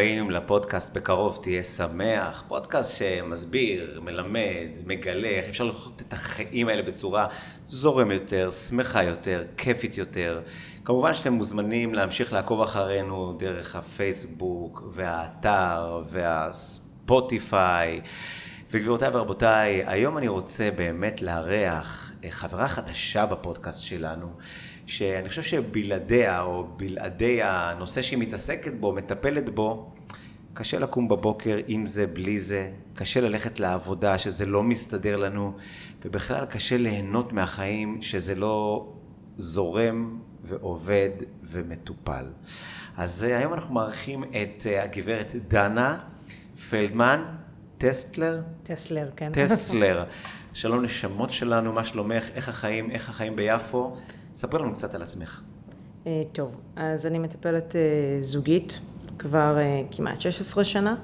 הבאים 0.00 0.30
לפודקאסט 0.30 0.92
בקרוב 0.92 1.38
תהיה 1.42 1.62
שמח, 1.62 2.44
פודקאסט 2.48 2.96
שמסביר, 2.96 4.00
מלמד, 4.04 4.68
מגלה 4.86 5.28
איך 5.28 5.48
אפשר 5.48 5.64
לחיות 5.64 6.02
את 6.08 6.12
החיים 6.12 6.68
האלה 6.68 6.82
בצורה 6.82 7.26
זורם 7.66 8.10
יותר, 8.10 8.50
שמחה 8.50 9.04
יותר, 9.04 9.44
כיפית 9.56 9.98
יותר. 9.98 10.40
כמובן 10.84 11.14
שאתם 11.14 11.32
מוזמנים 11.32 11.94
להמשיך 11.94 12.32
לעקוב 12.32 12.60
אחרינו 12.60 13.36
דרך 13.38 13.76
הפייסבוק 13.76 14.82
והאתר 14.94 16.02
והספוטיפיי. 16.10 18.00
וגבירותיי 18.70 19.08
ורבותיי, 19.12 19.82
היום 19.86 20.18
אני 20.18 20.28
רוצה 20.28 20.70
באמת 20.76 21.22
לארח 21.22 22.12
חברה 22.30 22.68
חדשה 22.68 23.26
בפודקאסט 23.26 23.82
שלנו. 23.82 24.32
שאני 24.90 25.28
חושב 25.28 25.42
שבלעדיה, 25.42 26.42
או 26.42 26.66
בלעדי 26.76 27.42
הנושא 27.42 28.02
שהיא 28.02 28.18
מתעסקת 28.18 28.72
בו, 28.80 28.92
מטפלת 28.92 29.48
בו, 29.48 29.92
קשה 30.54 30.78
לקום 30.78 31.08
בבוקר 31.08 31.58
עם 31.66 31.86
זה, 31.86 32.06
בלי 32.06 32.40
זה, 32.40 32.70
קשה 32.94 33.20
ללכת 33.20 33.60
לעבודה, 33.60 34.18
שזה 34.18 34.46
לא 34.46 34.62
מסתדר 34.62 35.16
לנו, 35.16 35.52
ובכלל 36.04 36.44
קשה 36.44 36.76
ליהנות 36.76 37.32
מהחיים, 37.32 38.02
שזה 38.02 38.34
לא 38.34 38.86
זורם 39.36 40.18
ועובד 40.44 41.10
ומטופל. 41.42 42.26
אז 42.96 43.24
אה, 43.24 43.38
היום 43.38 43.54
אנחנו 43.54 43.74
מארחים 43.74 44.24
את 44.24 44.66
אה, 44.66 44.82
הגברת 44.82 45.32
דנה 45.48 45.98
פלדמן, 46.70 47.24
טסטלר? 47.78 48.40
טסלר, 48.62 49.10
כן. 49.16 49.32
טסלר. 49.32 50.04
שלום 50.52 50.84
נשמות 50.84 51.30
שלנו, 51.30 51.72
מה 51.72 51.84
שלומך, 51.84 52.24
איך 52.34 52.48
החיים, 52.48 52.90
איך 52.90 53.08
החיים 53.08 53.36
ביפו? 53.36 53.96
ספר 54.34 54.58
לנו 54.58 54.74
קצת 54.74 54.94
על 54.94 55.02
עצמך. 55.02 55.40
אה, 56.06 56.22
טוב, 56.32 56.56
אז 56.76 57.06
אני 57.06 57.18
מטפלת 57.18 57.76
אה, 57.76 57.80
זוגית 58.20 58.80
כבר 59.18 59.58
אה, 59.58 59.82
כמעט 59.90 60.20
16 60.20 60.64
שנה. 60.64 60.94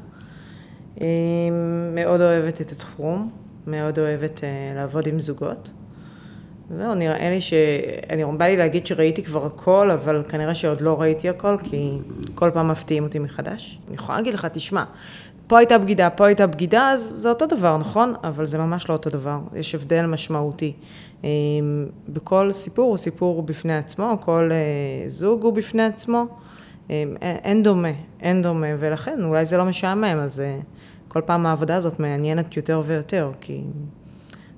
מאוד 1.94 2.20
אוהבת 2.20 2.60
את 2.60 2.72
התחום, 2.72 3.30
מאוד 3.66 3.98
אוהבת 3.98 4.41
לעבוד 4.74 5.06
עם 5.06 5.20
זוגות. 5.20 5.70
זהו, 6.77 6.94
נראה 6.94 7.30
לי 7.30 7.41
ש... 7.41 7.52
אני 8.10 8.24
בא 8.24 8.44
לי 8.44 8.56
להגיד 8.56 8.86
שראיתי 8.86 9.22
כבר 9.22 9.46
הכל, 9.46 9.90
אבל 9.90 10.22
כנראה 10.28 10.55
שעוד 10.55 10.80
לא 10.80 11.00
ראיתי 11.00 11.28
הכל, 11.28 11.56
כי 11.64 11.98
כל 12.34 12.50
פעם 12.55 12.68
מפתיעים 12.68 13.05
אותי 13.05 13.18
מחדש. 13.18 13.78
אני 13.88 13.94
יכולה 13.94 14.18
להגיד 14.18 14.34
לך, 14.34 14.46
תשמע, 14.52 14.84
פה 15.46 15.58
הייתה 15.58 15.78
בגידה, 15.78 16.11
פה 16.11 16.27
הייתה 16.27 16.46
בגידה, 16.46 16.90
אז 16.90 17.00
זה 17.00 17.28
אותו 17.28 17.46
דבר, 17.46 17.77
נכון? 17.77 18.14
אבל 18.24 18.44
זה 18.46 18.58
ממש 18.58 18.88
לא 18.88 18.94
אותו 18.94 19.11
דבר, 19.11 19.38
יש 19.55 19.74
הבדל 19.74 20.06
משמעותי. 20.06 20.72
בכל 22.09 22.53
סיפור 22.53 22.89
הוא 22.89 22.97
סיפור 22.97 23.42
בפני 23.42 23.77
עצמו, 23.77 24.19
כל 24.25 24.50
אה, 24.53 25.11
זוג 25.11 25.42
הוא 25.42 25.53
בפני 25.53 25.83
עצמו. 25.83 26.27
אמ, 26.91 27.17
אין 27.20 27.62
דומה, 27.62 27.89
אין 28.20 28.42
דומה, 28.42 28.67
ולכן 28.78 29.23
אולי 29.23 29.45
זה 29.45 29.56
לא 29.56 29.64
משעמם, 29.64 30.05
אז 30.05 30.41
אה, 30.41 30.58
כל 31.08 31.20
פעם 31.20 31.47
העבודה 31.47 31.77
הזאת 31.77 32.00
מעניינת 32.00 32.56
יותר 32.56 32.83
ויותר, 32.86 33.31
כי 33.41 33.62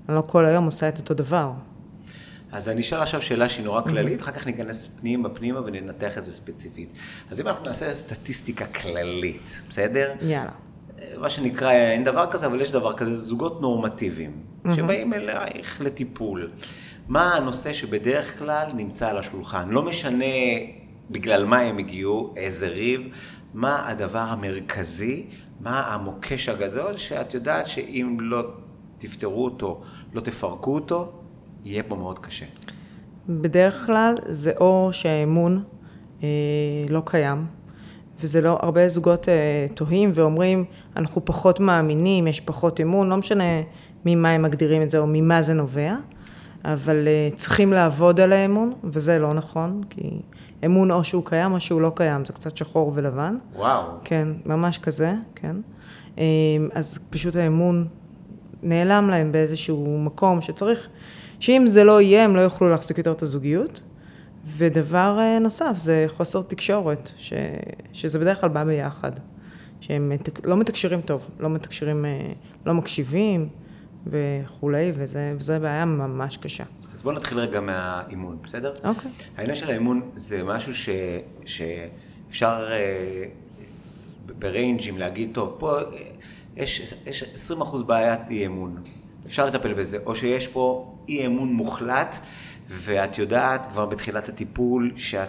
אני 0.09 0.17
לא 0.17 0.21
כל 0.21 0.47
היום 0.47 0.65
עושה 0.65 0.89
את 0.89 0.99
אותו 0.99 1.15
דבר. 1.15 1.51
אז 2.53 2.69
אני 2.69 2.81
אשאל 2.81 3.03
עכשיו 3.03 3.23
שאלה 3.23 3.49
שהיא 3.49 3.65
נורא 3.65 3.83
כללית, 3.83 4.21
אחר 4.21 4.33
כך 4.33 4.47
ניכנס 4.47 4.87
פנימה 5.01 5.29
פנימה 5.29 5.61
וננתח 5.61 6.19
את 6.19 6.25
זה 6.25 6.33
ספציפית. 6.33 6.89
אז 7.31 7.41
אם 7.41 7.49
אנחנו 7.49 7.65
נעשה 7.67 7.95
סטטיסטיקה 7.95 8.67
כללית, 8.67 9.63
בסדר? 9.69 10.13
יאללה. 10.23 10.51
מה 11.19 11.31
שנקרא, 11.31 11.73
אין 11.73 12.05
דבר 12.05 12.27
כזה, 12.31 12.47
אבל 12.47 12.61
יש 12.61 12.71
דבר 12.73 12.97
כזה, 12.97 13.15
זוגות 13.15 13.61
נורמטיביים, 13.61 14.33
mm-hmm. 14.33 14.75
שבאים 14.77 15.15
אלייך 15.15 15.81
לטיפול. 15.81 16.51
מה 17.09 17.35
הנושא 17.35 17.73
שבדרך 17.73 18.39
כלל 18.39 18.67
נמצא 18.75 19.09
על 19.09 19.19
השולחן? 19.19 19.69
לא 19.69 19.83
משנה 19.83 20.25
בגלל 21.11 21.45
מה 21.45 21.59
הם 21.59 21.79
הגיעו, 21.79 22.35
איזה 22.37 22.69
ריב, 22.69 23.09
מה 23.55 23.89
הדבר 23.89 24.19
המרכזי, 24.19 25.27
מה 25.61 25.81
המוקש 25.81 26.49
הגדול, 26.49 26.97
שאת 26.97 27.35
יודעת 27.35 27.67
שאם 27.67 28.17
לא 28.21 28.43
תפתרו 28.99 29.45
אותו, 29.45 29.81
לא 30.15 30.21
תפרקו 30.21 30.75
אותו, 30.75 31.13
יהיה 31.65 31.83
פה 31.83 31.97
מאוד 31.97 32.19
קשה. 32.19 32.47
בדרך 33.29 33.87
כלל 33.87 34.15
זה 34.29 34.53
או 34.61 34.89
שהאמון 34.93 35.65
אה, 36.23 36.29
לא 36.89 37.03
קיים, 37.05 37.47
וזה 38.21 38.41
לא, 38.41 38.59
הרבה 38.63 38.89
זוגות 38.89 39.29
אה, 39.29 39.67
תוהים 39.75 40.11
ואומרים, 40.15 40.65
אנחנו 40.97 41.25
פחות 41.25 41.61
מאמינים, 41.61 42.27
יש 42.27 42.41
פחות 42.41 42.81
אמון, 42.81 43.09
לא 43.09 43.17
משנה 43.17 43.45
ממה 44.05 44.31
הם 44.31 44.43
מגדירים 44.43 44.83
את 44.83 44.91
זה 44.91 44.99
או 44.99 45.07
ממה 45.07 45.43
זה 45.43 45.55
נובע, 45.55 45.95
אבל 46.65 47.09
אה, 47.09 47.29
צריכים 47.37 47.73
לעבוד 47.73 48.21
על 48.21 48.33
האמון, 48.33 48.73
וזה 48.85 49.19
לא 49.19 49.35
נכון, 49.35 49.83
כי 49.91 50.11
אמון 50.65 50.91
או 50.91 51.05
שהוא 51.05 51.25
קיים 51.25 51.53
או 51.53 51.61
שהוא 51.61 51.81
לא 51.81 51.93
קיים, 51.95 52.25
זה 52.25 52.33
קצת 52.33 52.57
שחור 52.57 52.93
ולבן. 52.95 53.37
וואו. 53.57 53.83
כן, 54.05 54.29
ממש 54.47 54.79
כזה, 54.79 55.13
כן. 55.35 55.57
אה, 56.19 56.25
אז 56.75 56.99
פשוט 57.11 57.37
האמון 57.37 57.87
נעלם 58.63 59.09
להם 59.11 59.33
באיזשהו 59.33 59.99
מקום 60.01 60.41
שצריך, 60.41 60.89
שאם 61.41 61.65
זה 61.67 61.85
לא 61.85 62.01
יהיה, 62.01 62.25
הם 62.25 62.37
לא 62.37 62.41
יוכלו 62.41 62.69
להחזיק 62.69 62.99
יותר 62.99 63.13
את 63.13 63.23
הזוגיות. 63.23 63.81
ודבר 64.57 65.17
אה, 65.19 65.39
נוסף 65.39 65.73
זה 65.77 66.05
חוסר 66.09 66.43
תקשורת, 66.43 67.11
ש, 67.17 67.33
שזה 67.93 68.19
בדרך 68.19 68.41
כלל 68.41 68.49
בא 68.49 68.65
ביחד, 68.65 69.13
שהם 69.81 70.13
לא 70.45 70.57
מתקשרים 70.57 71.01
טוב, 71.01 71.29
לא 71.41 71.51
מתקשרים, 71.51 72.05
אה, 72.05 72.33
לא 72.67 72.75
מקשיבים 72.75 73.49
וכולי, 74.07 74.93
וזה, 74.95 75.33
וזה 75.37 75.59
בעיה 75.59 75.85
ממש 75.85 76.37
קשה. 76.37 76.65
אז 76.95 77.03
בואו 77.03 77.15
נתחיל 77.15 77.39
רגע 77.39 77.61
מהאימון, 77.61 78.39
בסדר? 78.45 78.75
אוקיי. 78.85 79.11
העניין 79.37 79.57
של 79.57 79.71
האימון 79.71 80.11
זה 80.15 80.43
משהו 80.45 80.75
ש, 80.75 80.89
שאפשר 81.47 82.69
אה, 82.71 83.25
בריינג'ים 84.39 84.99
להגיד, 84.99 85.31
טוב, 85.33 85.57
פה 85.59 85.79
יש, 86.57 86.95
יש 87.07 87.25
20% 87.51 87.83
בעיית 87.83 88.21
אי 88.31 88.47
אמון, 88.47 88.83
אפשר 89.27 89.47
לטפל 89.47 89.75
בזה, 89.75 89.99
או 90.07 90.15
שיש 90.15 90.49
פה 90.49 90.95
אי 91.09 91.27
אמון 91.27 91.53
מוחלט. 91.53 92.17
ואת 92.71 93.19
יודעת 93.19 93.67
כבר 93.73 93.87
בתחילת 93.87 94.29
הטיפול 94.29 94.93
שאת 94.97 95.29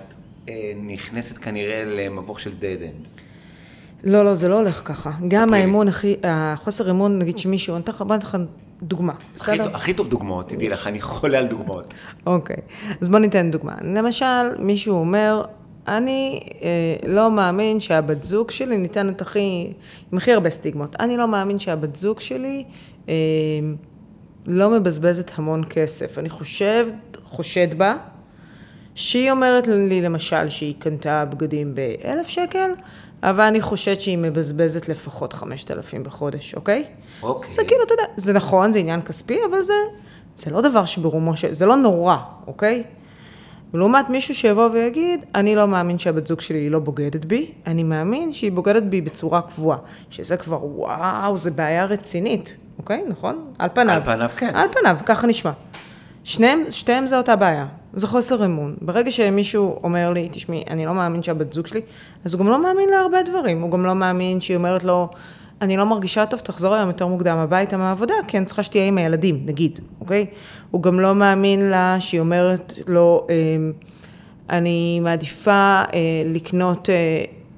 אה, 0.50 0.72
נכנסת 0.76 1.38
כנראה 1.38 1.84
למבוך 1.86 2.40
של 2.40 2.50
dead 2.50 2.92
end. 2.92 3.20
לא, 4.04 4.26
לא, 4.26 4.36
זה 4.36 4.48
לא 4.48 4.56
הולך 4.56 4.82
ככה. 4.86 5.12
גם 5.30 5.54
האמון, 5.54 5.88
הכי, 5.88 6.16
החוסר 6.24 6.92
אמון, 6.92 7.20
נגיד 7.20 7.38
שמישהו, 7.38 7.76
אני 7.76 7.84
אתן 7.84 7.92
לך 7.92 8.38
דוגמה, 8.82 9.14
בסדר? 9.36 9.64
הכי, 9.64 9.76
הכי 9.76 9.94
טוב 9.94 10.10
דוגמאות, 10.10 10.50
תדעי 10.50 10.70
לך, 10.70 10.88
אני 10.88 11.02
חולה 11.02 11.38
על 11.38 11.48
דוגמאות. 11.48 11.94
אוקיי, 12.26 12.56
אז 13.02 13.10
בוא 13.10 13.20
ניתן 13.20 13.52
דוגמה. 13.52 13.76
למשל, 13.82 14.56
מישהו 14.60 14.96
אומר, 14.96 15.44
אני 15.88 16.40
אה, 16.62 17.10
לא 17.10 17.32
מאמין 17.32 17.80
שהבת 17.80 18.24
זוג 18.24 18.52
שלי, 18.52 18.78
ניתן 18.78 19.10
את 19.10 19.22
הכי, 19.22 19.74
עם 20.12 20.18
הכי 20.18 20.34
הרבה 20.34 20.50
סטיגמות, 20.50 20.96
אני 21.00 21.18
לא 21.18 21.28
מאמין 21.28 21.60
שהבת 21.60 21.96
זוג 21.96 22.20
שלי 22.20 22.64
אה, 23.10 23.14
לא 24.50 24.70
מבזבזת 24.70 25.32
המון 25.36 25.62
כסף. 25.70 26.18
אני 26.18 26.30
חושב, 26.30 26.88
חושד 27.24 27.78
בה, 27.78 27.96
שהיא 28.96 29.32
אומרת 29.32 29.68
לי 29.68 30.02
למשל 30.02 30.50
שהיא 30.50 30.74
קנתה 30.80 31.26
בגדים 31.26 31.76
באלף 31.76 32.28
שקל, 32.28 32.72
אבל 33.24 33.44
אני 33.44 33.62
חושד 33.62 34.00
שהיא 34.00 34.18
מבזבזת 34.18 34.90
לפחות 34.90 35.34
חמשת 35.34 35.72
אלפים 35.72 36.04
בחודש, 36.04 36.56
אוקיי? 36.56 36.86
אוקיי. 37.24 37.50
זה 37.50 37.62
כאילו, 37.68 37.84
אתה 37.84 37.94
יודע, 37.94 38.04
זה 38.18 38.34
נכון, 38.34 38.74
זה 38.74 38.80
עניין 38.80 39.02
כספי, 39.02 39.38
אבל 39.50 39.64
זה, 39.64 39.74
זה 40.36 40.52
לא 40.52 40.62
דבר 40.62 40.86
שברומו 40.86 41.38
של... 41.38 41.54
זה 41.54 41.66
לא 41.66 41.76
נורא, 41.76 42.18
אוקיי? 42.48 42.84
ולעומת 43.74 44.10
מישהו 44.10 44.36
שיבוא 44.36 44.70
ויגיד, 44.74 45.26
אני 45.36 45.56
לא 45.56 45.68
מאמין 45.68 46.00
שהבת 46.00 46.28
זוג 46.28 46.42
שלי 46.42 46.70
לא 46.70 46.80
בוגדת 46.80 47.26
בי, 47.26 47.52
אני 47.68 47.84
מאמין 47.84 48.34
שהיא 48.34 48.52
בוגדת 48.52 48.84
בי 48.84 49.02
בצורה 49.02 49.42
קבועה. 49.42 49.78
שזה 50.10 50.38
כבר, 50.38 50.66
וואו, 50.66 51.38
זה 51.38 51.52
בעיה 51.52 51.86
רצינית, 51.86 52.58
אוקיי? 52.80 53.04
נכון? 53.08 53.54
על 53.60 53.70
פניו. 53.74 53.96
על 53.96 54.04
פניו, 54.04 54.30
כן. 54.38 54.52
על 54.56 54.68
פניו, 54.72 54.98
ככה 55.06 55.28
נשמע. 55.28 55.52
שניהם, 56.24 56.60
שתיהם 56.70 57.08
זה 57.08 57.18
אותה 57.18 57.36
בעיה, 57.36 57.66
זה 57.94 58.08
חוסר 58.08 58.46
אמון. 58.46 58.76
ברגע 58.82 59.12
שמישהו 59.12 59.80
אומר 59.84 60.12
לי, 60.12 60.30
תשמעי, 60.32 60.64
אני 60.70 60.86
לא 60.86 60.94
מאמין 60.94 61.24
שהבת 61.24 61.54
זוג 61.54 61.68
שלי, 61.68 61.82
אז 62.26 62.34
הוא 62.34 62.40
גם 62.40 62.48
לא 62.48 62.64
מאמין 62.64 62.90
להרבה 62.90 63.24
דברים. 63.24 63.62
הוא 63.62 63.72
גם 63.72 63.86
לא 63.86 63.96
מאמין 63.96 64.42
שהיא 64.42 64.58
אומרת 64.58 64.84
לו, 64.84 65.10
אני 65.62 65.78
לא 65.78 65.86
מרגישה 65.86 66.26
טוב, 66.26 66.40
תחזור 66.40 66.74
היום 66.76 66.88
יותר 66.88 67.08
מוקדם 67.08 67.38
הביתה 67.38 67.78
מהעבודה, 67.78 68.14
כי 68.28 68.38
אני 68.38 68.46
צריכה 68.46 68.64
שתהיה 68.64 68.88
עם 68.88 68.98
הילדים, 68.98 69.42
נגיד, 69.46 69.80
אוקיי? 70.02 70.26
הוא 70.72 70.84
גם 70.84 71.00
לא 71.00 71.16
מאמין 71.16 71.70
לה 71.70 71.98
שהיא 72.00 72.20
אומרת 72.20 72.74
לו, 72.88 73.28
אמ, 73.30 73.72
אני 74.50 75.00
מעדיפה 75.00 75.52
אה, 75.52 76.00
לקנות 76.26 76.90
אה, 76.90 76.96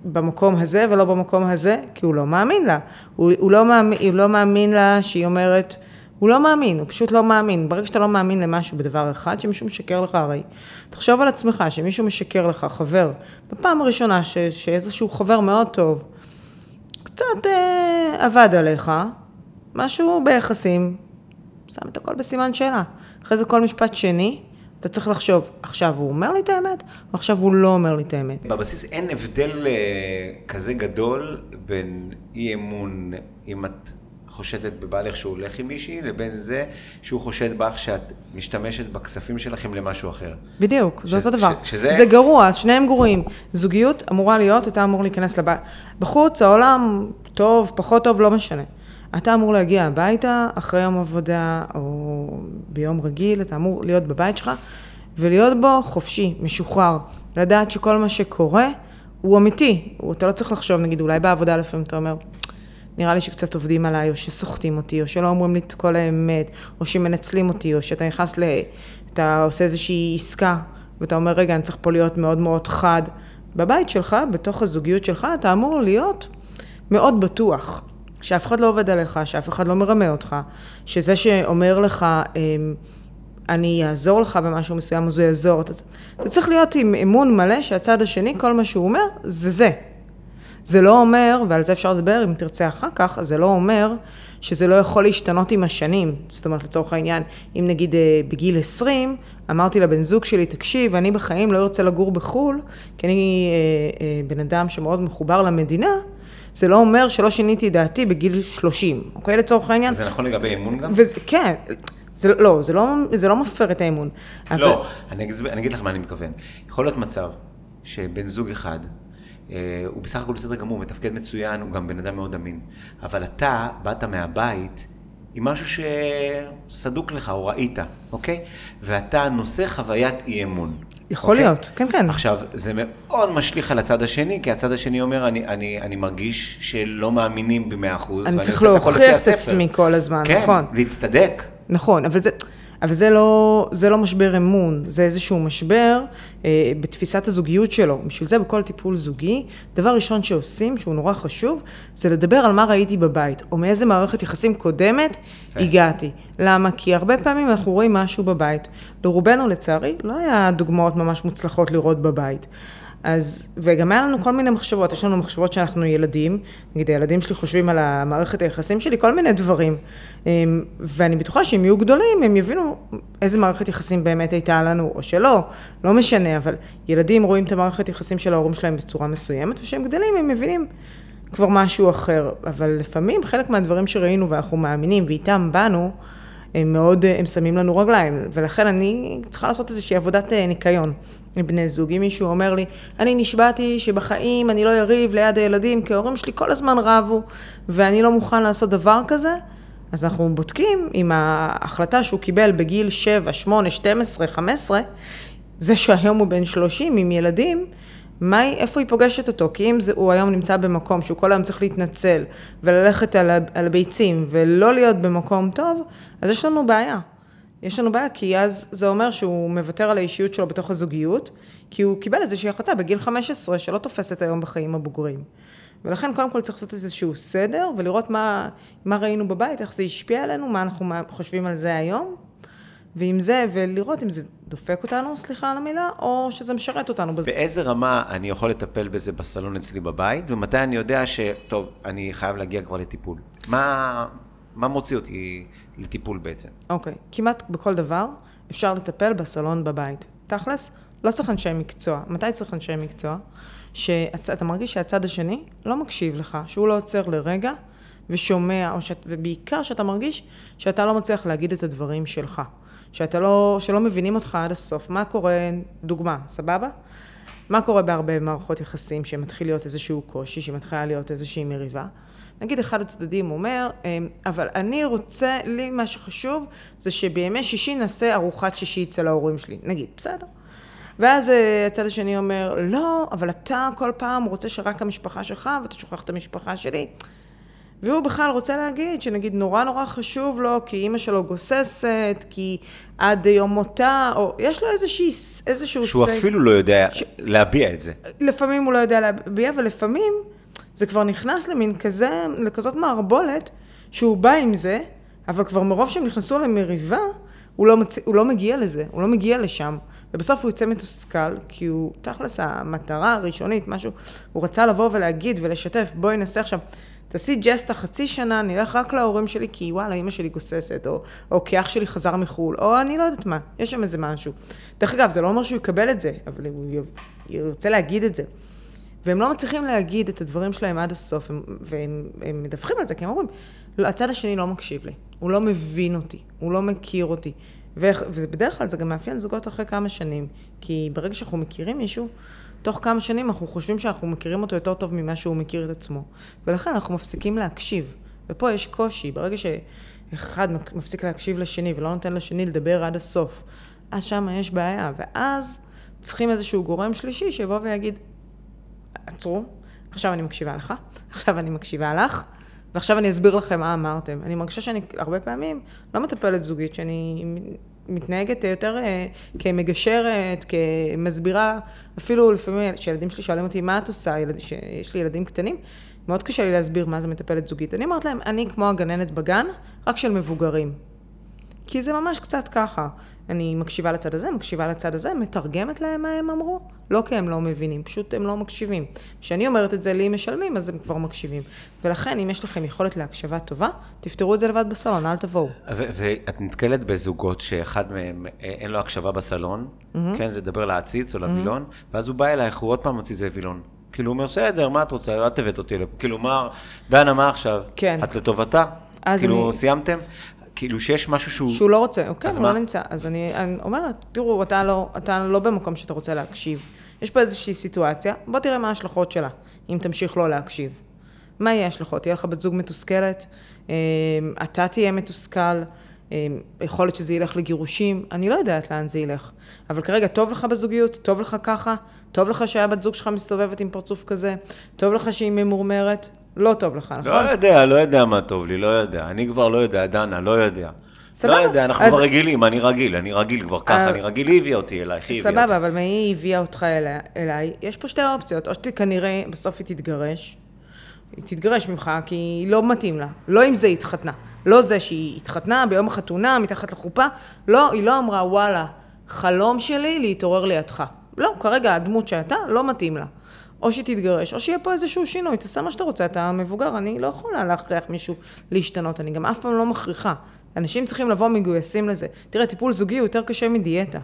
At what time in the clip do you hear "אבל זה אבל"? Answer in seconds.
142.05-142.93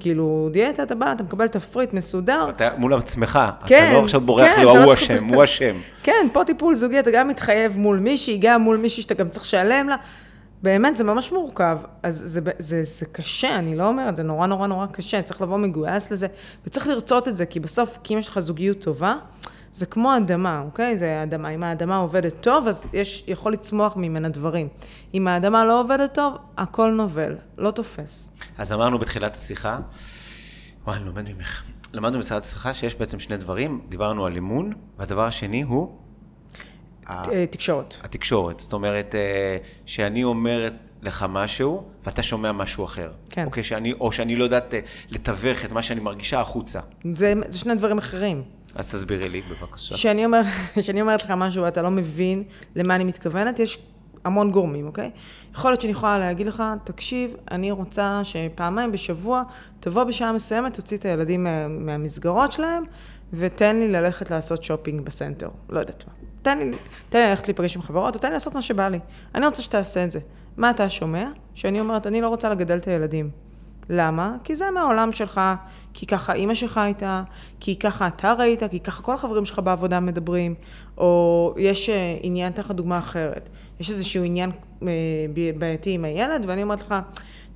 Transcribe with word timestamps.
כאילו, 0.00 0.48
דיאטה, 0.52 0.82
אתה 0.82 0.94
בא, 0.94 1.12
אתה 1.12 1.22
מקבל 1.22 1.46
תפריט 1.46 1.92
מסודר. 1.92 2.50
אתה 2.50 2.70
מול 2.76 2.94
עצמך, 2.94 3.38
כן, 3.66 3.86
אתה 3.90 3.98
לא 3.98 4.04
עכשיו 4.04 4.20
בורח 4.20 4.46
כן, 4.54 4.62
לו, 4.62 4.74
לא 4.74 4.84
הוא 4.84 4.94
אשם, 4.94 5.24
הוא 5.24 5.44
אשם. 5.44 5.74
כן, 6.02 6.26
פה 6.32 6.44
טיפול 6.44 6.74
זוגי, 6.74 6.98
אתה 6.98 7.10
גם 7.10 7.28
מתחייב 7.28 7.78
מול 7.78 7.98
מישהי, 7.98 8.38
גם 8.40 8.62
מול 8.62 8.76
מישהי 8.76 9.02
שאתה 9.02 9.14
גם 9.14 9.28
צריך 9.28 9.44
לשלם 9.44 9.88
לה. 9.88 9.96
באמת, 10.62 10.96
זה 10.96 11.04
ממש 11.04 11.32
מורכב. 11.32 11.78
אז 12.02 12.22
זה, 12.24 12.40
זה, 12.40 12.50
זה, 12.58 12.84
זה 12.84 13.06
קשה, 13.06 13.58
אני 13.58 13.76
לא 13.76 13.88
אומרת, 13.88 14.16
זה 14.16 14.22
נורא 14.22 14.46
נורא 14.46 14.66
נורא 14.66 14.86
קשה, 14.86 15.22
צריך 15.22 15.42
לבוא 15.42 15.58
מגויס 15.58 16.10
לזה, 16.10 16.26
וצריך 16.66 16.86
לרצות 16.86 17.28
את 17.28 17.36
זה, 17.36 17.46
כי 17.46 17.60
בסוף, 17.60 17.98
כי 18.02 18.14
אם 18.14 18.18
יש 18.18 18.28
לך 18.28 18.38
זוגיות 18.38 18.80
טובה, 18.80 19.14
זה 19.72 19.86
כמו 19.86 20.16
אדמה, 20.16 20.60
אוקיי? 20.60 20.98
זה 20.98 21.22
אדמה. 21.22 21.48
אם 21.48 21.62
האדמה 21.62 21.96
עובדת 21.96 22.34
טוב, 22.40 22.68
אז 22.68 22.84
יש, 22.92 23.24
יכול 23.28 23.52
לצמוח 23.52 23.96
ממנה 23.96 24.28
דברים. 24.28 24.68
אם 25.14 25.28
האדמה 25.28 25.64
לא 25.64 25.80
עובדת 25.80 26.14
טוב, 26.14 26.34
הכל 26.56 26.90
נובל, 26.90 27.36
לא 27.58 27.70
תופס. 27.70 28.32
אז 28.58 28.72
אמרנו 28.72 28.98
בתחילת 28.98 29.36
השיחה, 29.36 29.78
וואי, 30.84 30.96
אני 30.96 31.04
לומד 31.04 31.28
ממך. 31.28 31.62
למדנו 31.92 32.18
בתחילת 32.18 32.42
השיחה 32.42 32.74
שיש 32.74 32.94
בעצם 32.94 33.20
שני 33.20 33.36
דברים, 33.36 33.80
דיברנו 33.88 34.26
על 34.26 34.34
אימון, 34.34 34.72
והדבר 34.98 35.24
השני 35.24 35.62
הוא? 35.62 35.98
אה, 37.08 37.46
תקשורת. 37.46 37.96
התקשורת, 38.02 38.60
זאת 38.60 38.72
אומרת, 38.72 39.14
אה, 39.14 39.56
שאני 39.86 40.24
אומרת 40.24 40.72
לך 41.02 41.26
משהו, 41.28 41.84
ואתה 42.06 42.22
שומע 42.22 42.52
משהו 42.52 42.84
אחר. 42.84 43.10
כן. 43.30 43.44
אוקיי, 43.44 43.64
שאני, 43.64 43.92
או 43.92 44.12
שאני 44.12 44.36
לא 44.36 44.44
יודעת 44.44 44.74
אה, 44.74 44.80
לתווך 45.10 45.64
את 45.64 45.72
מה 45.72 45.82
שאני 45.82 46.00
מרגישה 46.00 46.40
החוצה. 46.40 46.80
זה, 47.14 47.34
זה 47.48 47.58
שני 47.58 47.74
דברים 47.74 47.98
אחרים. 47.98 48.42
אז 48.74 48.94
תסבירי 48.94 49.28
לי, 49.28 49.42
בבקשה. 49.42 49.94
כשאני 49.94 50.24
אומר, 50.24 50.40
אומרת 51.00 51.24
לך 51.24 51.30
משהו 51.30 51.62
ואתה 51.62 51.82
לא 51.82 51.90
מבין 51.90 52.44
למה 52.76 52.96
אני 52.96 53.04
מתכוונת, 53.04 53.58
יש 53.58 53.78
המון 54.24 54.50
גורמים, 54.50 54.86
אוקיי? 54.86 55.10
יכול 55.54 55.70
להיות 55.70 55.80
שאני 55.80 55.90
יכולה 55.90 56.18
להגיד 56.18 56.46
לך, 56.46 56.62
תקשיב, 56.84 57.34
אני 57.50 57.70
רוצה 57.70 58.20
שפעמיים 58.24 58.92
בשבוע 58.92 59.42
תבוא 59.80 60.04
בשעה 60.04 60.32
מסוימת, 60.32 60.74
תוציא 60.74 60.96
את 60.96 61.04
הילדים 61.04 61.44
מה, 61.44 61.68
מהמסגרות 61.68 62.52
שלהם, 62.52 62.84
ותן 63.32 63.76
לי 63.76 63.88
ללכת 63.88 64.30
לעשות 64.30 64.64
שופינג 64.64 65.00
בסנטר. 65.00 65.48
לא 65.68 65.80
יודעת 65.80 66.04
מה. 66.06 66.27
תן 66.42 66.58
לי, 66.58 66.72
תן 67.08 67.22
לי 67.22 67.28
ללכת 67.30 67.48
להיפגש 67.48 67.76
עם 67.76 67.82
חברות, 67.82 68.14
או 68.14 68.20
תן 68.20 68.28
לי 68.28 68.34
לעשות 68.34 68.54
מה 68.54 68.62
שבא 68.62 68.88
לי. 68.88 68.98
אני 69.34 69.46
רוצה 69.46 69.62
שתעשה 69.62 70.04
את 70.04 70.10
זה. 70.10 70.20
מה 70.56 70.70
אתה 70.70 70.90
שומע? 70.90 71.28
שאני 71.54 71.80
אומרת, 71.80 72.06
אני 72.06 72.20
לא 72.20 72.28
רוצה 72.28 72.48
לגדל 72.48 72.78
את 72.78 72.88
הילדים. 72.88 73.30
למה? 73.90 74.36
כי 74.44 74.54
זה 74.54 74.70
מהעולם 74.70 75.12
שלך, 75.12 75.40
כי 75.94 76.06
ככה 76.06 76.32
אימא 76.32 76.54
שלך 76.54 76.78
הייתה, 76.78 77.22
כי 77.60 77.76
ככה 77.76 78.06
אתה 78.06 78.32
ראית, 78.32 78.62
כי 78.70 78.80
ככה 78.80 79.02
כל 79.02 79.14
החברים 79.14 79.44
שלך 79.44 79.58
בעבודה 79.58 80.00
מדברים, 80.00 80.54
או 80.98 81.54
יש 81.56 81.88
אה, 81.88 82.16
עניין, 82.22 82.52
אתן 82.52 82.62
לך 82.62 82.70
דוגמה 82.70 82.98
אחרת, 82.98 83.48
יש 83.80 83.90
איזשהו 83.90 84.24
עניין 84.24 84.50
אה, 84.82 84.88
בעייתי 85.58 85.90
עם 85.90 86.04
הילד, 86.04 86.44
ואני 86.46 86.62
אומרת 86.62 86.80
לך, 86.80 86.94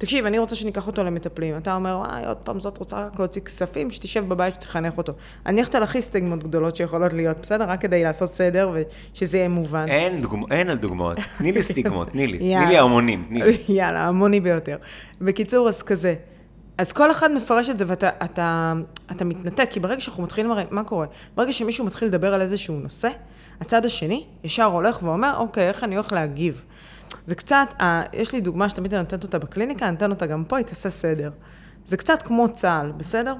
תקשיב, 0.03 0.27
אני 0.27 0.39
רוצה 0.39 0.57
שניקח 0.57 0.87
אותו 0.87 1.05
למטפלים. 1.05 1.57
אתה 1.57 1.75
אומר, 1.75 1.99
וואי, 1.99 2.27
עוד 2.27 2.37
פעם 2.37 2.61
זאת 2.61 2.79
רוצה 2.79 3.07
רק 3.07 3.19
להוציא 3.19 3.43
כספים, 3.43 3.91
שתשב 3.91 4.29
בבית 4.29 4.55
שתחנך 4.55 4.99
אותו. 4.99 5.13
אני 5.47 5.61
הולכת 5.61 5.75
על 5.75 5.83
הכי 5.83 6.03
סטיגמות 6.03 6.45
גדולות 6.45 6.77
שיכולות 6.77 7.13
להיות, 7.13 7.37
בסדר? 7.43 7.65
רק 7.65 7.81
כדי 7.81 8.05
לעשות 8.05 8.35
סדר 8.35 8.71
ושזה 9.15 9.37
יהיה 9.37 9.49
מובן. 9.49 9.89
אין, 9.89 10.23
דוגמא, 10.23 10.47
אין 10.51 10.71
על 10.71 10.79
דוגמאות. 10.79 11.19
תני 11.39 11.53
לי 11.53 11.63
סטיגמות, 11.63 12.09
תני 12.09 12.27
לי. 12.27 12.39
תני 12.39 12.67
לי 12.69 12.79
המונים, 12.79 13.25
תני 13.29 13.43
לי. 13.43 13.59
יאללה, 13.79 14.05
המוני 14.05 14.41
ביותר. 14.41 14.77
בקיצור, 15.21 15.69
אז 15.69 15.83
כזה. 15.83 16.15
אז 16.79 16.93
כל 16.93 17.11
אחד 17.11 17.33
מפרש 17.33 17.71
את 17.71 17.79
זה 17.79 17.85
ואתה 17.87 18.11
אתה, 18.25 18.73
אתה 19.11 19.25
מתנתק, 19.25 19.69
כי 19.71 19.81
ברגע 19.81 20.01
שאנחנו 20.01 20.23
מתחילים, 20.23 20.51
הרי, 20.51 20.65
מה 20.71 20.85
קורה? 20.85 21.07
ברגע 21.37 21.53
שמישהו 21.53 21.85
מתחיל 21.85 22.09
לדבר 22.09 22.35
על 22.35 22.41
איזשהו 22.41 22.81
נושא, 22.81 23.09
הצד 23.61 23.85
השני 23.85 24.25
ישר 24.45 24.65
הולך 24.65 25.03
ואומר, 25.03 25.37
אוקיי, 25.37 25.69
איך 25.69 25.85
אני 25.85 25.95
הולך 25.95 26.13
להגיב? 26.13 26.65
זה 27.26 27.35
קצת, 27.35 27.75
אה, 27.81 28.02
יש 28.12 28.33
לי 28.33 28.41
דוגמה 28.41 28.69
שתמיד 28.69 28.95
אני 28.95 29.02
נותנת 29.02 29.23
אותה 29.23 29.38
בקליניקה, 29.38 29.88
אני 29.88 29.97
אתן 29.97 30.11
אותה 30.11 30.26
גם 30.26 30.45
פה, 30.45 30.57
היא 30.57 30.67
תעשה 30.67 30.91
סדר. 30.91 31.31
זה 31.87 31.97
קצת 31.97 32.23
כמו 32.23 32.49
צה"ל, 32.49 32.93
בסדר? 32.97 33.35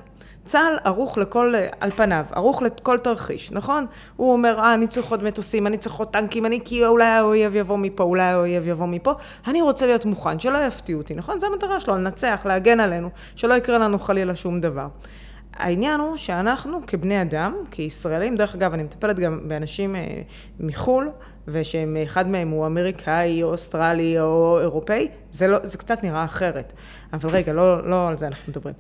צה"ל 0.44 0.78
ערוך 0.84 1.18
לכל, 1.18 1.54
על 1.80 1.90
פניו, 1.90 2.24
ערוך 2.32 2.62
לכל 2.62 2.98
תרחיש, 2.98 3.52
נכון? 3.52 3.86
הוא 4.16 4.32
אומר, 4.32 4.58
אה, 4.58 4.74
אני 4.74 4.86
צריך 4.86 5.10
עוד 5.10 5.24
מטוסים, 5.24 5.66
אני 5.66 5.78
צריך 5.78 5.94
עוד 5.94 6.08
טנקים, 6.08 6.46
אני 6.46 6.60
כי 6.64 6.86
אולי 6.86 7.04
האויב 7.04 7.56
יבוא 7.56 7.78
מפה, 7.78 8.02
אולי 8.02 8.22
האויב 8.22 8.66
יבוא 8.66 8.86
מפה. 8.86 9.12
אני 9.46 9.62
רוצה 9.62 9.86
להיות 9.86 10.04
מוכן, 10.04 10.40
שלא 10.40 10.58
יפתיעו 10.58 11.00
אותי, 11.00 11.14
נכון? 11.14 11.40
זו 11.40 11.46
המטרה 11.46 11.80
שלו, 11.80 11.94
לנצח, 11.94 12.40
להגן 12.44 12.80
עלינו, 12.80 13.10
שלא 13.36 13.54
יקרה 13.54 13.78
לנו 13.78 13.98
חלילה 13.98 14.36
שום 14.36 14.60
דבר. 14.60 14.86
העניין 15.62 16.00
הוא 16.00 16.16
שאנחנו 16.16 16.81
כבני 16.87 17.23
אדם, 17.23 17.54
כישראלים, 17.71 18.37
דרך 18.37 18.54
אגב, 18.54 18.73
אני 18.73 18.83
מטפלת 18.83 19.19
גם 19.19 19.40
באנשים 19.49 19.97
אה, 19.97 20.23
מחו"ל, 20.61 21.11
ושאחד 21.49 22.28
מהם 22.28 22.49
הוא 22.49 22.66
אמריקאי, 22.66 23.42
או 23.42 23.49
אוסטרלי, 23.49 24.21
או 24.21 24.59
אירופאי, 24.61 25.09
זה, 25.31 25.47
לא, 25.47 25.59
זה 25.62 25.78
קצת 25.78 26.02
נראה 26.02 26.25
אחרת. 26.25 26.73
אבל 27.12 27.31
רגע, 27.31 27.52
לא, 27.52 27.88
לא 27.88 28.09
על 28.09 28.19
זה 28.19 28.26
אנחנו 28.26 28.50
מדברים. 28.50 28.75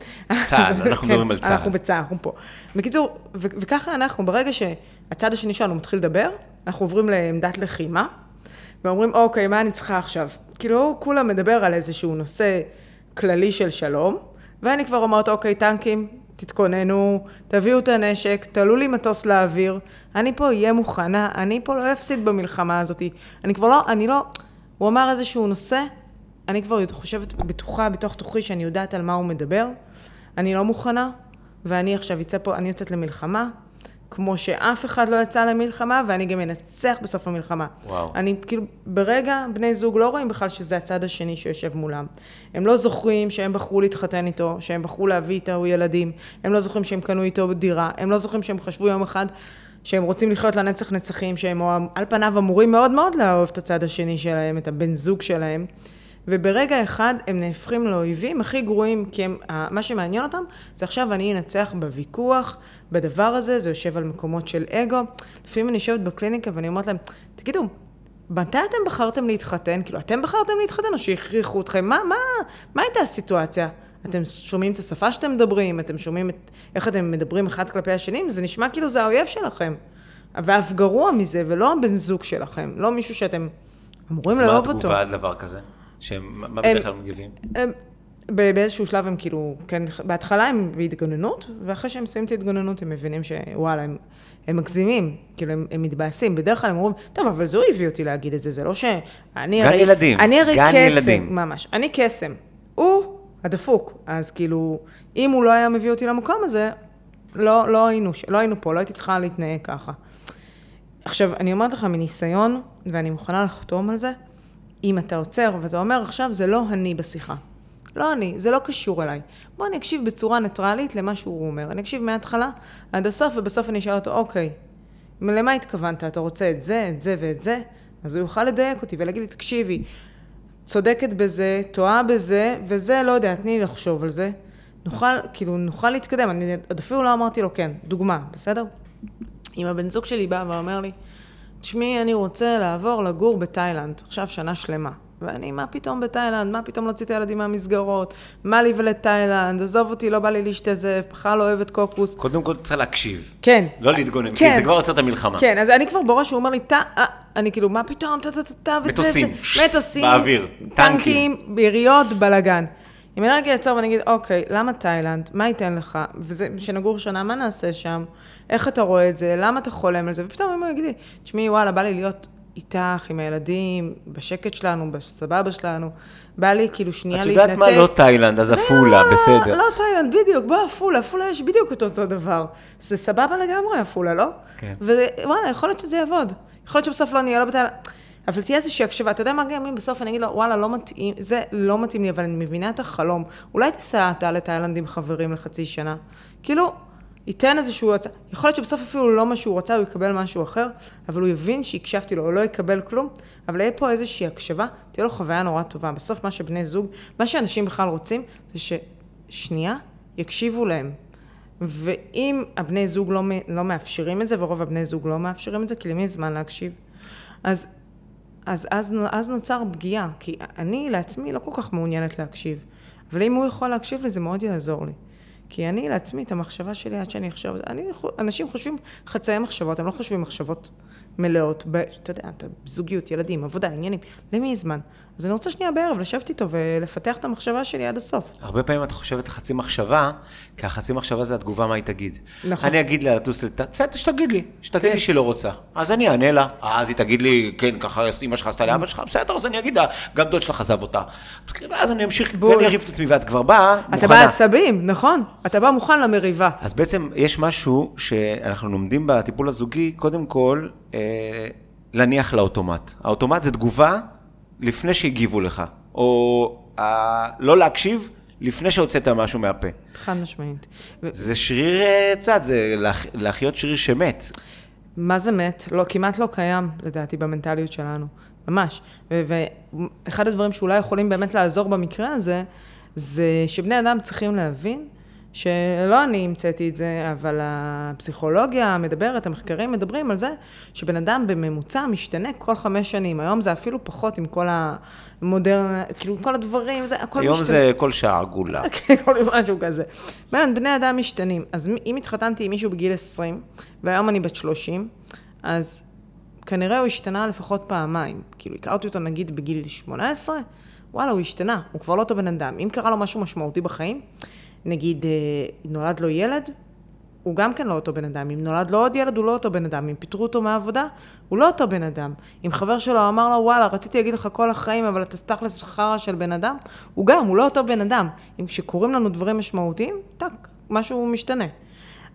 צה"ל, 0.44 0.72
אנחנו 0.86 1.06
מדברים 1.08 1.30
על 1.30 1.38
צה"ל. 1.38 1.52
אנחנו 1.52 1.72
בצה"ל, 1.72 1.96
אנחנו 1.96 2.16
פה. 2.22 2.32
בקיצור, 2.76 3.18
ו- 3.34 3.48
וככה 3.60 3.94
אנחנו, 3.94 4.26
ברגע 4.26 4.50
שהצד 4.52 5.32
השני 5.32 5.54
שלנו 5.54 5.74
מתחיל 5.74 5.98
לדבר, 5.98 6.30
אנחנו 6.66 6.84
עוברים 6.86 7.08
לעמדת 7.08 7.58
לחימה, 7.58 8.06
ואומרים, 8.84 9.14
אוקיי, 9.14 9.46
מה 9.46 9.60
אני 9.60 9.70
צריכה 9.70 9.98
עכשיו? 9.98 10.28
כאילו, 10.58 10.96
כולם 11.00 11.28
מדבר 11.28 11.64
על 11.64 11.74
איזשהו 11.74 12.14
נושא 12.14 12.60
כללי 13.14 13.52
של 13.52 13.70
שלום, 13.70 14.18
ואני 14.62 14.84
כבר 14.84 14.98
אומרת, 14.98 15.28
אוקיי, 15.28 15.54
טנקים, 15.54 16.08
תתכוננו, 16.44 17.24
תביאו 17.48 17.78
את 17.78 17.88
הנשק, 17.88 18.46
תעלו 18.52 18.76
לי 18.76 18.88
מטוס 18.88 19.26
לאוויר, 19.26 19.78
אני 20.14 20.32
פה 20.36 20.46
אהיה 20.46 20.72
מוכנה, 20.72 21.28
אני 21.34 21.60
פה 21.64 21.74
לא 21.74 21.92
אפסיד 21.92 22.24
במלחמה 22.24 22.80
הזאת. 22.80 23.02
אני 23.44 23.54
כבר 23.54 23.68
לא, 23.68 23.86
אני 23.88 24.06
לא, 24.06 24.24
הוא 24.78 24.88
אמר 24.88 25.10
איזשהו 25.10 25.46
נושא, 25.46 25.84
אני 26.48 26.62
כבר 26.62 26.84
חושבת, 26.90 27.34
בטוחה, 27.34 27.88
בתוך 27.88 28.14
תוכי, 28.14 28.42
שאני 28.42 28.62
יודעת 28.62 28.94
על 28.94 29.02
מה 29.02 29.12
הוא 29.12 29.24
מדבר, 29.24 29.68
אני 30.38 30.54
לא 30.54 30.64
מוכנה, 30.64 31.10
ואני 31.64 31.94
עכשיו 31.94 32.20
אצא 32.20 32.38
פה, 32.38 32.56
אני 32.56 32.68
יוצאת 32.68 32.90
למלחמה, 32.90 33.48
כמו 34.14 34.38
שאף 34.38 34.84
אחד 34.84 35.08
לא 35.08 35.22
יצא 35.22 35.44
למלחמה, 35.44 36.02
ואני 36.08 36.26
גם 36.26 36.40
אנצח 36.40 36.96
בסוף 37.02 37.28
המלחמה. 37.28 37.66
וואו. 37.86 38.12
אני 38.14 38.34
כאילו, 38.46 38.62
ברגע, 38.86 39.46
בני 39.54 39.74
זוג 39.74 39.98
לא 39.98 40.08
רואים 40.08 40.28
בכלל 40.28 40.48
שזה 40.48 40.76
הצד 40.76 41.04
השני 41.04 41.36
שיושב 41.36 41.76
מולם. 41.76 42.06
הם 42.54 42.66
לא 42.66 42.76
זוכרים 42.76 43.30
שהם 43.30 43.52
בחרו 43.52 43.80
להתחתן 43.80 44.26
איתו, 44.26 44.56
שהם 44.60 44.82
בחרו 44.82 45.06
להביא 45.06 45.34
איתו 45.34 45.66
ילדים, 45.66 46.12
הם 46.44 46.52
לא 46.52 46.60
זוכרים 46.60 46.84
שהם 46.84 47.00
קנו 47.00 47.22
איתו 47.22 47.54
דירה, 47.54 47.90
הם 47.96 48.10
לא 48.10 48.18
זוכרים 48.18 48.42
שהם 48.42 48.60
חשבו 48.60 48.88
יום 48.88 49.02
אחד 49.02 49.26
שהם 49.84 50.02
רוצים 50.02 50.30
לחיות 50.30 50.56
לנצח 50.56 50.92
נצחים, 50.92 51.36
שהם 51.36 51.62
על 51.94 52.04
פניו 52.08 52.38
אמורים 52.38 52.70
מאוד 52.72 52.90
מאוד 52.90 53.14
לאהוב 53.14 53.48
את 53.52 53.58
הצד 53.58 53.84
השני 53.84 54.18
שלהם, 54.18 54.58
את 54.58 54.68
הבן 54.68 54.94
זוג 54.94 55.22
שלהם. 55.22 55.66
וברגע 56.28 56.82
אחד 56.82 57.14
הם 57.26 57.40
נהפכים 57.40 57.86
לאויבים 57.86 58.40
הכי 58.40 58.62
גרועים, 58.62 59.04
כי 59.04 59.24
הם, 59.24 59.36
מה 59.70 59.82
שמעניין 59.82 60.22
אותם 60.22 60.42
זה 60.76 60.84
עכשיו 60.84 61.12
אני 61.12 61.34
אנצח 61.34 61.74
בוויכוח, 61.78 62.56
בדבר 62.92 63.22
הזה, 63.22 63.58
זה 63.58 63.68
יושב 63.68 63.96
על 63.96 64.04
מקומות 64.04 64.48
של 64.48 64.64
אגו. 64.70 65.00
לפעמים 65.44 65.68
אני 65.68 65.76
יושבת 65.76 66.00
בקליניקה 66.00 66.50
ואני 66.54 66.68
אומרת 66.68 66.86
להם, 66.86 66.96
תגידו, 67.36 67.68
מתי 68.30 68.58
אתם 68.68 68.76
בחרתם 68.86 69.26
להתחתן? 69.26 69.82
כאילו, 69.84 69.98
אתם 69.98 70.22
בחרתם 70.22 70.52
להתחתן 70.60 70.88
או 70.92 70.98
שהכריחו 70.98 71.60
אתכם? 71.60 71.84
מה, 71.84 71.98
מה, 72.08 72.14
מה 72.74 72.82
הייתה 72.82 73.00
הסיטואציה? 73.00 73.68
אתם 74.08 74.24
שומעים 74.24 74.72
את 74.72 74.78
השפה 74.78 75.12
שאתם 75.12 75.32
מדברים, 75.32 75.80
אתם 75.80 75.98
שומעים 75.98 76.30
את, 76.30 76.50
איך 76.74 76.88
אתם 76.88 77.10
מדברים 77.10 77.46
אחד 77.46 77.70
כלפי 77.70 77.90
השני, 77.90 78.30
זה 78.30 78.42
נשמע 78.42 78.68
כאילו 78.68 78.88
זה 78.88 79.02
האויב 79.02 79.26
שלכם. 79.26 79.74
ואף 80.34 80.72
גרוע 80.72 81.12
מזה, 81.12 81.42
ולא 81.46 81.72
הבן 81.72 81.96
זוג 81.96 82.22
שלכם, 82.22 82.74
לא 82.76 82.92
מישהו 82.92 83.14
שאתם 83.14 83.48
אמורים 84.10 84.40
לאהוב 84.40 84.68
אותו. 84.68 84.70
אז 84.70 84.74
מה 84.74 84.78
התגובה 84.78 85.00
על 85.00 85.10
דבר 85.10 85.34
כזה? 85.34 85.60
שמה 86.00 86.48
בדרך 86.48 86.82
כלל 86.82 86.92
מגיבים? 86.92 87.30
באיזשהו 88.30 88.86
שלב 88.86 89.06
הם 89.06 89.16
כאילו, 89.16 89.54
כן, 89.68 89.82
בהתחלה 90.04 90.46
הם 90.46 90.72
בהתגוננות, 90.76 91.50
ואחרי 91.64 91.90
שהם 91.90 92.02
מסיימים 92.02 92.26
את 92.26 92.32
ההתגוננות 92.32 92.82
הם 92.82 92.90
מבינים 92.90 93.22
שוואלה, 93.24 93.82
הם, 93.82 93.96
הם 94.46 94.56
מגזימים, 94.56 95.16
כאילו 95.36 95.52
הם, 95.52 95.66
הם 95.70 95.82
מתבאסים. 95.82 96.34
בדרך 96.34 96.60
כלל 96.60 96.70
הם 96.70 96.76
אומרים, 96.76 96.94
טוב, 97.12 97.26
אבל 97.26 97.44
זה 97.44 97.58
הוא 97.58 97.64
הביא 97.70 97.88
אותי 97.88 98.04
להגיד 98.04 98.34
את 98.34 98.42
זה, 98.42 98.50
זה 98.50 98.64
לא 98.64 98.74
שאני 98.74 99.60
גן 99.60 99.66
הרי... 99.66 99.76
ילדים, 99.76 100.20
אני 100.20 100.40
הרי 100.40 100.56
גן 100.56 100.68
קסם, 100.68 100.98
ילדים. 100.98 101.34
ממש. 101.34 101.68
אני 101.72 101.88
קסם. 101.92 102.34
הוא 102.74 103.18
הדפוק. 103.44 103.98
אז 104.06 104.30
כאילו, 104.30 104.78
אם 105.16 105.30
הוא 105.30 105.44
לא 105.44 105.50
היה 105.50 105.68
מביא 105.68 105.90
אותי 105.90 106.06
למקום 106.06 106.36
הזה, 106.42 106.70
לא, 107.34 107.72
לא, 107.72 107.86
היינו, 107.86 108.12
לא 108.28 108.38
היינו 108.38 108.60
פה, 108.60 108.74
לא 108.74 108.78
הייתי 108.78 108.92
צריכה 108.92 109.18
להתנהג 109.18 109.60
ככה. 109.64 109.92
עכשיו, 111.04 111.32
אני 111.40 111.52
אומרת 111.52 111.72
לך 111.72 111.84
מניסיון, 111.84 112.60
ואני 112.86 113.10
מוכנה 113.10 113.44
לחתום 113.44 113.90
על 113.90 113.96
זה, 113.96 114.12
אם 114.84 114.98
אתה 114.98 115.16
עוצר 115.16 115.56
ואתה 115.60 115.80
אומר, 115.80 116.02
עכשיו 116.02 116.34
זה 116.34 116.46
לא 116.46 116.62
אני 116.72 116.94
בשיחה. 116.94 117.34
לא 117.96 118.12
אני, 118.12 118.34
זה 118.36 118.50
לא 118.50 118.58
קשור 118.58 119.02
אליי. 119.02 119.20
בוא 119.56 119.66
אני 119.66 119.76
אקשיב 119.76 120.04
בצורה 120.04 120.40
ניטרלית 120.40 120.94
למה 120.94 121.16
שהוא 121.16 121.46
אומר. 121.46 121.72
אני 121.72 121.80
אקשיב 121.80 122.02
מההתחלה 122.02 122.50
עד 122.92 123.06
הסוף, 123.06 123.34
ובסוף 123.36 123.68
אני 123.68 123.78
אשאל 123.78 123.94
אותו, 123.94 124.12
אוקיי, 124.12 124.50
למה 125.20 125.52
התכוונת? 125.52 126.04
אתה 126.04 126.20
רוצה 126.20 126.50
את 126.50 126.62
זה, 126.62 126.88
את 126.88 127.00
זה 127.00 127.16
ואת 127.20 127.42
זה? 127.42 127.60
אז 128.04 128.14
הוא 128.14 128.20
יוכל 128.20 128.44
לדייק 128.44 128.82
אותי 128.82 128.96
ולהגיד 128.98 129.22
לי, 129.22 129.28
תקשיבי, 129.28 129.82
צודקת 130.64 131.14
בזה, 131.14 131.62
טועה 131.70 132.02
בזה, 132.02 132.58
וזה, 132.66 133.02
לא 133.04 133.12
יודע, 133.12 133.34
תני 133.34 133.58
לי 133.58 133.64
לחשוב 133.64 134.02
על 134.02 134.08
זה. 134.08 134.30
נוכל, 134.84 135.06
כאילו, 135.32 135.56
נוכל 135.56 135.90
להתקדם. 135.90 136.30
אני 136.30 136.56
עוד 136.68 136.78
אפילו 136.78 137.02
לא 137.02 137.12
אמרתי 137.12 137.42
לו 137.42 137.54
כן. 137.54 137.72
דוגמה, 137.84 138.20
בסדר? 138.32 138.64
אם 139.56 139.66
הבן 139.66 139.90
זוג 139.90 140.04
שלי 140.04 140.26
בא 140.26 140.44
ואומר 140.48 140.80
לי, 140.80 140.92
תשמעי, 141.60 142.02
אני 142.02 142.14
רוצה 142.14 142.58
לעבור 142.58 143.02
לגור 143.02 143.38
בתאילנד, 143.38 144.02
עכשיו 144.06 144.28
שנה 144.28 144.54
שלמה. 144.54 144.90
ואני, 145.22 145.52
מה 145.52 145.66
פתאום 145.66 146.00
בתאילנד? 146.00 146.52
מה 146.52 146.62
פתאום 146.62 146.84
להוציא 146.84 147.06
את 147.06 147.10
הילדים 147.10 147.38
מהמסגרות? 147.38 148.14
מה 148.44 148.62
לי 148.62 148.72
ולתאילנד? 148.76 149.62
עזוב 149.62 149.90
אותי, 149.90 150.10
לא 150.10 150.18
בא 150.18 150.30
לי 150.30 150.42
להשתזף, 150.42 151.02
בכלל 151.10 151.38
לא 151.38 151.42
אוהבת 151.42 151.70
קוקוס. 151.70 152.14
קודם 152.14 152.42
כל 152.42 152.56
צריך 152.62 152.78
להקשיב. 152.78 153.30
כן. 153.42 153.64
לא 153.80 153.92
להתגונן, 153.92 154.30
כן. 154.30 154.34
כי 154.34 154.56
זה 154.56 154.62
כבר 154.62 154.72
עוצר 154.72 154.92
את 154.92 154.98
המלחמה. 154.98 155.38
כן, 155.38 155.58
אז 155.58 155.70
אני 155.70 155.86
כבר 155.86 156.02
בראש, 156.02 156.30
הוא 156.30 156.38
אומר 156.38 156.50
לי, 156.50 156.60
טה, 156.60 156.80
אה, 156.98 157.04
אני 157.36 157.52
כאילו, 157.52 157.68
מה 157.68 157.84
פתאום, 157.84 158.20
טה, 158.20 158.30
טה, 158.30 158.42
טה, 158.42 158.54
טה, 158.62 158.78
מטוסים. 158.84 159.32
מטוסים, 159.64 160.02
באוויר. 160.02 160.46
טנקים, 160.74 161.36
יריות, 161.58 162.12
בלאגן. 162.12 162.64
אם 163.18 163.24
אני 163.24 163.32
רגע 163.32 163.52
אעצור 163.52 163.76
ואני 163.76 163.86
אגיד, 163.86 164.00
אוקיי, 164.06 164.44
למה 164.50 164.72
תאילנד? 164.72 165.30
מה 165.34 165.48
ייתן 165.48 165.74
לך? 165.74 165.98
וזה, 166.14 166.48
שנגור 166.58 166.98
שנה, 166.98 167.22
מה 167.22 167.34
נעשה 167.34 167.72
שם? 167.72 168.04
איך 168.50 168.68
אתה 168.68 168.82
רואה 168.82 169.08
את 169.08 169.18
זה? 169.18 169.34
למה 169.38 169.60
אתה 169.60 169.70
חולם 169.70 170.08
על 170.08 170.14
זה? 170.14 170.24
ופתאום 170.26 170.52
אם 170.52 170.62
הוא 170.62 170.70
יגיד 170.70 170.84
לי, 170.84 170.92
תשמעי, 171.24 171.48
וואלה, 171.48 171.72
בא 171.72 171.82
לי 171.82 171.94
להיות 171.94 172.26
איתך, 172.56 173.10
עם 173.10 173.18
הילדים, 173.18 173.94
בשקט 174.06 174.54
שלנו, 174.54 174.92
בסבבה 174.92 175.52
שלנו. 175.52 175.90
בא 176.38 176.52
לי 176.52 176.68
כאילו 176.72 176.92
שנייה 176.92 177.22
את 177.22 177.26
להתנתק. 177.26 177.50
יודעת 177.50 177.58
מה? 177.58 177.70
לא 177.70 177.86
תאילנד, 177.86 178.40
אז 178.40 178.50
עפולה, 178.50 179.02
בסדר. 179.12 179.56
לא 179.56 179.64
תאילנד, 179.76 180.14
בדיוק, 180.22 180.44
בוא 180.46 180.56
עפולה, 180.56 180.98
עפולה 180.98 181.28
יש 181.28 181.42
בדיוק 181.42 181.72
את 181.72 181.82
אותו 181.82 182.06
דבר. 182.06 182.44
זה 182.80 182.96
סבבה 182.96 183.36
לגמרי 183.36 183.78
עפולה, 183.78 184.14
לא? 184.14 184.28
כן. 184.58 184.74
ווואלה, 184.80 185.50
יכול 185.50 185.68
להיות 185.68 185.80
שזה 185.80 185.96
יעבוד. 185.96 186.32
יכול 186.66 186.78
להיות 186.78 186.84
שבסוף 186.84 187.12
לא 187.12 187.22
נהיה 187.22 187.38
לא 187.38 187.44
בתאילנד. 187.44 187.70
אבל 188.28 188.42
תהיה 188.42 188.56
איזושהי 188.56 188.84
הקשבה, 188.84 189.10
אתה 189.10 189.20
יודע 189.20 189.32
מה 189.32 189.44
גם 189.44 189.66
אם 189.66 189.74
בסוף 189.74 190.02
אני 190.02 190.10
אגיד 190.10 190.20
לו, 190.20 190.28
וואלה, 190.28 190.56
לא 190.56 190.68
מתאים, 190.68 191.14
זה 191.18 191.42
לא 191.52 191.78
מתאים 191.78 192.02
לי, 192.02 192.10
אבל 192.10 192.24
אני 192.24 192.36
מבינה 192.36 192.70
את 192.70 192.80
החלום. 192.80 193.24
אולי 193.54 193.72
תיסע 193.72 194.10
אתה 194.10 194.32
לתאילנד 194.32 194.76
עם 194.76 194.86
חברים 194.86 195.32
לחצי 195.32 195.64
שנה. 195.64 195.96
כאילו, 196.42 196.72
ייתן 197.26 197.58
איזשהו, 197.58 197.94
הצ- 197.94 198.08
יכול 198.32 198.48
להיות 198.48 198.56
שבסוף 198.56 198.80
אפילו 198.80 199.16
לא 199.16 199.26
מה 199.26 199.36
שהוא 199.36 199.58
רצה, 199.58 199.76
הוא 199.76 199.82
יקבל 199.82 200.12
משהו 200.12 200.42
אחר, 200.42 200.68
אבל 201.08 201.20
הוא 201.20 201.28
יבין 201.28 201.64
שהקשבתי 201.64 202.14
לו, 202.14 202.24
הוא 202.24 202.32
לא 202.32 202.40
יקבל 202.40 202.80
כלום, 202.80 203.08
אבל 203.48 203.60
יהיה 203.60 203.72
פה 203.72 203.90
איזושהי 203.90 204.26
הקשבה, 204.26 204.66
תהיה 204.92 205.04
לו 205.04 205.10
חוויה 205.10 205.42
נורא 205.42 205.62
טובה. 205.62 205.92
בסוף 205.92 206.24
מה 206.24 206.30
שבני 206.30 206.64
זוג, 206.64 206.86
מה 207.18 207.26
שאנשים 207.26 207.64
בכלל 207.64 207.88
רוצים, 207.88 208.22
זה 208.54 208.76
ששנייה 209.28 209.76
יקשיבו 210.18 210.64
להם. 210.64 210.90
ואם 211.60 212.44
הבני 212.56 212.88
זוג 212.88 213.10
לא, 213.10 213.22
לא 213.48 213.64
מאפשרים 213.64 214.22
את 214.22 214.28
זה, 214.28 214.42
ורוב 214.42 214.62
הבני 214.62 214.84
זוג 214.84 215.06
לא 215.06 215.18
מאפשרים 215.18 215.62
את 215.62 215.68
זה, 215.68 215.76
כי 215.76 215.88
למי 215.88 216.08
זמן 216.08 216.32
להקשיב? 216.32 216.72
אז, 217.44 217.66
אז, 218.46 218.66
אז, 218.70 218.94
אז 219.10 219.30
נוצר 219.30 219.62
פגיעה, 219.72 220.10
כי 220.20 220.36
אני 220.58 220.90
לעצמי 220.90 221.32
לא 221.32 221.38
כל 221.38 221.50
כך 221.54 221.72
מעוניינת 221.72 222.18
להקשיב. 222.18 222.64
אבל 223.12 223.22
אם 223.22 223.34
הוא 223.34 223.46
יכול 223.46 223.68
להקשיב 223.68 224.02
לי, 224.02 224.10
זה 224.10 224.20
מאוד 224.20 224.42
יעזור 224.42 224.86
לי. 224.86 224.92
כי 225.54 225.68
אני 225.68 225.88
לעצמי, 225.88 226.22
את 226.22 226.32
המחשבה 226.32 226.74
שלי 226.74 226.98
עד 226.98 227.10
שאני 227.10 227.28
אחשוב, 227.28 227.56
אני, 227.66 227.82
אנשים 228.18 228.48
חושבים 228.48 228.76
חצאי 229.06 229.38
מחשבות, 229.38 229.80
הם 229.80 229.86
לא 229.86 229.90
חושבים 229.90 230.20
מחשבות 230.20 230.70
מלאות, 231.18 231.64
ב, 231.70 231.76
אתה 231.76 232.10
יודע, 232.10 232.30
זוגיות, 232.64 233.10
ילדים, 233.10 233.44
עבודה, 233.44 233.68
עניינים, 233.68 233.98
למי 234.32 234.56
זמן? 234.56 234.80
אז 235.18 235.24
אני 235.26 235.32
רוצה 235.32 235.50
שנייה 235.50 235.72
בערב 235.72 235.98
לשבת 235.98 236.28
איתו 236.28 236.46
ולפתח 236.50 237.16
את 237.16 237.24
המחשבה 237.24 237.64
שלי 237.64 237.86
עד 237.86 237.96
הסוף. 237.96 238.30
הרבה 238.40 238.62
פעמים 238.62 238.82
את 238.82 238.92
חושבת 238.92 239.28
חצי 239.28 239.52
מחשבה, 239.52 240.10
כי 240.56 240.66
החצי 240.66 240.92
מחשבה 240.92 241.24
זה 241.24 241.34
התגובה 241.34 241.66
מה 241.66 241.74
היא 241.74 241.84
תגיד. 241.84 242.18
נכון. 242.44 242.68
אני 242.68 242.80
אגיד 242.80 243.02
לה 243.02 243.16
לטוס 243.16 243.42
לת... 243.42 243.60
בסדר, 243.72 243.96
שתגיד 243.96 244.32
לי, 244.32 244.42
שתגיד 244.62 244.88
כן. 244.88 244.94
לי 244.94 245.00
שהיא 245.00 245.14
לא 245.16 245.22
רוצה. 245.22 245.50
אז 245.74 245.92
אני 245.92 246.08
אענה 246.08 246.32
לה, 246.32 246.46
אז 246.62 246.88
היא 246.88 246.96
תגיד 246.96 247.22
לי, 247.22 247.52
כן, 247.58 247.78
ככה 247.78 248.02
אמא 248.22 248.36
שלך 248.36 248.46
עשתה 248.46 248.66
לאבא 248.66 248.86
שלך, 248.86 249.02
בסדר, 249.06 249.36
אז 249.36 249.46
אני 249.46 249.58
אגיד 249.58 249.76
לה, 249.76 249.86
גם 250.16 250.26
דוד 250.26 250.42
שלך 250.42 250.60
עזב 250.60 250.82
אותה. 250.82 251.02
ואז 251.70 251.92
אני 251.92 252.04
אמשיך, 252.04 252.34
בול. 252.34 252.56
ואני 252.56 252.66
אריב 252.66 252.80
את 252.84 252.88
עצמי, 252.88 253.06
ואת 253.06 253.24
כבר 253.24 253.42
באה, 253.42 253.80
אתה 253.80 253.88
מוכנה. 253.90 254.08
בא 254.08 254.24
עצבים, 254.24 254.86
נכון? 254.86 255.22
אתה 255.46 255.60
בא 255.60 255.70
מוכן 255.70 256.00
למריבה. 256.00 256.50
אז 256.60 256.74
בעצם 256.74 257.08
יש 257.14 257.38
משהו 257.38 257.94
שאנחנו 257.96 258.68
לומדים 258.68 259.06
בטיפול 259.06 259.48
הזוגי, 259.48 259.92
קודם 259.92 260.26
כל, 260.26 260.68
אה, 260.94 261.00
להניח 261.92 262.34
לאוטומט. 262.34 262.92
האוטומט 263.04 263.42
זה 263.42 263.50
תגובה 263.50 263.98
לפני 264.60 264.94
שהגיבו 264.94 265.40
לך, 265.40 265.62
או 265.94 266.58
אה, 266.78 267.28
לא 267.38 267.56
להקשיב 267.58 268.10
לפני 268.40 268.70
שהוצאת 268.70 269.08
משהו 269.08 269.38
מהפה. 269.38 269.68
חד 269.94 270.12
משמעית. 270.12 270.66
זה 271.10 271.34
שריר, 271.34 271.80
אה, 271.82 272.12
את 272.12 272.18
יודעת, 272.18 272.44
זה 272.44 272.74
להח- 272.78 273.06
להחיות 273.14 273.54
שריר 273.56 273.76
שמת. 273.76 274.24
מה 274.96 275.18
זה 275.18 275.32
מת? 275.32 275.64
לא, 275.72 275.84
כמעט 275.88 276.18
לא 276.18 276.28
קיים, 276.32 276.68
לדעתי, 276.82 277.16
במנטליות 277.16 277.72
שלנו. 277.72 278.06
ממש. 278.48 278.80
ואחד 279.10 280.28
הדברים 280.28 280.52
שאולי 280.52 280.78
יכולים 280.78 281.08
באמת 281.08 281.34
לעזור 281.34 281.68
במקרה 281.68 282.08
הזה, 282.14 282.42
זה 282.94 283.24
שבני 283.46 283.80
אדם 283.80 283.98
צריכים 284.02 284.36
להבין 284.36 284.88
שלא 285.32 286.04
אני 286.04 286.24
המצאתי 286.24 286.68
את 286.68 286.76
זה, 286.76 287.08
אבל 287.12 287.38
הפסיכולוגיה 287.40 288.78
מדברת, 288.78 289.26
המחקרים 289.26 289.72
מדברים 289.72 290.10
על 290.10 290.16
זה 290.16 290.30
שבן 290.74 290.96
אדם 290.96 291.24
בממוצע 291.26 291.86
משתנה 291.86 292.28
כל 292.38 292.54
חמש 292.54 292.90
שנים. 292.90 293.20
היום 293.20 293.40
זה 293.40 293.52
אפילו 293.52 293.84
פחות 293.84 294.18
עם 294.18 294.26
כל 294.26 294.46
המודרנה, 294.50 295.84
כאילו 295.98 296.16
כל 296.22 296.34
הדברים, 296.34 296.86
זה 296.86 296.96
הכל 296.96 297.20
היום 297.20 297.32
משתנה. 297.32 297.46
זה 297.46 297.72
כל 297.76 297.92
שעה 297.92 298.20
עגולה. 298.20 298.62
כן, 298.72 298.96
כל 299.04 299.14
משהו 299.34 299.56
כזה. 299.60 299.82
באמת, 300.32 300.54
בני 300.54 300.76
אדם 300.76 300.96
משתנים. 300.96 301.44
אז 301.52 301.70
אם 301.86 301.96
התחתנתי 301.96 302.44
עם 302.44 302.50
מישהו 302.50 302.70
בגיל 302.70 302.92
20, 302.92 303.40
והיום 303.84 304.08
אני 304.08 304.20
בת 304.20 304.36
30, 304.36 304.88
אז 305.42 305.82
כנראה 306.46 306.78
הוא 306.78 306.86
השתנה 306.86 307.26
לפחות 307.26 307.64
פעמיים. 307.66 308.22
כאילו, 308.38 308.56
הכרתי 308.56 308.86
אותו 308.86 308.98
נגיד 308.98 309.36
בגיל 309.36 309.68
18, 309.68 310.36
וואלה, 310.92 311.10
הוא 311.10 311.20
השתנה, 311.20 311.60
הוא 311.72 311.80
כבר 311.80 311.94
לא 311.94 312.02
אותו 312.02 312.14
בן 312.16 312.28
אדם. 312.28 312.58
אם 312.58 312.68
קרה 312.72 312.90
לו 312.90 312.96
משהו 312.96 313.20
משמעותי 313.20 313.60
בחיים, 313.60 314.00
נגיד 314.64 315.04
אה, 315.04 315.10
נולד 315.64 316.00
לו 316.00 316.08
ילד, 316.08 316.50
הוא 317.22 317.36
גם 317.36 317.54
כן 317.54 317.66
לא 317.66 317.74
אותו 317.74 317.92
בן 317.92 318.04
אדם. 318.04 318.30
אם 318.30 318.44
נולד 318.44 318.70
לו 318.70 318.78
עוד 318.78 318.96
ילד, 318.96 319.16
הוא 319.16 319.24
לא 319.24 319.32
אותו 319.32 319.50
בן 319.50 319.64
אדם. 319.64 319.88
אם 319.88 319.94
פיטרו 319.94 320.22
אותו 320.22 320.42
מהעבודה, 320.42 320.86
הוא 321.28 321.38
לא 321.38 321.46
אותו 321.46 321.68
בן 321.68 321.82
אדם. 321.82 322.12
אם 322.44 322.52
חבר 322.52 322.78
שלו 322.78 323.08
אמר 323.08 323.30
לו, 323.30 323.44
וואלה, 323.44 323.66
רציתי 323.66 323.98
להגיד 323.98 324.14
לך 324.14 324.28
כל 324.32 324.50
החיים, 324.50 324.84
אבל 324.84 325.02
אתה 325.02 325.16
תכלס 325.16 325.62
חרא 325.62 325.98
של 325.98 326.14
בן 326.14 326.32
אדם, 326.32 326.56
הוא 326.94 327.06
גם, 327.06 327.26
הוא 327.26 327.36
לא 327.36 327.44
אותו 327.44 327.66
בן 327.66 327.80
אדם. 327.80 328.08
אם 328.40 328.46
כשקורים 328.46 328.92
לנו 328.92 329.08
דברים 329.08 329.38
משמעותיים, 329.38 329.96
טאק, 330.16 330.48
משהו 330.70 331.06
משתנה. 331.06 331.44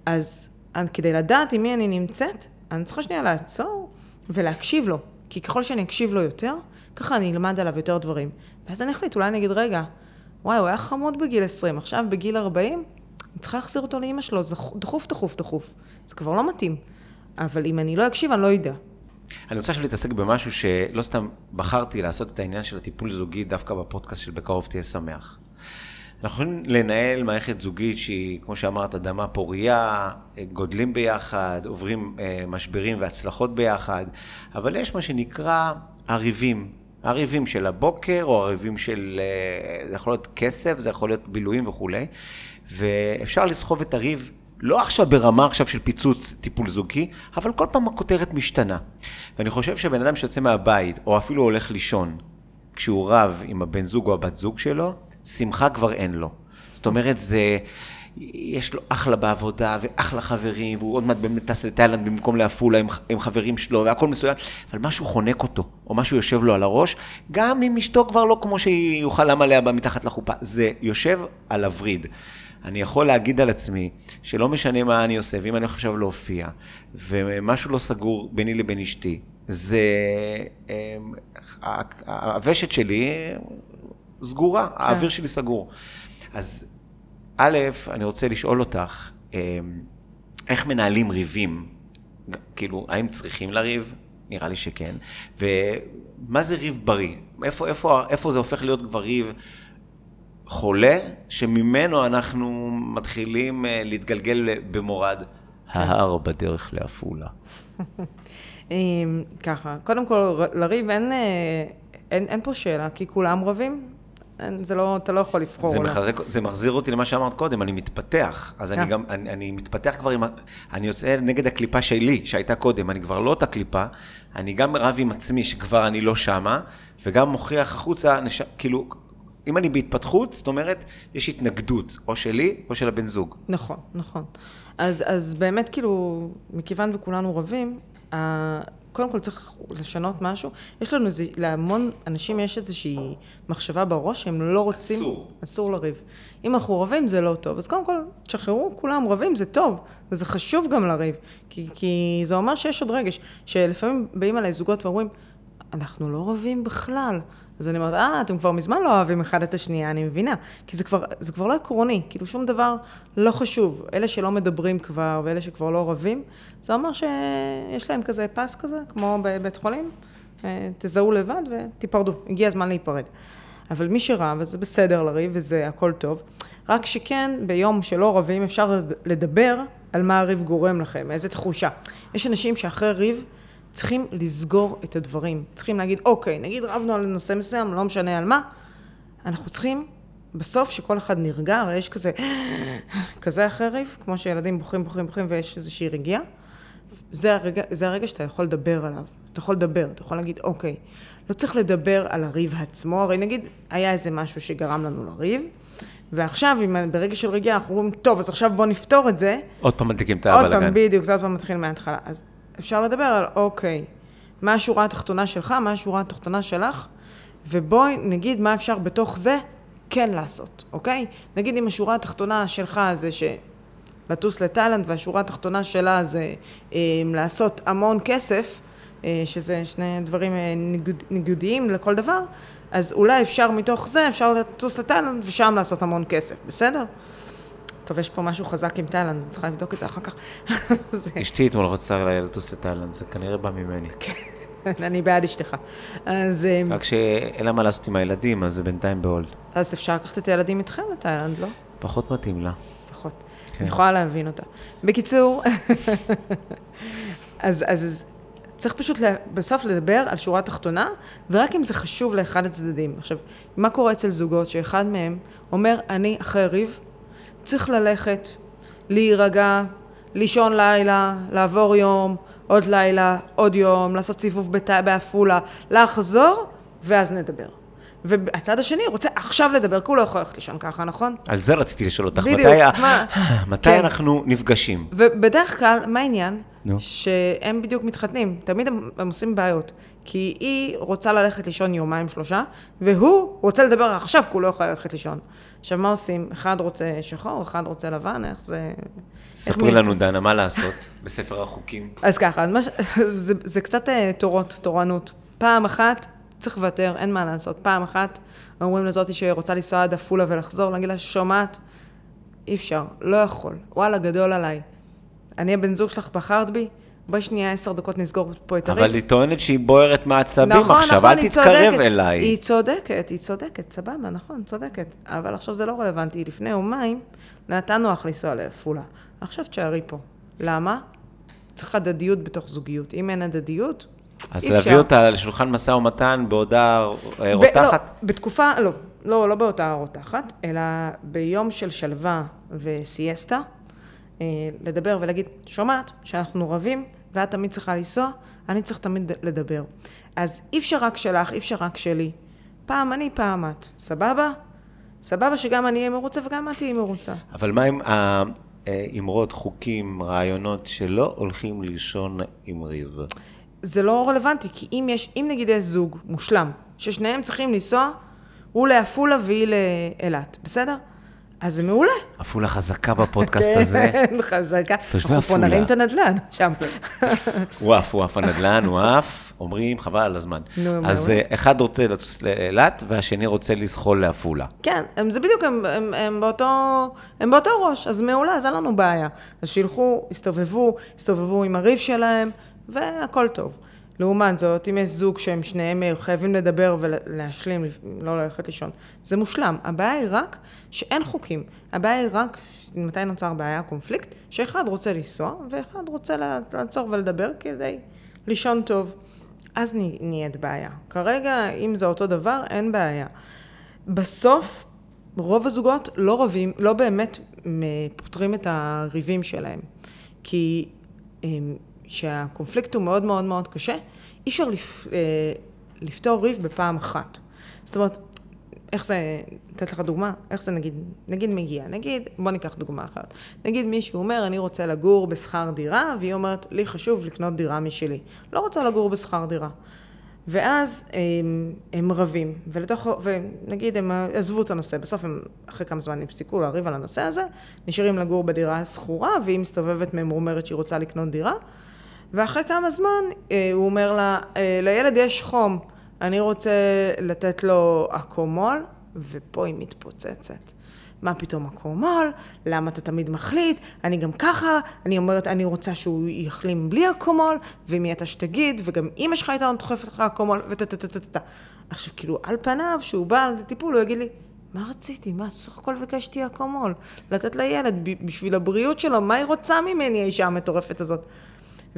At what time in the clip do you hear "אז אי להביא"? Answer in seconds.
334.31-334.59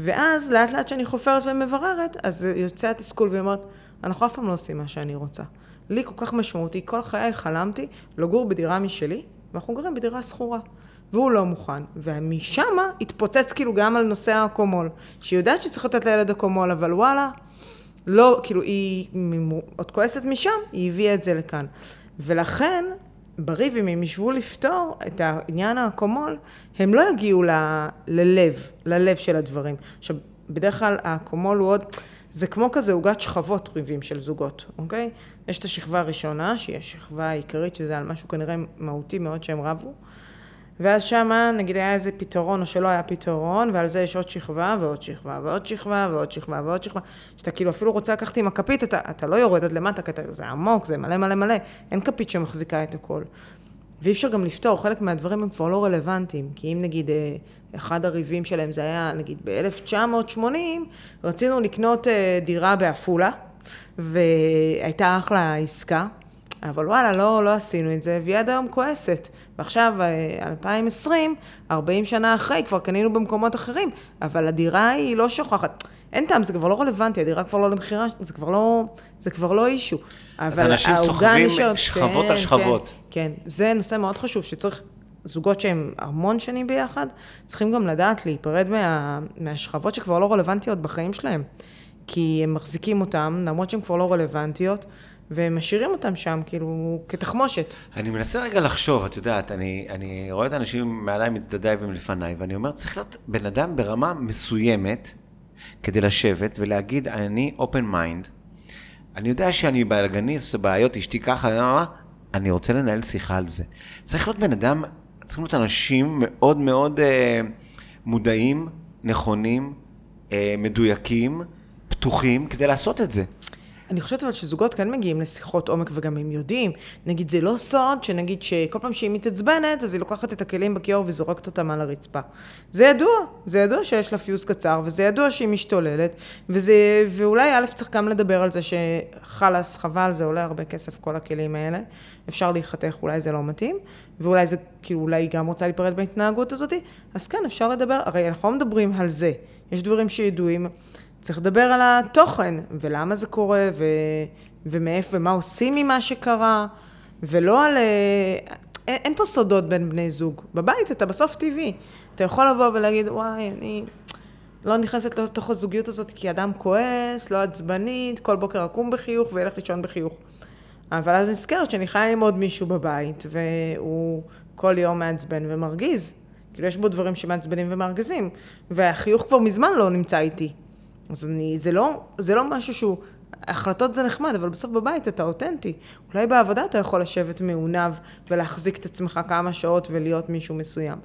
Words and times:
ואז, 0.01 0.51
לאט 0.51 0.71
לאט 0.71 0.87
שאני 0.87 1.05
חופרת 1.05 1.43
ומבררת, 1.45 2.17
אז 2.23 2.47
יוצא 2.55 2.89
התסכול 2.89 3.29
והיא 3.29 3.39
אומרת, 3.39 3.59
אנחנו 4.03 4.25
אף 4.25 4.33
פעם 4.33 4.47
לא 4.47 4.53
עושים 4.53 4.77
מה 4.77 4.87
שאני 4.87 5.15
רוצה. 5.15 5.43
לי 5.89 6.03
כל 6.05 6.13
כך 6.17 6.33
משמעותי, 6.33 6.81
כל 6.85 7.01
חיי 7.01 7.33
חלמתי 7.33 7.87
לגור 8.17 8.49
בדירה 8.49 8.79
משלי, 8.79 9.23
ואנחנו 9.53 9.73
גרים 9.73 9.95
בדירה 9.95 10.23
שכורה. 10.23 10.59
והוא 11.13 11.31
לא 11.31 11.45
מוכן. 11.45 11.83
ומשם 11.95 12.77
התפוצץ 13.01 13.53
כאילו 13.53 13.73
גם 13.73 13.95
על 13.95 14.05
נושא 14.05 14.31
האקומול. 14.31 14.89
שהיא 15.21 15.39
יודעת 15.39 15.63
שצריך 15.63 15.85
לתת 15.85 16.05
לילד 16.05 16.29
אקומול, 16.29 16.71
אבל 16.71 16.93
וואלה, 16.93 17.29
לא, 18.07 18.39
כאילו 18.43 18.61
היא 18.61 19.07
עוד 19.75 19.91
כועסת 19.91 20.25
משם, 20.25 20.49
היא 20.71 20.89
הביאה 20.89 21.13
את 21.13 21.23
זה 21.23 21.33
לכאן. 21.33 21.65
ולכן, 22.19 22.85
בריב, 23.39 23.75
אם 23.77 23.87
הם 23.87 24.03
ישבו 24.03 24.31
לפתור 24.31 24.99
את 25.07 25.21
העניין 25.21 25.77
האקומול, 25.77 26.37
הם 26.79 26.93
לא 26.93 27.09
יגיעו 27.09 27.43
ל- 27.43 27.87
ללב, 28.07 28.71
ללב 28.85 29.15
של 29.17 29.35
הדברים. 29.35 29.75
עכשיו, 29.99 30.15
בדרך 30.49 30.79
כלל 30.79 30.97
האקומול 31.03 31.57
הוא 31.57 31.69
עוד, 31.69 31.83
זה 32.31 32.47
כמו 32.47 32.71
כזה 32.71 32.93
עוגת 32.93 33.19
שכבות 33.19 33.69
ריבים 33.75 34.01
של 34.01 34.19
זוגות, 34.19 34.65
אוקיי? 34.77 35.09
יש 35.47 35.59
את 35.59 35.63
השכבה 35.63 35.99
הראשונה, 35.99 36.57
שהיא 36.57 36.77
השכבה 36.77 37.29
העיקרית, 37.29 37.75
שזה 37.75 37.97
על 37.97 38.03
משהו 38.03 38.27
כנראה 38.27 38.55
מהותי 38.77 39.19
מאוד 39.19 39.43
שהם 39.43 39.61
רבו. 39.61 39.93
ואז 40.79 41.03
שמה, 41.03 41.51
נגיד 41.51 41.75
היה 41.75 41.93
איזה 41.93 42.11
פתרון 42.11 42.61
או 42.61 42.65
שלא 42.65 42.87
היה 42.87 43.03
פתרון, 43.03 43.69
ועל 43.73 43.87
זה 43.87 44.01
יש 44.01 44.15
עוד 44.15 44.29
שכבה 44.29 44.77
ועוד 44.79 45.01
שכבה 45.01 45.39
ועוד 45.43 45.65
שכבה 45.65 46.07
ועוד 46.11 46.31
שכבה 46.31 46.61
ועוד 46.65 46.83
שכבה, 46.83 47.01
שאתה 47.37 47.51
כאילו 47.51 47.69
אפילו 47.69 47.91
רוצה 47.91 48.13
לקחת 48.13 48.37
עם 48.37 48.47
הכפית, 48.47 48.83
אתה, 48.83 48.99
אתה 49.09 49.27
לא 49.27 49.35
יורד 49.35 49.63
עד 49.63 49.71
למטה, 49.71 50.01
כי 50.01 50.11
אתה, 50.11 50.21
זה 50.29 50.45
עמוק, 50.45 50.85
זה 50.85 50.97
מלא 50.97 51.17
מלא 51.17 51.35
מלא, 51.35 51.55
אין 51.91 52.01
כפית 52.01 52.29
שמחזיקה 52.29 52.83
את 52.83 52.95
הכל. 52.95 53.23
ואי 54.01 54.11
אפשר 54.11 54.29
גם 54.29 54.45
לפתור, 54.45 54.81
חלק 54.81 55.01
מהדברים 55.01 55.43
הם 55.43 55.49
כבר 55.49 55.69
לא 55.69 55.85
רלוונטיים, 55.85 56.49
כי 56.55 56.73
אם 56.73 56.81
נגיד 56.81 57.09
אה, 57.09 57.35
אחד 57.75 58.05
הריבים 58.05 58.45
שלהם 58.45 58.71
זה 58.71 58.81
היה 58.81 59.13
נגיד 59.17 59.37
ב-1980, 59.43 60.39
רצינו 61.23 61.59
לקנות 61.59 62.07
אה, 62.07 62.39
דירה 62.45 62.75
בעפולה, 62.75 63.31
והייתה 63.97 65.17
אחלה 65.17 65.55
עסקה, 65.55 66.07
אבל 66.63 66.87
וואלה, 66.87 67.11
לא, 67.11 67.43
לא 67.43 67.53
עשינו 67.53 67.93
את 67.93 68.03
זה, 68.03 68.19
והיא 68.23 68.37
עד 68.37 68.49
היום 68.49 68.67
כועסת. 68.69 69.29
ועכשיו, 69.59 69.93
אה, 69.99 70.05
2020, 70.49 71.35
40 71.71 72.05
שנה 72.05 72.35
אחרי, 72.35 72.63
כבר 72.67 72.79
קנינו 72.79 73.13
במקומות 73.13 73.55
אחרים, 73.55 73.89
אבל 74.21 74.47
הדירה 74.47 74.89
היא 74.89 75.15
לא 75.15 75.29
שוכחת. 75.29 75.83
אין 76.13 76.25
טעם, 76.25 76.43
זה 76.43 76.53
כבר 76.53 76.67
לא 76.67 76.81
רלוונטי, 76.81 77.21
הדירה 77.21 77.43
כבר 77.43 77.59
לא 77.59 77.69
למכירה, 77.71 78.05
זה 78.19 78.33
כבר 78.33 78.49
לא, 78.49 78.83
זה 79.19 79.31
כבר 79.31 79.53
לא 79.53 79.67
אישו. 79.67 79.97
אז 80.37 80.59
אנשים 80.59 80.97
סוחבים 80.97 81.45
נשארת- 81.47 81.77
שכבות 81.77 82.25
כן, 82.25 82.31
על 82.31 82.37
שכבות. 82.37 82.93
כן, 83.11 83.31
כן, 83.35 83.49
זה 83.49 83.73
נושא 83.73 83.97
מאוד 83.97 84.17
חשוב, 84.17 84.43
שצריך, 84.43 84.81
זוגות 85.23 85.59
שהם 85.59 85.91
המון 85.97 86.39
שנים 86.39 86.67
ביחד, 86.67 87.07
צריכים 87.45 87.71
גם 87.71 87.87
לדעת 87.87 88.25
להיפרד 88.25 88.67
מה, 88.69 89.19
מהשכבות 89.37 89.95
שכבר 89.95 90.19
לא 90.19 90.33
רלוונטיות 90.33 90.81
בחיים 90.81 91.13
שלהם. 91.13 91.43
כי 92.07 92.41
הם 92.43 92.53
מחזיקים 92.53 93.01
אותם, 93.01 93.43
למרות 93.47 93.69
שהן 93.69 93.81
כבר 93.81 93.95
לא 93.97 94.13
רלוונטיות, 94.13 94.85
והם 95.31 95.55
משאירים 95.55 95.91
אותם 95.91 96.15
שם, 96.15 96.41
כאילו, 96.45 96.99
כתחמושת. 97.07 97.73
אני 97.95 98.09
מנסה 98.09 98.43
רגע 98.43 98.59
לחשוב, 98.59 99.05
את 99.05 99.17
יודעת, 99.17 99.51
אני, 99.51 99.87
אני 99.89 100.31
רואה 100.31 100.47
את 100.47 100.53
האנשים 100.53 101.05
מעליי, 101.05 101.29
מצדדיי 101.29 101.77
ומלפניי, 101.79 102.35
ואני 102.37 102.55
אומר, 102.55 102.71
צריך 102.71 102.97
להיות 102.97 103.17
בן 103.27 103.45
אדם 103.45 103.75
ברמה 103.75 104.13
מסוימת 104.13 105.13
כדי 105.83 106.01
לשבת 106.01 106.55
ולהגיד, 106.59 107.07
אני 107.07 107.53
open 107.59 107.93
mind, 107.93 108.27
אני 109.15 109.29
יודע 109.29 109.51
שאני 109.51 109.83
בלגניס, 109.83 110.43
עושה 110.45 110.57
בעיות, 110.57 110.97
אשתי 110.97 111.19
ככה, 111.19 111.51
אה, 111.51 111.77
אה, 111.77 111.85
אני 112.33 112.51
רוצה 112.51 112.73
לנהל 112.73 113.01
שיחה 113.01 113.37
על 113.37 113.47
זה. 113.47 113.63
צריך 114.03 114.27
להיות 114.27 114.39
בן 114.39 114.51
אדם, 114.51 114.83
צריכים 115.25 115.43
להיות 115.43 115.53
אנשים 115.53 116.15
מאוד 116.21 116.57
מאוד 116.57 116.99
אה, 116.99 117.41
מודעים, 118.05 118.69
נכונים, 119.03 119.73
אה, 120.31 120.55
מדויקים, 120.57 121.41
פתוחים, 121.89 122.47
כדי 122.47 122.67
לעשות 122.67 123.01
את 123.01 123.11
זה. 123.11 123.23
אני 123.89 124.01
חושבת 124.01 124.23
אבל 124.23 124.31
שזוגות 124.31 124.73
כן 124.73 124.91
מגיעים 124.91 125.21
לשיחות 125.21 125.69
עומק 125.69 125.89
וגם 125.93 126.17
הם 126.17 126.31
יודעים. 126.31 126.71
נגיד, 127.05 127.29
זה 127.29 127.41
לא 127.41 127.57
סוד 127.57 128.03
שנגיד 128.03 128.41
שכל 128.41 128.79
פעם 128.79 128.93
שהיא 128.93 129.09
מתעצבנת, 129.09 129.83
אז 129.83 129.93
היא 129.93 129.99
לוקחת 129.99 130.33
את 130.33 130.41
הכלים 130.41 130.73
בכיור 130.73 131.03
וזורקת 131.07 131.47
אותם 131.47 131.71
על 131.71 131.81
הרצפה. 131.81 132.19
זה 132.71 132.85
ידוע, 132.85 133.09
זה 133.45 133.59
ידוע 133.59 133.83
שיש 133.83 134.11
לה 134.11 134.17
פיוז 134.17 134.45
קצר, 134.45 134.81
וזה 134.85 135.03
ידוע 135.03 135.31
שהיא 135.31 135.47
משתוללת, 135.47 136.15
וזה, 136.49 136.73
ואולי 137.09 137.53
א' 137.53 137.65
צריך 137.75 137.89
גם 137.91 138.09
לדבר 138.09 138.41
על 138.41 138.51
זה 138.51 138.59
שחלאס, 138.61 139.77
חבל, 139.77 140.11
זה 140.11 140.25
עולה 140.25 140.43
הרבה 140.43 140.65
כסף 140.65 140.97
כל 141.01 141.15
הכלים 141.15 141.55
האלה. 141.55 141.79
אפשר 142.29 142.51
להיחתך, 142.51 142.95
אולי 143.01 143.21
זה 143.21 143.31
לא 143.31 143.43
מתאים, 143.43 143.77
ואולי 144.19 144.47
זה, 144.47 144.55
כאילו, 144.81 144.99
אולי 144.99 145.21
היא 145.21 145.29
גם 145.33 145.47
רוצה 145.47 145.65
להיפרד 145.65 145.95
בהתנהגות 145.95 146.51
הזאת, 146.51 146.73
אז 147.13 147.27
כן, 147.27 147.37
אפשר 147.45 147.69
לדבר, 147.69 148.01
הרי 148.05 148.29
אנחנו 148.29 148.49
לא 148.49 148.55
מדברים 148.55 148.93
על 148.93 149.07
זה. 149.07 149.31
יש 149.71 149.81
דברים 149.81 150.09
שידועים. 150.09 150.67
צריך 151.21 151.39
לדבר 151.39 151.61
על 151.61 151.79
התוכן, 151.83 152.55
ולמה 152.71 153.15
זה 153.15 153.27
קורה, 153.27 153.69
ו... 153.73 153.85
ומאיפה, 154.65 155.17
ומה 155.17 155.31
עושים 155.31 155.75
ממה 155.75 156.01
שקרה, 156.01 156.67
ולא 157.23 157.65
על... 157.65 157.77
אה, 157.77 158.37
אין, 158.87 158.97
אין 159.03 159.15
פה 159.15 159.25
סודות 159.25 159.69
בין 159.69 159.89
בני 159.89 160.11
זוג. 160.11 160.41
בבית 160.53 160.91
אתה 160.91 161.05
בסוף 161.05 161.35
טבעי. 161.35 161.73
אתה 162.15 162.23
יכול 162.23 162.49
לבוא 162.49 162.67
ולהגיד, 162.73 163.09
וואי, 163.09 163.51
אני 163.57 163.83
לא 164.65 164.77
נכנסת 164.77 165.19
לתוך 165.19 165.49
הזוגיות 165.49 165.87
הזאת 165.87 166.11
כי 166.11 166.29
אדם 166.29 166.51
כועס, 166.57 167.31
לא 167.31 167.37
עצבנית, 167.37 168.19
כל 168.19 168.35
בוקר 168.35 168.65
אקום 168.65 168.91
בחיוך 168.91 169.33
וילך 169.33 169.53
לישון 169.57 169.81
בחיוך. 169.81 170.13
אבל 170.91 171.15
אז 171.15 171.29
נזכרת 171.29 171.71
שאני 171.71 171.87
חיה 171.87 172.11
עם 172.11 172.19
עוד 172.19 172.37
מישהו 172.37 172.67
בבית, 172.67 173.25
והוא 173.29 174.23
כל 174.55 174.77
יום 174.77 174.99
מעצבן 174.99 175.43
ומרגיז. 175.47 176.13
כאילו, 176.53 176.67
יש 176.67 176.77
בו 176.77 176.87
דברים 176.87 177.15
שמעצבנים 177.15 177.67
ומארגזים, 177.69 178.29
והחיוך 178.71 179.21
כבר 179.21 179.37
מזמן 179.37 179.71
לא 179.77 179.89
נמצא 179.89 180.19
איתי. 180.19 180.53
אז 181.09 181.25
אני, 181.25 181.59
זה 181.59 181.71
לא, 181.71 182.03
זה 182.17 182.35
לא 182.35 182.49
משהו 182.49 182.73
שהוא, 182.73 182.97
החלטות 183.47 183.95
זה 183.95 184.03
נחמד, 184.03 184.35
אבל 184.35 184.49
בסוף 184.49 184.71
בבית 184.71 185.07
אתה 185.07 185.23
אותנטי. 185.23 185.73
אולי 186.13 186.27
בעבודה 186.27 186.65
אתה 186.65 186.77
יכול 186.77 187.01
לשבת 187.01 187.41
מעונב 187.41 187.93
ולהחזיק 188.29 188.77
את 188.77 188.85
עצמך 188.85 189.19
כמה 189.27 189.53
שעות 189.53 189.87
ולהיות 189.91 190.29
מישהו 190.29 190.55
מסוים. 190.55 190.97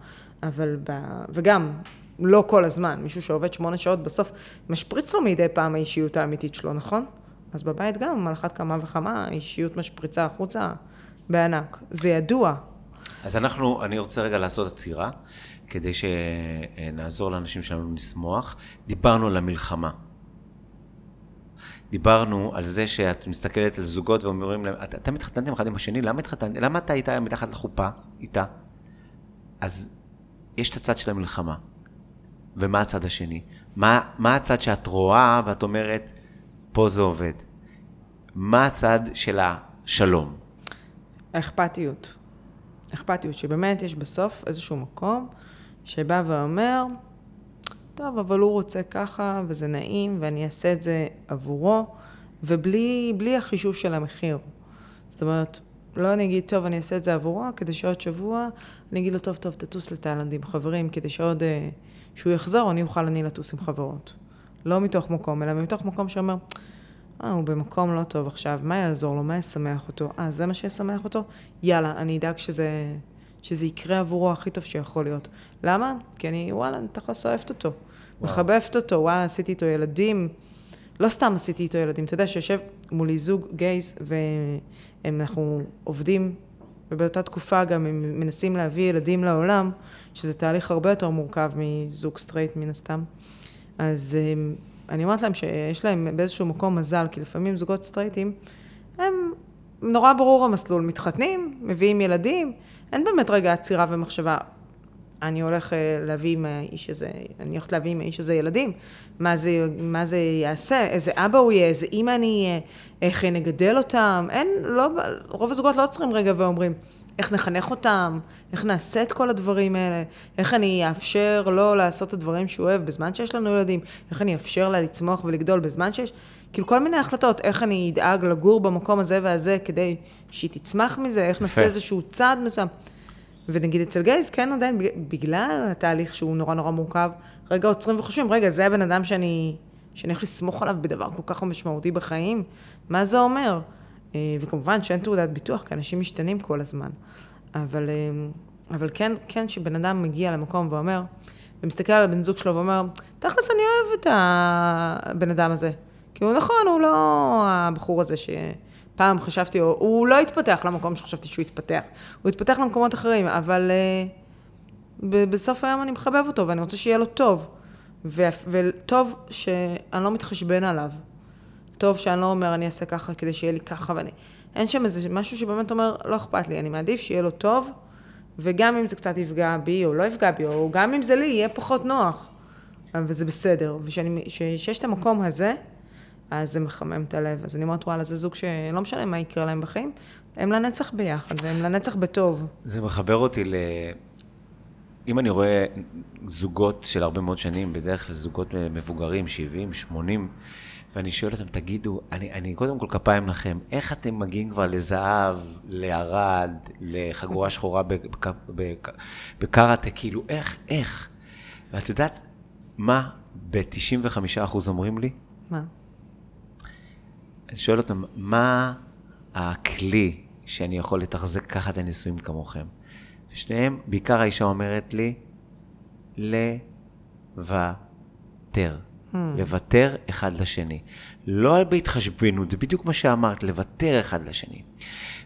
אבל 0.43 0.77
ב... 0.85 0.93
וגם, 1.29 1.73
לא 2.19 2.45
כל 2.47 2.65
הזמן. 2.65 3.01
מישהו 3.03 3.23
שעובד 3.23 3.55
שמונה 3.55 3.77
שעות 3.77 4.03
בסוף 4.03 4.33
משפריץ 4.69 5.15
לו 5.15 5.21
מדי 5.21 5.47
פעם 5.53 5.75
האישיות 5.75 6.17
האמיתית 6.17 6.55
שלו, 6.55 6.73
נכון? 6.73 7.07
אז 7.53 7.63
בבית 7.63 7.99
גם, 7.99 8.27
על 8.27 8.33
אחת 8.33 8.57
כמה 8.57 8.77
וכמה, 8.83 9.25
האישיות 9.25 9.77
משפריצה 9.77 10.25
החוצה 10.25 10.73
בענק. 11.29 11.79
זה 11.91 12.09
ידוע. 12.09 12.55
אז 13.25 13.37
אנחנו, 13.37 13.85
אני 13.85 13.99
רוצה 13.99 14.23
רגע 14.23 14.39
לעשות 14.39 14.73
עצירה, 14.73 15.11
כדי 15.69 15.91
שנעזור 15.95 17.31
לאנשים 17.31 17.63
שלנו 17.63 17.95
לשמוח. 17.95 18.57
דיברנו 18.87 19.27
על 19.27 19.37
המלחמה. 19.37 19.91
דיברנו 21.91 22.53
על 22.55 22.65
זה 22.65 22.87
שאת 22.87 23.27
מסתכלת 23.27 23.79
על 23.79 23.85
זוגות 23.85 24.25
ואומרים 24.25 24.65
להם, 24.65 24.75
"את- 24.85 24.95
אתם 24.95 25.15
התחתנתם 25.15 25.53
אחד 25.53 25.67
עם 25.67 25.75
השני, 25.75 26.03
למה 26.03 26.19
התחתנתם? 26.19 26.61
למה 26.61 26.79
אתה 26.79 26.93
איתה 26.93 27.21
מתחת 27.21 27.53
לחופה 27.53 27.89
איתה? 28.21 28.45
אז 29.61 29.89
יש 30.57 30.71
את 30.71 30.77
הצד 30.77 30.99
של 30.99 31.11
המלחמה. 31.11 31.55
ומה 32.57 32.81
הצד 32.81 33.05
השני? 33.05 33.43
מה, 33.77 34.01
מה 34.19 34.35
הצד 34.37 34.61
שאת 34.61 34.87
רואה 34.87 35.41
ואת 35.47 35.63
אומרת, 35.63 36.13
פה 36.73 36.89
זה 36.89 37.03
עובד? 37.03 37.33
מה 38.35 38.67
הצד 38.67 39.01
של 39.15 39.39
השלום? 39.43 40.37
האכפתיות. 41.33 42.15
אכפתיות, 42.95 43.35
שבאמת 43.35 43.83
יש 43.83 43.95
בסוף 43.95 44.45
איזשהו 44.47 44.77
מקום 44.77 45.29
שבא 45.85 46.23
ואומר, 46.27 46.85
טוב, 47.95 48.19
אבל 48.19 48.39
הוא 48.39 48.51
רוצה 48.51 48.83
ככה, 48.83 49.43
וזה 49.47 49.67
נעים, 49.67 50.17
ואני 50.21 50.45
אעשה 50.45 50.73
את 50.73 50.83
זה 50.83 51.07
עבורו, 51.29 51.87
ובלי 52.43 53.13
בלי 53.17 53.37
החישוב 53.37 53.75
של 53.75 53.95
המחיר. 53.95 54.39
זאת 55.11 55.23
אומרת, 55.23 55.61
לא 55.97 56.13
אני 56.13 56.25
אגיד, 56.25 56.45
טוב, 56.47 56.65
אני 56.65 56.77
אעשה 56.77 56.97
את 56.97 57.05
זה 57.05 57.15
עבורו, 57.15 57.45
כדי 57.57 57.73
שעוד 57.73 58.01
שבוע 58.01 58.49
אני 58.93 59.01
אגיד 59.01 59.13
לו, 59.13 59.19
טוב, 59.19 59.37
טוב, 59.37 59.55
תטוס 59.55 59.91
לתאילנד 59.91 60.33
עם 60.33 60.43
חברים, 60.43 60.89
כדי 60.89 61.09
שעוד, 61.09 61.43
אה, 61.43 61.69
שהוא 62.15 62.33
יחזור, 62.33 62.71
אני 62.71 62.83
אוכל 62.83 63.07
אני 63.07 63.23
לטוס 63.23 63.55
עם 63.55 63.61
חברות. 63.61 64.15
לא 64.65 64.81
מתוך 64.81 65.11
מקום, 65.11 65.43
אלא 65.43 65.53
מתוך 65.53 65.85
מקום 65.85 66.09
שאומר, 66.09 66.37
אה, 67.25 67.31
הוא 67.31 67.45
במקום 67.45 67.95
לא 67.95 68.03
טוב 68.05 68.27
עכשיו, 68.27 68.61
מה 68.63 68.77
יעזור 68.77 69.17
לו? 69.17 69.23
מה 69.23 69.39
ישמח 69.39 69.89
אותו? 69.89 70.13
אה, 70.19 70.31
זה 70.31 70.47
מה 70.47 70.55
שישמח 70.55 71.05
אותו? 71.05 71.25
יאללה, 71.63 71.93
אני 71.97 72.19
אדאג 72.19 72.39
שזה, 72.39 72.97
שזה 73.43 73.67
יקרה 73.67 73.99
עבורו 73.99 74.33
הכי 74.33 74.51
טוב 74.51 74.65
שיכול 74.65 75.05
להיות. 75.05 75.29
למה? 75.65 75.95
כי 76.19 76.29
אני, 76.29 76.53
וואלה, 76.53 76.79
אני 76.79 76.87
תכלס 76.93 77.27
אוהבת 77.27 77.51
אותו. 77.51 77.73
מחבבת 78.21 78.77
אותו, 78.77 78.97
וואלה, 78.97 79.25
עשיתי 79.25 79.53
איתו 79.53 79.67
ילדים. 79.67 80.29
לא 81.01 81.09
סתם 81.09 81.33
עשיתי 81.35 81.63
איתו 81.63 81.79
ילדים, 81.79 82.05
אתה 82.05 82.15
יודע 82.15 82.27
שיושב 82.27 82.59
מולי 82.93 83.19
זוג 83.19 83.47
גייז, 83.57 83.99
ואנחנו 85.05 85.61
עובדים, 85.85 86.35
ובאותה 86.91 87.23
תקופה 87.23 87.65
גם 87.65 87.87
הם 87.87 88.21
מנסים 88.21 88.57
להביא 88.57 88.91
ילדים 88.91 89.25
לעולם, 89.25 89.71
שזה 90.15 90.35
תהליך 90.35 90.71
הרבה 90.71 90.91
יותר 90.91 91.11
מורכב 91.11 91.53
מזוג 91.57 92.19
סטרייט 92.19 92.57
מן 92.57 92.71
הסתם. 92.71 93.03
אז 93.79 94.19
אני 94.89 95.05
אומרת 95.05 95.23
להם 95.23 95.35
שיש 95.35 95.85
להם 95.85 96.09
באיזשהו 96.17 96.47
מקום 96.47 96.75
מזל, 96.75 97.07
כי 97.11 97.21
לפעמים 97.21 97.57
זוגות 97.57 97.85
סטרייטים, 97.85 98.33
הם 98.99 99.15
נורא 99.83 100.13
ברור 100.13 100.45
המסלול, 100.45 100.83
מתחתנים, 100.83 101.59
מביאים 101.63 102.01
ילדים, 102.01 102.53
אין 102.93 103.05
באמת 103.05 103.31
רגע 103.31 103.53
עצירה 103.53 103.87
ומחשבה, 103.89 104.37
אני 105.23 105.41
הולך 105.41 105.73
אה, 105.73 105.79
להביא 106.07 106.33
עם 106.33 106.47
האיש 106.47 106.91
הזה, 106.91 107.11
אני 107.41 107.51
הולכת 107.51 107.73
להביא 107.73 107.91
עם 107.91 108.01
האיש 108.01 108.21
הזה 108.21 108.35
ילדים, 108.35 108.73
מה 109.19 109.37
זה, 109.37 109.67
מה 109.79 110.07
זה 110.07 110.17
יעשה, 110.17 110.87
איזה 110.87 111.11
אבא 111.15 111.39
הוא 111.39 111.53
יהיה, 111.53 111.67
איזה 111.67 111.87
אימא 111.93 112.15
אני 112.15 112.45
אהיה, 112.47 112.61
איך 113.03 113.25
נגדל 113.25 113.77
אותם, 113.77 114.29
אין, 114.31 114.49
לא, 114.63 114.89
רוב 115.29 115.51
הזוגות 115.51 115.77
לא 115.77 115.85
עוצרים 115.85 116.13
רגע 116.13 116.33
ואומרים, 116.37 116.73
איך 117.19 117.33
נחנך 117.33 117.71
אותם, 117.71 118.19
איך 118.53 118.65
נעשה 118.65 119.03
את 119.03 119.13
כל 119.13 119.31
הדברים 119.31 119.77
האלה, 119.77 120.03
איך 120.39 120.55
אני 120.55 120.89
אאפשר 120.89 121.43
לו 121.47 121.75
לעשות 121.75 122.09
את 122.09 122.15
הדברים 122.15 122.49
שהוא 122.49 122.67
אוהב 122.67 122.87
בזמן 122.87 123.15
שיש 123.15 123.35
לנו 123.35 123.51
ילדים, 123.51 123.81
איך 124.11 124.23
אני 124.23 124.35
אאפשר 124.35 124.69
לה 124.69 124.81
לצמוח 124.81 125.25
ולגדול 125.25 125.61
בזמן 125.61 125.93
שיש, 125.93 126.13
כאילו 126.53 126.67
כל 126.67 126.79
מיני 126.79 126.97
החלטות, 126.97 127.41
איך 127.41 127.63
אני 127.63 127.91
אדאג 127.95 128.25
לגור 128.25 128.61
במקום 128.61 128.99
הזה 128.99 129.19
והזה 129.23 129.59
כדי 129.65 129.97
שהיא 130.31 130.51
תצמח 130.51 130.99
מזה, 130.99 131.29
איך 131.29 131.43
נעשה 131.43 131.63
איזשהו 131.63 132.03
צעד 132.03 132.39
מסוים. 132.39 132.69
ונגיד 133.49 133.81
אצל 133.81 134.03
גייז, 134.03 134.31
כן 134.31 134.53
עדיין, 134.53 134.79
בגלל 135.09 135.67
התהליך 135.71 136.15
שהוא 136.15 136.37
נורא 136.37 136.55
נורא 136.55 136.71
מורכב, 136.71 137.11
רגע 137.51 137.69
עוצרים 137.69 137.99
וחושבים, 137.99 138.33
רגע, 138.33 138.51
זה 138.51 138.67
הבן 138.67 138.83
אדם 138.83 139.05
שאני, 139.05 139.57
שאני 139.95 140.13
הולך 140.13 140.23
לסמוך 140.23 140.63
עליו 140.63 140.77
בדבר 140.81 141.11
כל 141.17 141.23
כך 141.27 141.43
משמעותי 141.43 141.91
בחיים? 141.91 142.43
מה 142.89 143.05
זה 143.05 143.21
אומר? 143.21 143.61
אה, 144.15 144.37
וכמובן 144.41 144.85
שאין 144.85 145.01
תעודת 145.01 145.29
ביטוח, 145.29 145.63
כי 145.63 145.75
אנשים 145.75 146.01
משתנים 146.01 146.39
כל 146.39 146.61
הזמן. 146.61 146.91
אבל, 147.55 147.89
אה, 147.89 148.27
אבל 148.77 148.89
כן, 148.95 149.13
כן 149.29 149.49
שבן 149.49 149.77
אדם 149.77 150.03
מגיע 150.03 150.33
למקום 150.33 150.69
ואומר, 150.71 151.03
ומסתכל 151.63 151.93
על 151.93 152.05
הבן 152.05 152.23
זוג 152.23 152.37
שלו 152.37 152.55
ואומר, 152.55 152.85
תכלס 153.19 153.51
אני 153.51 153.61
אוהב 153.61 154.01
את 154.01 154.07
הבן 154.11 155.31
אדם 155.31 155.51
הזה. 155.51 155.71
כי 156.15 156.25
הוא 156.25 156.33
נכון, 156.33 156.67
הוא 156.67 156.81
לא 156.81 156.95
הבחור 157.47 158.01
הזה 158.01 158.17
ש... 158.17 158.31
פעם 158.97 159.21
חשבתי, 159.21 159.59
הוא, 159.59 159.75
הוא 159.79 160.07
לא 160.07 160.21
התפתח 160.21 160.65
למקום 160.65 160.97
שחשבתי 160.97 161.29
שהוא 161.29 161.43
התפתח. 161.43 161.83
הוא 162.23 162.29
התפתח 162.29 162.59
למקומות 162.59 162.95
אחרים, 162.95 163.27
אבל 163.27 163.71
uh, 165.01 165.07
בסוף 165.31 165.65
היום 165.65 165.83
אני 165.83 165.91
מחבב 165.91 166.25
אותו 166.27 166.49
ואני 166.49 166.61
רוצה 166.61 166.77
שיהיה 166.77 166.99
לו 166.99 167.07
טוב. 167.07 167.47
ו, 168.05 168.29
וטוב 168.47 169.15
שאני 169.31 170.05
לא 170.05 170.11
מתחשבן 170.11 170.65
עליו. 170.65 170.91
טוב 171.79 171.97
שאני 171.97 172.21
לא 172.21 172.27
אומר, 172.27 172.55
אני 172.55 172.67
אעשה 172.67 172.85
ככה 172.85 173.15
כדי 173.15 173.33
שיהיה 173.33 173.53
לי 173.53 173.61
ככה, 173.61 173.93
ואני... 173.97 174.11
אין 174.55 174.69
שם 174.69 174.85
איזה 174.85 175.09
משהו 175.09 175.37
שבאמת 175.37 175.71
אומר, 175.71 175.97
לא 176.05 176.17
אכפת 176.17 176.49
לי, 176.49 176.61
אני 176.61 176.69
מעדיף 176.69 177.01
שיהיה 177.01 177.23
לו 177.23 177.31
טוב, 177.31 177.71
וגם 178.39 178.77
אם 178.77 178.87
זה 178.87 178.97
קצת 178.97 179.19
יפגע 179.19 179.57
בי, 179.57 179.85
או 179.85 179.95
לא 179.95 180.05
יפגע 180.05 180.31
בי, 180.31 180.45
או 180.45 180.69
גם 180.73 180.95
אם 180.95 181.03
זה 181.03 181.17
לי, 181.17 181.27
יהיה 181.27 181.49
פחות 181.49 181.85
נוח. 181.85 182.29
וזה 182.95 183.25
בסדר. 183.25 183.79
וכשיש 183.85 184.79
את 184.79 184.85
המקום 184.85 185.23
הזה, 185.23 185.55
אז 186.31 186.53
זה 186.53 186.61
מחמם 186.61 187.03
את 187.09 187.15
הלב. 187.15 187.45
אז 187.45 187.57
אני 187.57 187.65
אומרת, 187.65 187.87
וואלה, 187.87 188.05
זה 188.05 188.17
זוג 188.17 188.35
שלא 188.35 188.81
משנה 188.81 189.05
מה 189.05 189.19
יקרה 189.19 189.45
להם 189.45 189.61
בחיים, 189.61 189.93
הם 190.37 190.53
לנצח 190.53 190.95
ביחד, 190.95 191.35
והם 191.43 191.63
לנצח 191.63 191.97
בטוב. 191.97 192.47
זה 192.65 192.81
מחבר 192.81 193.17
אותי 193.17 193.45
ל... 193.45 193.55
אם 195.09 195.19
אני 195.19 195.31
רואה 195.31 195.67
זוגות 196.27 196.85
של 196.85 197.03
הרבה 197.03 197.21
מאוד 197.21 197.39
שנים, 197.39 197.73
בדרך 197.73 198.07
כלל 198.07 198.15
זוגות 198.15 198.55
מבוגרים, 198.55 199.29
70, 199.29 199.75
80, 199.75 200.29
ואני 200.97 201.13
שואל 201.13 201.33
אותם, 201.33 201.45
תגידו, 201.45 202.01
אני, 202.13 202.33
אני 202.33 202.55
קודם 202.55 202.79
כל 202.79 202.87
כפיים 202.89 203.29
לכם, 203.29 203.59
איך 203.73 203.93
אתם 203.93 204.19
מגיעים 204.19 204.51
כבר 204.51 204.67
לזהב, 204.67 205.39
לערד, 205.69 206.51
לחגורה 206.81 207.51
שחורה 207.51 207.83
בקראטה, 209.39 209.91
כאילו, 209.91 210.25
איך, 210.29 210.57
איך? 210.69 211.09
ואת 211.73 211.89
יודעת 211.89 212.21
מה 212.79 213.11
ב-95% 213.51 214.69
אומרים 214.69 214.99
לי? 214.99 215.11
מה? 215.51 215.63
אני 217.55 217.61
שואל 217.61 217.79
אותם, 217.79 218.03
מה 218.17 218.75
הכלי 219.35 220.17
שאני 220.47 220.79
יכול 220.79 221.03
לתחזק 221.03 221.47
ככה 221.47 221.71
את 221.71 221.79
הנישואים 221.79 222.19
כמוכם? 222.19 222.67
ושניהם, 223.33 223.79
בעיקר 223.87 224.21
האישה 224.21 224.45
אומרת 224.45 224.95
לי, 224.95 225.15
לוותר. 227.37 228.77
Hmm. 229.13 229.17
לוותר 229.39 229.97
אחד 230.11 230.41
לשני. 230.41 230.81
לא 231.27 231.57
על 231.57 231.65
בהתחשבנות, 231.65 232.51
זה 232.51 232.57
בדיוק 232.57 232.85
מה 232.85 232.93
שאמרת, 232.93 233.43
לוותר 233.43 234.01
אחד 234.01 234.29
לשני. 234.29 234.63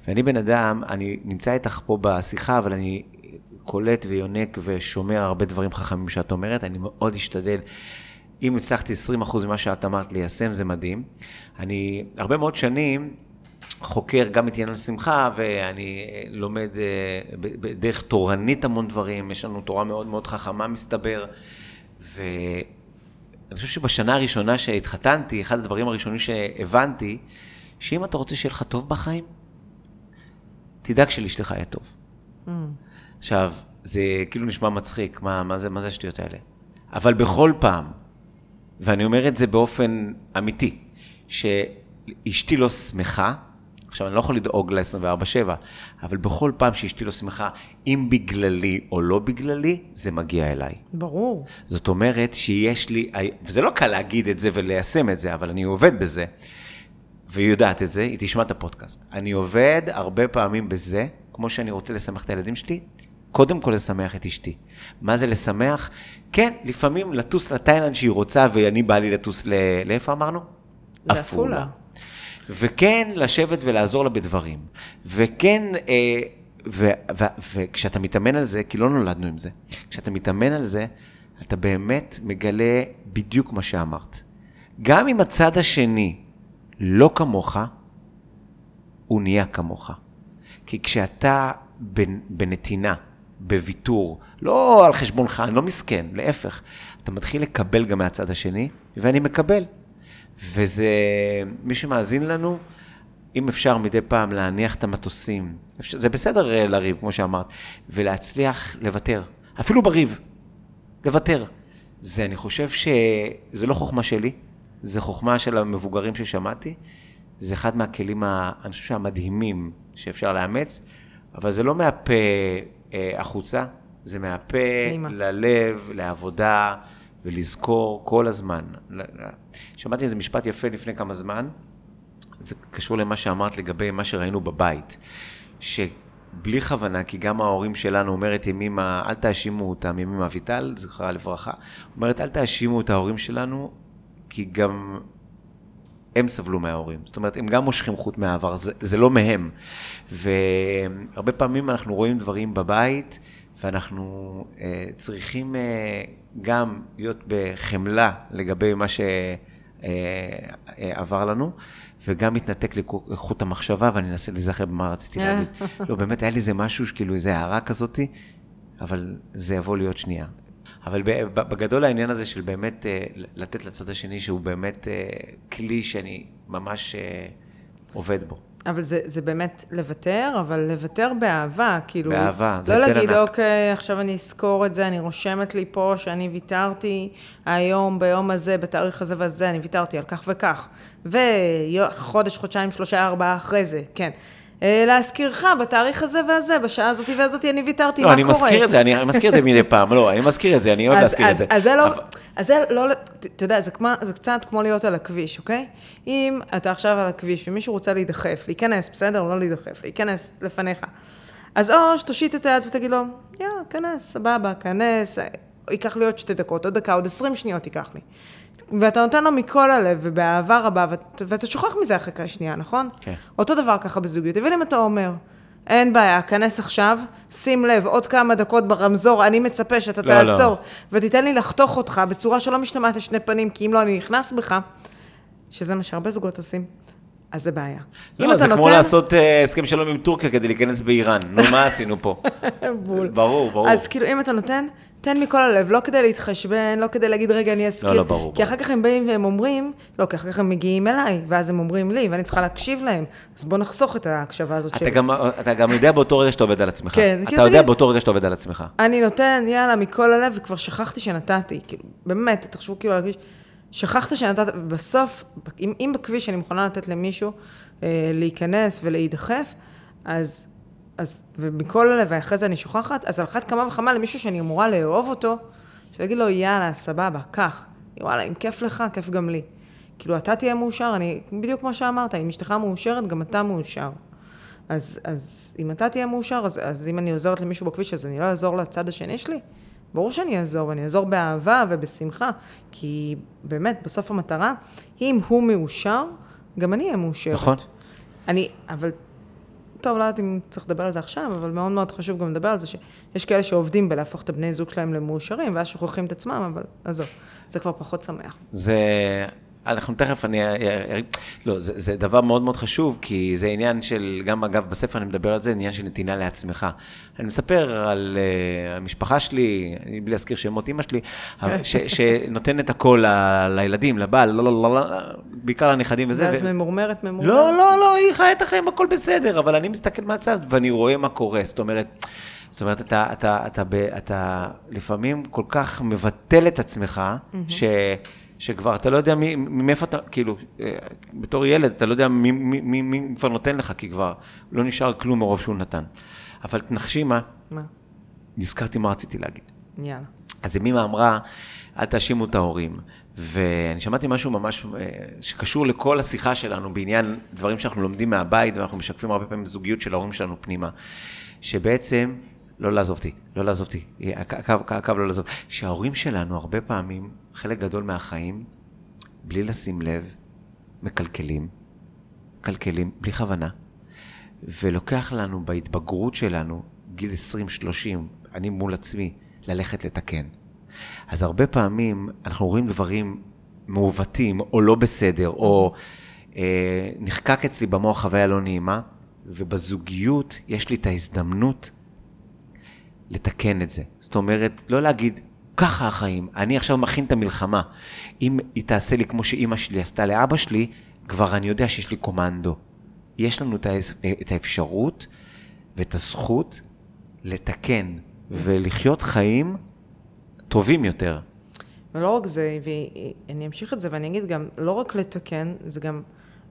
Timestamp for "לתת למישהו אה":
266.66-268.10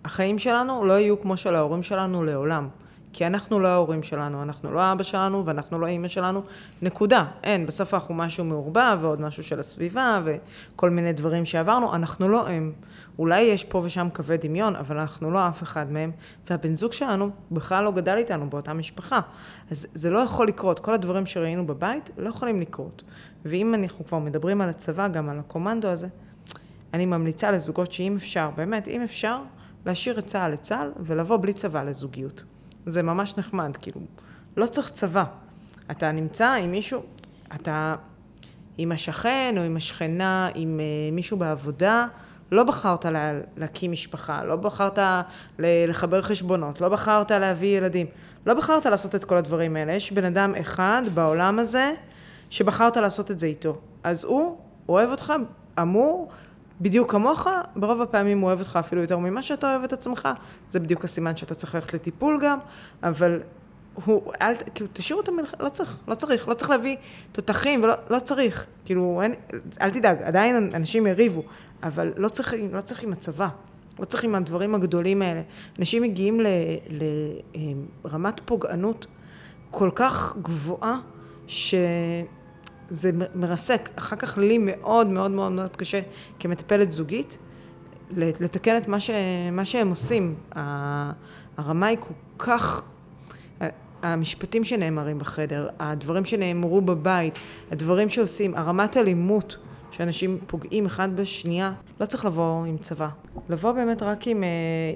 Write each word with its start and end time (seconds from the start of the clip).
החיים 0.05 0.39
שלנו 0.39 0.85
לא 0.85 0.99
יהיו 0.99 1.21
כמו 1.21 1.37
של 1.37 1.55
ההורים 1.55 1.83
שלנו 1.83 2.23
לעולם. 2.23 2.67
כי 3.13 3.27
אנחנו 3.27 3.59
לא 3.59 3.67
ההורים 3.67 4.03
שלנו, 4.03 4.43
אנחנו 4.43 4.73
לא 4.73 4.79
האבא 4.79 5.03
שלנו 5.03 5.45
ואנחנו 5.45 5.79
לא 5.79 5.87
אימא 5.87 6.07
שלנו, 6.07 6.41
נקודה. 6.81 7.25
אין, 7.43 7.65
בסוף 7.65 7.93
אנחנו 7.93 8.13
משהו 8.13 8.45
מעורבב 8.45 8.97
ועוד 9.01 9.21
משהו 9.21 9.43
של 9.43 9.59
הסביבה 9.59 10.21
וכל 10.25 10.89
מיני 10.89 11.13
דברים 11.13 11.45
שעברנו, 11.45 11.95
אנחנו 11.95 12.29
לא 12.29 12.47
הם. 12.47 12.73
אולי 13.19 13.41
יש 13.41 13.63
פה 13.63 13.81
ושם 13.85 14.07
קווי 14.13 14.37
דמיון, 14.37 14.75
אבל 14.75 14.99
אנחנו 14.99 15.31
לא 15.31 15.47
אף 15.47 15.63
אחד 15.63 15.91
מהם, 15.91 16.11
והבן 16.49 16.75
זוג 16.75 16.91
שלנו 16.91 17.29
בכלל 17.51 17.83
לא 17.83 17.91
גדל 17.91 18.17
איתנו 18.17 18.49
באותה 18.49 18.73
משפחה. 18.73 19.19
אז 19.71 19.87
זה 19.93 20.09
לא 20.09 20.19
יכול 20.19 20.47
לקרות, 20.47 20.79
כל 20.79 20.93
הדברים 20.93 21.25
שראינו 21.25 21.67
בבית 21.67 22.09
לא 22.17 22.29
יכולים 22.29 22.61
לקרות. 22.61 23.03
ואם 23.45 23.75
אנחנו 23.75 24.05
כבר 24.05 24.19
מדברים 24.19 24.61
על 24.61 24.69
הצבא, 24.69 25.07
גם 25.07 25.29
על 25.29 25.39
הקומנדו 25.39 25.87
הזה, 25.87 26.07
אני 26.93 27.05
ממליצה 27.05 27.51
לזוגות 27.51 27.91
שאם 27.91 28.15
אפשר, 28.15 28.49
באמת, 28.55 28.87
אם 28.87 29.01
אפשר, 29.01 29.41
להשאיר 29.85 30.19
את 30.19 30.25
צה"ל 30.27 30.51
לצה"ל 30.51 30.91
ולבוא 30.99 31.37
בלי 31.37 31.53
צבא 31.53 31.83
לזוגיות. 31.83 32.43
זה 32.87 33.03
ממש 33.03 33.37
נחמד, 33.37 33.77
כאילו, 33.81 34.01
לא 34.57 34.65
צריך 34.65 34.89
צבא. 34.89 35.23
אתה 35.91 36.11
נמצא 36.11 36.53
עם 36.53 36.71
מישהו, 36.71 37.03
אתה 37.55 37.95
עם 38.77 38.91
השכן 38.91 39.55
או 39.57 39.63
עם 39.63 39.75
השכנה, 39.75 40.49
עם 40.55 40.79
uh, 40.79 41.15
מישהו 41.15 41.37
בעבודה, 41.37 42.07
לא 42.51 42.63
בחרת 42.63 43.05
לה, 43.05 43.33
להקים 43.57 43.91
משפחה, 43.91 44.43
לא 44.43 44.55
בחרת 44.55 44.99
לחבר 45.59 46.21
חשבונות, 46.21 46.81
לא 46.81 46.89
בחרת 46.89 47.31
להביא 47.31 47.77
ילדים, 47.77 48.07
לא 48.45 48.53
בחרת 48.53 48.85
לעשות 48.85 49.15
את 49.15 49.25
כל 49.25 49.37
הדברים 49.37 49.75
האלה. 49.75 49.91
יש 49.91 50.11
בן 50.11 50.25
אדם 50.25 50.55
אחד 50.55 51.01
בעולם 51.13 51.59
הזה 51.59 51.93
שבחרת 52.49 52.97
לעשות 52.97 53.31
את 53.31 53.39
זה 53.39 53.47
איתו. 53.47 53.75
אז 54.03 54.23
הוא 54.23 54.57
אוהב 54.89 55.09
אותך, 55.09 55.33
אמור, 55.81 56.29
בדיוק 56.81 57.11
כמוך, 57.11 57.47
ברוב 57.75 58.01
הפעמים 58.01 58.39
הוא 58.39 58.47
אוהב 58.47 58.59
אותך 58.59 58.79
אפילו 58.79 59.01
יותר 59.01 59.17
ממה 59.17 59.41
שאתה 59.41 59.71
אוהב 59.71 59.83
את 59.83 59.93
עצמך. 59.93 60.29
זה 60.69 60.79
בדיוק 60.79 61.03
הסימן 61.03 61.37
שאתה 61.37 61.55
צריך 61.55 61.75
ללכת 61.75 61.93
לטיפול 61.93 62.39
גם, 62.43 62.59
אבל 63.03 63.39
הוא, 64.05 64.33
אל, 64.41 64.53
כאילו, 64.75 64.89
תשאירו 64.93 65.21
את 65.21 65.27
המלחמה, 65.27 65.63
לא 65.63 65.69
צריך, 65.69 65.99
לא 66.07 66.15
צריך, 66.15 66.47
לא 66.47 66.53
צריך 66.53 66.69
להביא 66.69 66.95
תותחים, 67.31 67.83
ולא 67.83 67.93
לא 68.09 68.19
צריך, 68.19 68.65
כאילו, 68.85 69.21
אין, 69.23 69.33
אל 69.81 69.91
תדאג, 69.91 70.21
עדיין 70.21 70.69
אנשים 70.73 71.07
יריבו, 71.07 71.43
אבל 71.83 72.13
לא 72.17 72.29
צריך, 72.29 72.53
לא 72.71 72.81
צריך 72.81 73.03
עם 73.03 73.11
הצבא, 73.11 73.47
לא 73.99 74.05
צריך 74.05 74.23
עם 74.23 74.35
הדברים 74.35 74.75
הגדולים 74.75 75.21
האלה. 75.21 75.41
אנשים 75.79 76.03
מגיעים 76.03 76.41
לרמת 78.05 78.41
פוגענות 78.45 79.07
כל 79.71 79.89
כך 79.95 80.35
גבוהה, 80.41 80.99
שזה 82.89 83.11
מרסק. 83.35 83.89
אחר 83.95 84.15
כך 84.15 84.37
לי 84.37 84.57
מאוד 84.57 85.07
מאוד 85.07 85.31
מאוד 85.31 85.51
מאוד 85.51 85.75
קשה 85.75 86.01
כמטפלת 86.39 86.91
זוגית, 86.91 87.37
לתקן 88.11 88.77
את 88.77 88.87
מה, 88.87 88.99
ש, 88.99 89.09
מה 89.51 89.65
שהם 89.65 89.89
עושים. 89.89 90.35
הרמה 91.57 91.87
היא 91.87 91.97
כל 91.99 92.13
כך... 92.37 92.83
המשפטים 94.01 94.63
שנאמרים 94.63 95.19
בחדר, 95.19 95.67
הדברים 95.79 96.25
שנאמרו 96.25 96.81
בבית, 96.81 97.39
הדברים 97.71 98.09
שעושים, 98.09 98.55
הרמת 98.55 98.97
אלימות 98.97 99.57
שאנשים 99.91 100.37
פוגעים 100.47 100.85
אחד 100.85 101.15
בשנייה, 101.15 101.71
לא 101.99 102.05
צריך 102.05 102.25
לבוא 102.25 102.65
עם 102.65 102.77
צבא. 102.77 103.09
לבוא 103.49 103.71
באמת 103.71 104.03
רק 104.03 104.27
עם, 104.27 104.43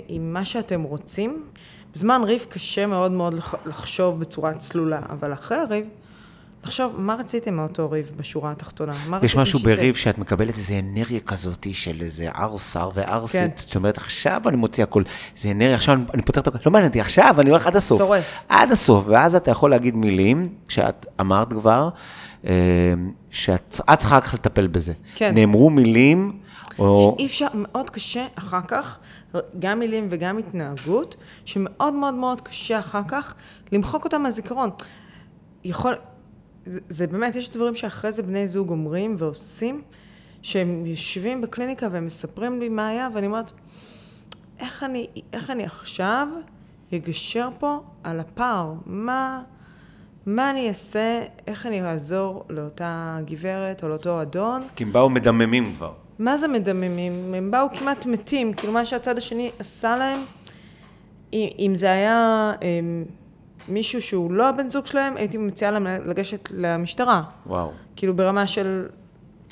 עם 0.07 0.33
מה 0.33 0.45
שאתם 0.45 0.81
רוצים. 0.81 1.43
בזמן 1.93 2.21
ריב 2.23 2.45
קשה 2.49 2.85
מאוד 2.85 3.11
מאוד 3.11 3.33
לחשוב 3.65 4.19
בצורה 4.19 4.53
צלולה, 4.53 5.01
אבל 5.09 5.33
אחרי 5.33 5.57
הריב, 5.57 5.85
לחשוב, 6.65 6.95
מה 6.97 7.15
רציתם 7.19 7.53
מאותו 7.53 7.91
ריב 7.91 8.11
בשורה 8.17 8.51
התחתונה? 8.51 8.93
מה 9.07 9.19
יש 9.23 9.35
משהו 9.35 9.59
שיצא? 9.59 9.71
בריב 9.73 9.95
שאת 9.95 10.17
מקבלת 10.17 10.57
איזו 10.57 10.73
אנרגיה 10.79 11.19
כזאת 11.19 11.67
של 11.71 11.97
איזה 12.01 12.29
ערסר 12.29 12.89
וערסית, 12.93 13.41
כן. 13.41 13.47
זאת 13.55 13.75
אומרת, 13.75 13.97
עכשיו 13.97 14.41
אני 14.47 14.57
מוציא 14.57 14.83
הכל, 14.83 15.03
זה 15.37 15.51
אנרגיה, 15.51 15.75
עכשיו 15.75 15.95
אני- 15.95 16.03
אני 16.13 16.21
פותר 16.21 16.41
את 16.41 16.47
הכל, 16.47 16.57
לא 16.65 16.71
מעניין 16.71 16.89
אותי, 16.89 17.01
עכשיו 17.01 17.35
אני 17.39 17.49
הולך 17.49 17.67
עד 17.67 17.75
הסוף. 17.75 17.97
שורף. 17.97 18.43
עד 18.49 18.71
הסוף, 18.71 19.05
ואז 19.07 19.35
אתה 19.35 19.51
יכול 19.51 19.69
להגיד 19.71 19.95
מילים, 19.95 20.49
שאת 20.67 21.05
אמרת 21.19 21.49
כבר, 21.53 21.89
אה, 22.45 22.51
שאת 23.31 23.79
את 23.93 23.97
צריכה 23.99 24.17
רק 24.17 24.33
לטפל 24.33 24.67
בזה. 24.67 24.93
כן. 25.15 25.35
נאמרו 25.35 25.69
מילים, 25.69 26.39
או... 26.79 27.15
אי 27.19 27.25
אפשר, 27.25 27.47
מאוד 27.53 27.89
קשה 27.89 28.25
אחר 28.35 28.61
כך, 28.67 28.99
גם 29.59 29.79
מילים 29.79 30.07
וגם 30.09 30.37
התנהגות, 30.37 31.15
שמאוד 31.45 31.93
מאוד 31.93 32.13
מאוד 32.13 32.41
קשה 32.41 32.79
אחר 32.79 33.01
כך 33.07 33.33
למחוק 33.71 34.05
אותם 34.05 34.21
מהזיכרון. 34.23 34.69
יכול, 35.63 35.95
זה, 36.65 36.79
זה 36.89 37.07
באמת, 37.07 37.35
יש 37.35 37.49
דברים 37.49 37.75
שאחרי 37.75 38.11
זה 38.11 38.23
בני 38.23 38.47
זוג 38.47 38.69
אומרים 38.69 39.15
ועושים, 39.17 39.81
שהם 40.41 40.85
יושבים 40.85 41.41
בקליניקה 41.41 41.87
והם 41.91 42.05
מספרים 42.05 42.59
לי 42.59 42.69
מה 42.69 42.87
היה, 42.87 43.09
ואני 43.13 43.27
אומרת, 43.27 43.51
איך 44.59 44.83
אני, 44.83 45.07
איך 45.33 45.49
אני 45.49 45.65
עכשיו 45.65 46.27
אגשר 46.95 47.49
פה 47.59 47.79
על 48.03 48.19
הפער? 48.19 48.73
מה, 48.85 49.43
מה 50.25 50.49
אני 50.49 50.67
אעשה, 50.67 51.23
איך 51.47 51.65
אני 51.65 51.83
אעזור 51.83 52.45
לאותה 52.49 53.17
גברת 53.25 53.83
או 53.83 53.89
לאותו 53.89 54.21
אדון? 54.21 54.61
כי 54.75 54.83
הם 54.83 54.93
באו 54.93 55.09
מדממים 55.09 55.73
כבר. 55.75 55.93
מה 56.19 56.37
זה 56.37 56.47
מדממים? 56.47 57.33
הם 57.33 57.51
באו 57.51 57.67
כמעט 57.79 58.05
מתים, 58.05 58.53
כאילו 58.53 58.73
מה 58.73 58.85
שהצד 58.85 59.17
השני 59.17 59.51
עשה 59.59 59.97
להם, 59.97 60.19
אם 61.33 61.47
אם 61.59 61.75
זה 61.75 61.91
היה 61.91 62.51
אמ, 62.61 63.03
מישהו 63.67 64.01
שהוא 64.01 64.31
לא 64.31 64.49
הבן 64.49 64.69
זוג 64.69 64.85
שלהם, 64.85 65.17
הייתי 65.17 65.37
מציעה 65.37 65.71
להם 65.71 65.87
לגשת 65.87 66.49
למשטרה. 66.51 67.23
וואו. 67.45 67.71
כאילו 67.95 68.15
ברמה 68.15 68.47
של, 68.47 68.85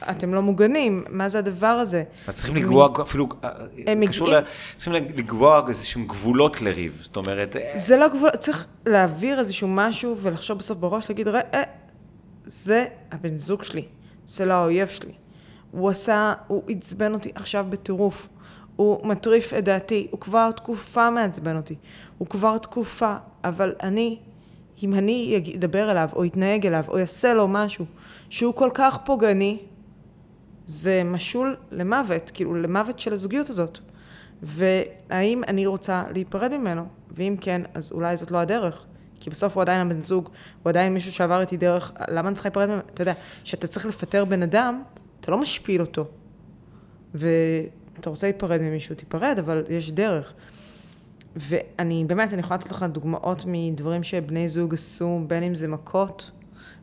אתם 0.10 0.34
לא 0.34 0.42
מוגנים, 0.42 1.04
מה 1.10 1.30
זה 1.30 1.40
הדבר 1.40 1.68
הזה? 1.68 2.04
אז 2.28 2.36
צריכים 2.38 2.56
לקבוע 2.56 2.90
אפילו, 3.02 3.28
אה, 3.44 3.50
הם 3.88 4.08
קשור 4.08 4.28
מגיעים- 4.28 4.44
ל... 4.44 4.78
צריכים 4.78 4.94
לקבוע 4.94 5.62
איזה 5.68 5.86
שהם 5.86 6.06
גבולות 6.08 6.62
לריב. 6.62 7.00
זאת 7.04 7.16
אומרת, 7.16 7.56
אה, 7.56 7.72
זה 7.76 7.98
לא 7.98 8.08
גבול, 8.08 8.30
צריך 8.30 8.68
להעביר 8.86 9.40
איזשהו 9.40 9.68
משהו 9.68 10.16
ולחשוב 10.22 10.58
בסוף 10.58 10.78
בראש, 10.78 11.10
להגיד, 11.10 11.28
ראה, 11.28 11.42
אה, 11.54 11.64
זה 12.46 12.86
הבן 13.12 13.38
זוג 13.38 13.64
שלי, 13.64 13.86
זה 14.28 14.46
לא 14.46 14.54
האויב 14.54 14.88
שלי. 14.88 15.12
הוא 15.72 15.90
עשה, 15.90 16.34
הוא 16.48 16.64
עצבן 16.70 17.14
אותי 17.14 17.32
עכשיו 17.36 17.66
בטירוף. 17.70 18.28
הוא 18.80 19.08
מטריף 19.08 19.54
את 19.54 19.64
דעתי, 19.64 20.08
הוא 20.12 20.20
כבר 20.20 20.52
תקופה 20.52 21.10
מעצבן 21.10 21.56
אותי. 21.56 21.76
הוא 22.18 22.28
כבר 22.28 22.58
תקופה, 22.58 23.16
אבל 23.44 23.74
אני, 23.84 24.20
אם 24.84 24.94
אני 24.94 25.44
אדבר 25.56 25.92
אליו, 25.92 26.10
או 26.14 26.26
אתנהג 26.26 26.66
אליו, 26.66 26.84
או 26.88 26.98
אעשה 26.98 27.34
לו 27.34 27.48
משהו 27.48 27.86
שהוא 28.30 28.54
כל 28.54 28.70
כך 28.74 28.98
פוגעני, 29.06 29.60
זה 30.66 31.02
משול 31.06 31.56
למוות, 31.72 32.32
כאילו 32.34 32.56
למוות 32.56 33.00
של 33.00 33.14
הזוגיות 33.14 33.50
הזאת. 33.50 33.80
והאם 34.44 35.44
אני 35.48 35.66
רוצה 35.66 36.04
להיפרד 36.14 36.58
ממנו? 36.58 36.86
ואם 37.12 37.36
כן, 37.42 37.62
אז 37.74 37.92
אולי 37.92 38.18
זאת 38.18 38.32
לא 38.32 38.38
הדרך. 38.38 38.86
כי 39.20 39.30
בסוף 39.30 39.56
הוא 39.56 39.62
עדיין 39.62 39.88
הבן 39.88 40.04
זוג, 40.04 40.30
הוא 40.64 40.70
עדיין 40.70 40.94
מישהו 40.94 41.12
שעבר 41.12 41.42
איתי 41.42 41.58
דרך, 41.58 41.92
למה 42.08 42.28
אני 42.28 42.36
צריכה 42.36 42.50
להיפרד 42.50 42.68
ממנו? 42.70 42.82
אתה 42.94 43.02
יודע, 43.02 43.14
כשאתה 43.44 43.68
צריך 43.68 43.86
לפטר 43.86 44.26
בן 44.26 44.44
אדם, 44.44 44.84
אתה 45.20 45.32
לא 45.32 45.38
משפיל 45.38 45.82
אותו. 45.82 46.06
ואתה 48.00 48.10
רוצה 48.10 48.28
להיפרד 48.28 48.62
ממישהו, 48.62 48.96
תיפרד, 48.96 49.36
אבל 49.40 49.64
יש 49.70 49.92
דרך. 49.92 50.34
ואני, 51.36 52.06
באמת, 52.08 52.34
אני 52.34 52.42
יכולה 52.42 52.60
לתת 52.60 52.72
לך 52.72 52.86
דוגמאות 52.92 53.44
מדברים 53.48 54.04
שבני 54.04 54.50
זוג 54.50 54.74
עשו, 54.74 55.22
בין 55.28 55.44
אם 55.44 55.56
זה 55.56 55.68
מכות, 55.68 56.32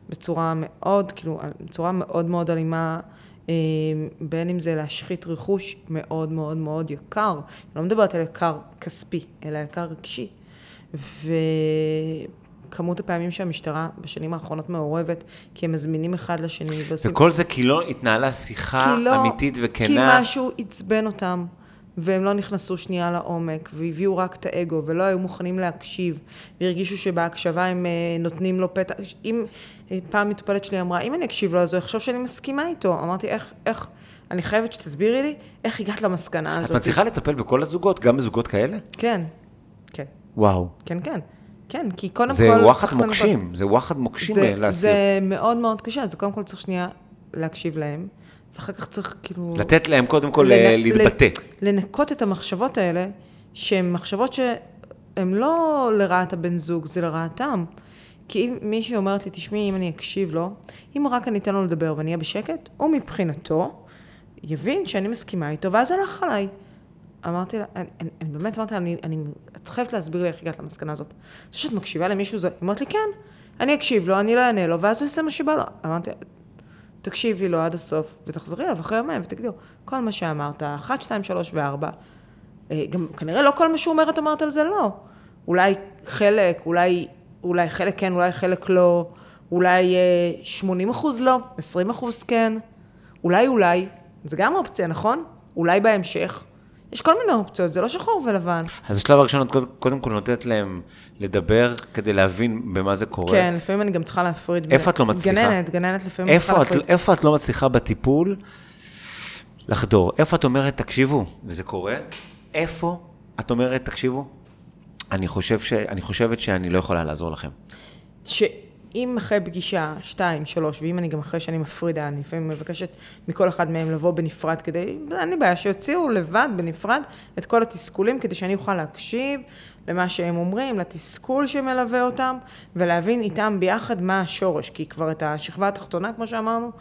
בצורה 0.09 0.53
מאוד, 0.55 1.11
כאילו, 1.11 1.39
בצורה 1.65 1.91
מאוד 1.91 2.25
מאוד 2.25 2.51
אלימה, 2.51 2.99
אה, 3.49 3.53
בין 4.21 4.49
אם 4.49 4.59
זה 4.59 4.75
להשחית 4.75 5.27
רכוש 5.27 5.75
מאוד 5.89 6.31
מאוד 6.31 6.57
מאוד 6.57 6.91
יקר. 6.91 7.33
אני 7.33 7.41
לא 7.75 7.81
מדברת 7.81 8.15
על 8.15 8.21
יקר 8.21 8.57
כספי, 8.81 9.25
אלא 9.45 9.57
יקר 9.57 9.83
רגשי. 9.83 10.29
וכמות 12.67 12.99
הפעמים 12.99 13.31
שהמשטרה 13.31 13.87
בשנים 14.01 14.33
האחרונות 14.33 14.69
מעורבת, 14.69 15.23
כי 15.55 15.65
הם 15.65 15.71
מזמינים 15.71 16.13
אחד 16.13 16.39
לשני 16.39 16.83
ועושים... 16.87 17.11
וכל 17.11 17.31
זה 17.31 17.43
כי 17.43 17.63
לא 17.63 17.81
התנהלה 17.81 18.31
שיחה 18.31 18.95
כי 18.97 19.03
לא, 19.03 19.21
אמיתית 19.21 19.55
כי 19.55 19.61
וכנה. 19.63 20.19
משהו 20.21 20.51
עצבן 20.57 21.05
אותם, 21.05 21.45
והם 21.97 22.23
לא 22.23 22.33
נכנסו 22.33 22.77
שנייה 22.77 23.11
לעומק, 23.11 23.69
והביאו 23.73 24.17
רק 24.17 24.35
את 24.35 24.45
האגו, 24.45 24.81
ולא 24.85 25.03
היו 25.03 25.19
מוכנים 25.19 25.59
להקשיב, 25.59 26.19
והרגישו 26.61 26.97
שבהקשבה 26.97 27.65
הם 27.65 27.85
אה, 27.85 27.91
נותנים 28.19 28.59
לו 28.59 28.73
פתח. 28.73 28.95
אם 29.25 29.45
אה, 29.91 29.97
פעם 30.09 30.29
מטופלת 30.29 30.65
שלי 30.65 30.81
אמרה, 30.81 30.99
אם 30.99 31.13
אני 31.13 31.25
אקשיב 31.25 31.53
לו, 31.53 31.59
אז 31.59 31.73
הוא 31.73 31.77
יחשוב 31.77 32.01
שאני 32.01 32.17
מסכימה 32.17 32.67
איתו. 32.67 32.99
אמרתי, 32.99 33.27
איך, 33.27 33.53
איך, 33.65 33.87
אני 34.31 34.41
חייבת 34.41 34.73
שתסבירי 34.73 35.21
לי, 35.21 35.35
איך 35.63 35.79
הגעת 35.79 36.01
למסקנה 36.01 36.57
את 36.57 36.63
הזאת. 36.63 36.77
מצליחה 36.77 37.03
לטפל 37.03 37.33
בכל 37.33 37.61
הזוגות, 37.61 37.99
גם 37.99 38.17
בזוגות 38.17 38.47
כאלה? 38.47 38.77
כן, 38.91 39.21
כן, 39.93 40.05
וואו. 40.37 40.67
כן, 40.85 40.97
כן. 41.03 41.19
כן, 41.69 41.89
כי 41.97 42.09
קודם 42.09 42.33
זה 42.33 42.49
כל... 42.57 42.63
וואחד 42.63 42.79
צריך 42.81 42.93
לנקות- 42.93 43.07
מוקשים, 43.07 43.55
זה 43.55 43.65
וואחד 43.67 43.97
מוקשים 43.97 44.35
זה, 44.35 44.53
להסיר. 44.57 44.81
זה 44.81 45.19
מאוד 45.21 45.57
מאוד 45.57 45.81
קשה, 45.81 46.03
אז 46.03 46.15
קודם 46.15 46.31
כל 46.31 46.43
צריך 46.43 46.59
שנייה 46.59 46.87
להקשיב 47.33 47.77
להם, 47.77 48.07
ואחר 48.55 48.73
כך 48.73 48.87
צריך 48.87 49.15
כאילו... 49.23 49.43
לתת 49.57 49.87
להם 49.89 50.05
קודם 50.05 50.31
כל 50.31 50.45
לנ- 50.45 50.51
אה, 50.51 50.75
להתבטא. 50.77 51.27
לנקות 51.61 52.11
את 52.11 52.21
המחשבות 52.21 52.77
האלה, 52.77 53.07
שהן 53.53 53.91
מחשבות 53.91 54.33
שהן 54.33 55.33
לא 55.33 55.89
לרעת 55.97 56.33
הבן 56.33 56.57
זוג, 56.57 56.87
זה 56.87 57.01
לרעתם. 57.01 57.65
כי 58.29 58.39
אם 58.45 58.57
מישהי 58.61 58.95
אומרת 58.95 59.25
לי, 59.25 59.31
תשמעי, 59.33 59.69
אם 59.69 59.75
אני 59.75 59.89
אקשיב 59.89 60.33
לו, 60.33 60.49
אם 60.97 61.07
רק 61.07 61.27
אני 61.27 61.39
אתן 61.39 61.53
לו 61.53 61.63
לדבר 61.65 61.93
ואני 61.97 62.09
אהיה 62.09 62.17
בשקט, 62.17 62.69
הוא 62.77 62.89
מבחינתו 62.91 63.75
יבין 64.43 64.85
שאני 64.85 65.07
מסכימה 65.07 65.49
איתו, 65.49 65.71
ואז 65.71 65.91
הלך 65.91 66.23
עליי. 66.23 66.47
אמרתי 67.27 67.59
לה, 67.59 67.65
אני, 67.75 67.87
אני, 68.01 68.09
אני 68.21 68.29
באמת 68.29 68.57
אמרתי 68.57 68.73
לה, 68.73 68.77
אני, 68.77 68.97
אני, 69.03 69.17
את 69.55 69.67
חייבת 69.67 69.93
להסביר 69.93 70.21
לי 70.21 70.27
איך 70.27 70.41
הגעת 70.41 70.59
למסקנה 70.59 70.91
הזאת. 70.91 71.13
זה 71.51 71.57
שאת 71.57 71.73
מקשיבה 71.73 72.07
למישהו, 72.07 72.39
זה, 72.39 72.47
היא 72.47 72.55
אומרת 72.61 72.79
לי, 72.79 72.85
כן, 72.85 73.09
אני 73.59 73.73
אקשיב 73.73 74.07
לו, 74.07 74.19
אני 74.19 74.35
לא 74.35 74.39
אענה 74.39 74.67
לו, 74.67 74.81
ואז 74.81 75.01
הוא 75.01 75.05
יעשה 75.05 75.21
מה 75.21 75.31
שבא 75.31 75.55
לו. 75.55 75.63
אמרתי, 75.85 76.11
תקשיבי 77.01 77.47
לו 77.49 77.59
עד 77.59 77.73
הסוף, 77.73 78.17
ותחזרי 78.27 78.65
אליו 78.65 78.79
אחרי 78.79 78.97
יומיים, 78.97 79.21
ותגידי 79.21 79.47
לו, 79.47 79.53
כל 79.85 79.99
מה 79.99 80.11
שאמרת, 80.11 80.63
אחת, 80.63 81.01
שתיים, 81.01 81.23
שלוש 81.23 81.51
וארבע, 81.53 81.89
אה, 82.71 82.85
גם 82.89 83.07
כנראה 83.17 83.41
לא 83.41 83.51
כל 83.55 83.71
מה 83.71 83.77
שהוא 83.77 83.91
אומר, 83.91 84.09
את 84.09 84.17
אומרת 84.17 84.41
על 84.41 84.51
זה 84.51 84.63
לא. 84.63 84.91
אולי 85.47 85.75
חלק, 86.05 86.61
אולי, 86.65 87.07
אולי 87.43 87.69
חלק 87.69 87.93
כן, 87.97 88.13
אולי 88.13 88.31
חלק 88.31 88.69
לא, 88.69 89.09
אולי 89.51 89.95
אה, 89.95 90.43
80 90.43 90.89
אחוז 90.89 91.21
לא, 91.21 91.39
20 91.57 91.89
אחוז 91.89 92.23
כן, 92.23 92.53
אולי 93.23 93.47
אולי, 93.47 93.87
זה 94.25 94.35
גם 94.35 94.55
אופציה, 94.55 94.87
נכון? 94.87 95.23
אולי 95.57 95.79
בהמשך. 95.79 96.43
יש 96.91 97.01
כל 97.01 97.13
מיני 97.21 97.33
אופציות, 97.33 97.73
זה 97.73 97.81
לא 97.81 97.89
שחור 97.89 98.23
ולבן. 98.25 98.63
אז 98.89 98.97
השלב 98.97 99.19
הראשון, 99.19 99.47
את 99.47 99.55
קודם- 99.79 99.99
כל 99.99 100.09
נותנת 100.11 100.45
להם 100.45 100.81
לדבר 101.19 101.73
כדי 101.93 102.13
להבין 102.13 102.73
במה 102.73 102.95
זה 102.95 103.05
קורה. 103.05 103.31
כן, 103.31 103.53
לפעמים 103.57 103.81
אני 103.81 103.91
גם 103.91 104.03
צריכה 104.03 104.23
להפריד. 104.23 104.71
איפה 104.71 104.89
את 104.89 104.99
לא 104.99 105.05
מצליחה? 105.05 105.41
גננת, 105.41 105.69
גננת 105.69 106.05
לפעמים 106.05 106.31
אני 106.31 106.39
צריכה 106.39 106.53
איפה 106.53 106.61
את, 106.63 106.67
להפריד. 106.71 106.91
איפה 106.91 107.13
את 107.13 107.23
לא 107.23 107.33
מצליחה 107.33 107.67
בטיפול 107.67 108.35
לחדור? 109.67 110.11
איפה 110.17 110.35
את 110.35 110.43
אומרת, 110.43 110.77
תקשיבו, 110.77 111.25
וזה 111.45 111.63
קורה? 111.63 111.95
איפה 112.53 112.99
את 113.39 113.51
אומרת, 113.51 113.85
תקשיבו, 113.85 114.27
אני, 115.11 115.27
חושב 115.27 115.59
ש, 115.59 115.73
אני 115.73 116.01
חושבת 116.01 116.39
שאני 116.39 116.69
לא 116.69 116.77
יכולה 116.77 117.03
לעזור 117.03 117.31
לכם. 117.31 117.49
שאם 118.93 119.17
אחרי 119.17 119.39
פגישה, 119.39 119.93
שתיים, 120.01 120.45
שלוש, 120.45 120.81
ואם 120.81 120.99
אני 120.99 121.07
גם 121.07 121.19
אחרי 121.19 121.39
שאני 121.39 121.57
מפרידה, 121.57 122.07
אני 122.07 122.19
לפעמים 122.19 122.47
מבקשת 122.47 122.89
מכל 123.27 123.49
אחד 123.49 123.71
מהם 123.71 123.91
לבוא 123.91 124.11
בנפרד 124.11 124.61
כדי, 124.61 124.97
אין 125.19 125.29
לי 125.29 125.35
בעיה, 125.35 125.55
שיוציאו 125.55 126.09
לבד, 126.09 126.49
בנפרד, 126.55 127.01
את 127.37 127.45
כל 127.45 127.61
התסכולים, 127.61 128.19
כדי 128.19 128.35
שאני 128.35 128.55
אוכל 128.55 128.75
להקשיב 128.75 129.41
למה 129.87 130.09
שהם 130.09 130.37
אומרים, 130.37 130.79
לתסכול 130.79 131.47
שמלווה 131.47 132.01
אותם, 132.01 132.37
ולהבין 132.75 133.21
איתם 133.21 133.57
ביחד 133.59 134.01
מה 134.01 134.21
השורש, 134.21 134.69
כי 134.69 134.85
כבר 134.85 135.11
את 135.11 135.23
השכבה 135.23 135.67
התחתונה, 135.67 136.13
כמו 136.13 136.27
שאמרנו, 136.27 136.71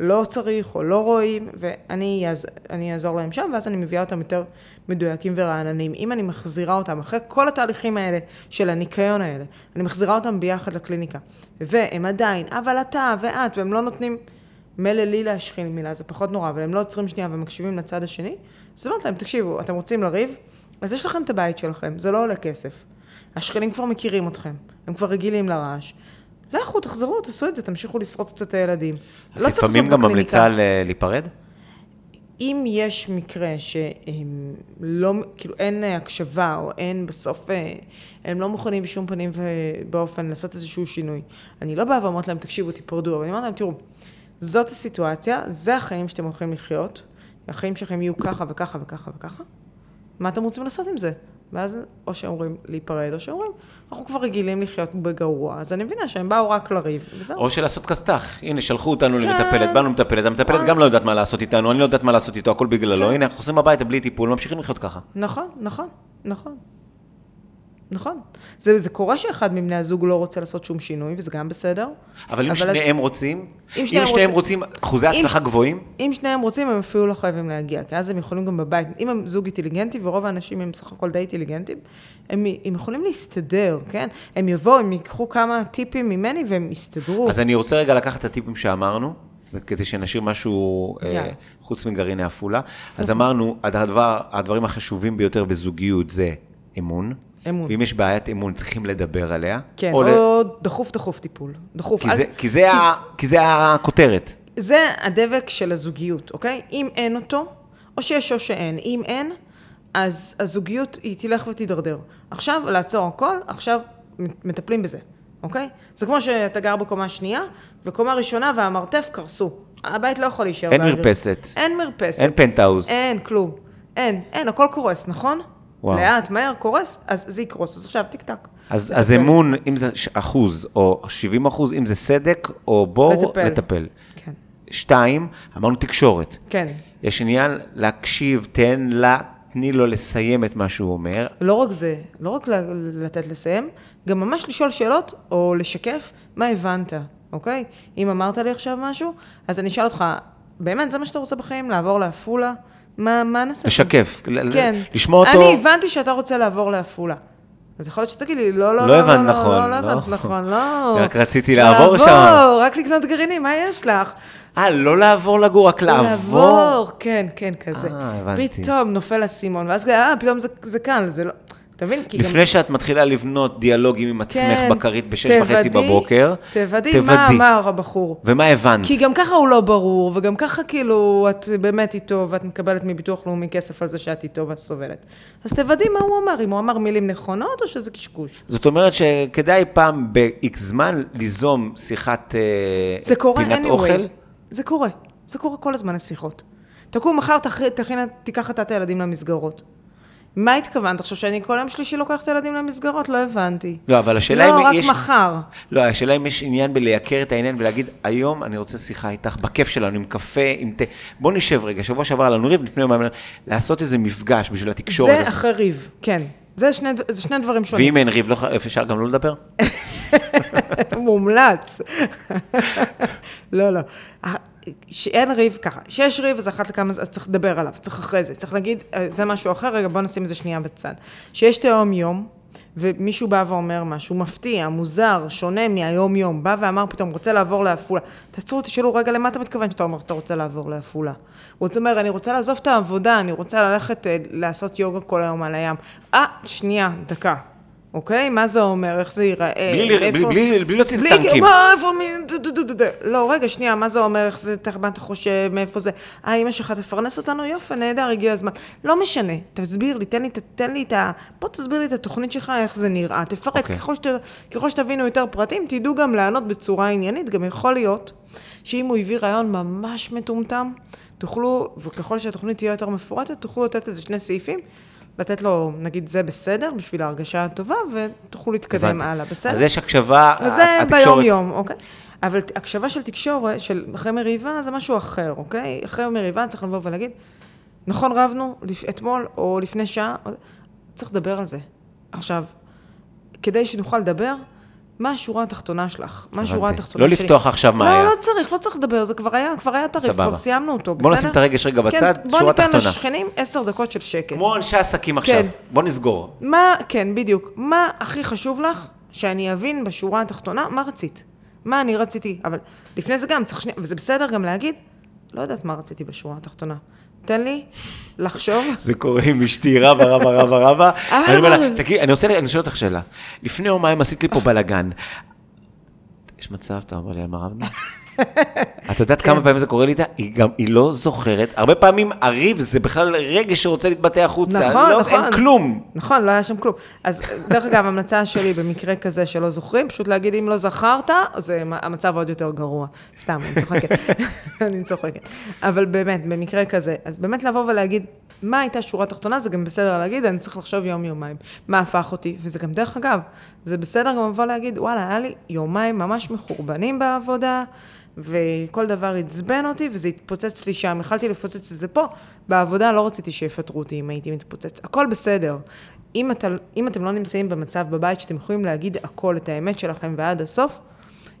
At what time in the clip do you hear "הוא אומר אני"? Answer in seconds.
241.58-242.08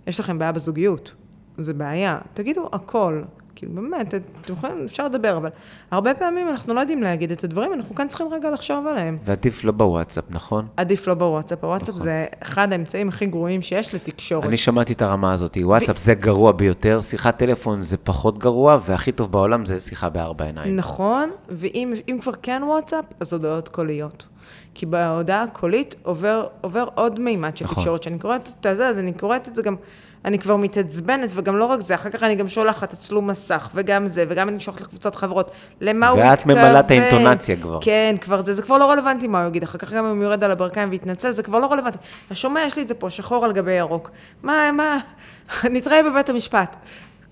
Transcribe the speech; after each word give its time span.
יש 0.06 0.20
לכם 0.20 0.38
בעיה 0.38 0.52
בזוגיות. 0.52 1.14
זה 1.58 1.74
בעיה. 1.74 2.18
תגידו 2.34 2.68
הכל. 2.72 3.22
כאילו, 3.56 3.72
באמת, 3.72 4.14
אתם 4.14 4.52
יכולים, 4.52 4.84
אפשר 4.84 5.06
לדבר, 5.06 5.36
אבל 5.36 5.50
הרבה 5.90 6.14
פעמים 6.14 6.48
אנחנו 6.48 6.74
לא 6.74 6.80
יודעים 6.80 7.02
להגיד 7.02 7.32
את 7.32 7.44
הדברים, 7.44 7.72
אנחנו 7.74 7.94
כאן 7.94 8.08
צריכים 8.08 8.26
רגע 8.32 8.50
לחשוב 8.50 8.86
עליהם. 8.86 9.18
ועדיף 9.24 9.64
לא 9.64 9.72
בוואטסאפ, 9.72 10.24
נכון? 10.30 10.66
עדיף 10.76 11.06
לא 11.06 11.14
בוואטסאפ. 11.14 11.64
הוואטסאפ 11.64 11.88
נכון. 11.88 12.02
זה 12.02 12.24
אחד 12.42 12.72
האמצעים 12.72 13.08
הכי 13.08 13.26
גרועים 13.26 13.62
שיש 13.62 13.94
לתקשורת. 13.94 14.44
אני 14.44 14.56
שמעתי 14.56 14.92
את 14.92 15.02
הרמה 15.02 15.32
הזאת. 15.32 15.56
וואטסאפ 15.62 15.98
זה 15.98 16.14
גרוע 16.14 16.52
ביותר, 16.52 17.00
שיחת 17.00 17.38
טלפון 17.38 17.82
זה 17.82 17.96
פחות 17.96 18.38
גרוע, 18.38 18.78
והכי 18.86 19.12
טוב 19.12 19.32
בעולם 19.32 19.64
זה 19.64 19.80
שיחה 19.80 20.08
בארבע 20.08 20.44
עיניים. 20.44 20.76
נכון, 20.76 21.30
ואם 21.48 21.94
אם 22.08 22.18
כבר 22.22 22.32
כן 22.42 22.62
וואטסאפ, 22.64 23.04
אז 23.20 23.32
הודעות 23.32 23.68
קוליות. 23.68 24.26
כי 24.74 24.86
בהודעה 24.86 25.42
הקולית 25.42 25.94
עובר, 26.02 26.46
עובר 26.60 26.88
עוד 26.94 27.20
מימד 27.20 27.56
של 27.56 27.64
נכון. 27.64 27.76
תקשורת, 27.76 28.02
שאני 28.02 28.18
קוראת 28.18 28.50
את 28.66 28.76
זה, 28.76 28.88
אז 28.88 28.98
אני 28.98 29.12
קוראת 29.12 29.48
את 29.48 29.54
זה 29.54 29.62
גם, 29.62 29.76
אני 30.24 30.38
כבר 30.38 30.56
מתעצבנת, 30.56 31.30
וגם 31.34 31.56
לא 31.56 31.64
רק 31.64 31.80
זה, 31.80 31.94
אחר 31.94 32.10
כך 32.10 32.22
אני 32.22 32.34
גם 32.34 32.48
שולחת 32.48 32.90
תצלום 32.90 33.26
מסך, 33.26 33.70
וגם 33.74 34.08
זה, 34.08 34.24
וגם 34.28 34.48
אני 34.48 34.60
שולחת 34.60 34.80
לקבוצת 34.80 35.14
חברות, 35.14 35.50
למה 35.80 36.08
הוא 36.08 36.20
ואת 36.20 36.46
מתכוון. 36.46 36.58
ממלאת 36.58 36.84
את 36.84 36.90
האינטונציה 36.90 37.56
כבר. 37.56 37.78
כן, 37.82 38.16
כבר 38.20 38.40
זה, 38.40 38.52
זה 38.52 38.62
כבר 38.62 38.78
לא 38.78 38.90
רלוונטי 38.90 39.26
מה 39.26 39.40
הוא 39.40 39.48
יגיד, 39.48 39.62
אחר 39.62 39.78
כך 39.78 39.92
גם 39.92 40.04
אם 40.04 40.16
הוא 40.16 40.24
יורד 40.24 40.44
על 40.44 40.50
הברכיים 40.50 40.90
ויתנצל, 40.90 41.30
זה 41.30 41.42
כבר 41.42 41.58
לא 41.58 41.66
רלוונטי. 41.66 41.98
השומע, 42.30 42.60
יש 42.66 42.76
לי 42.76 42.82
את 42.82 42.88
זה 42.88 42.94
פה, 42.94 43.10
שחור 43.10 43.44
על 43.44 43.52
גבי 43.52 43.72
ירוק. 43.72 44.10
מה, 44.42 44.72
מה, 44.72 44.98
נתראה 45.74 46.02
בבית 46.02 46.28
המשפט. 46.28 46.76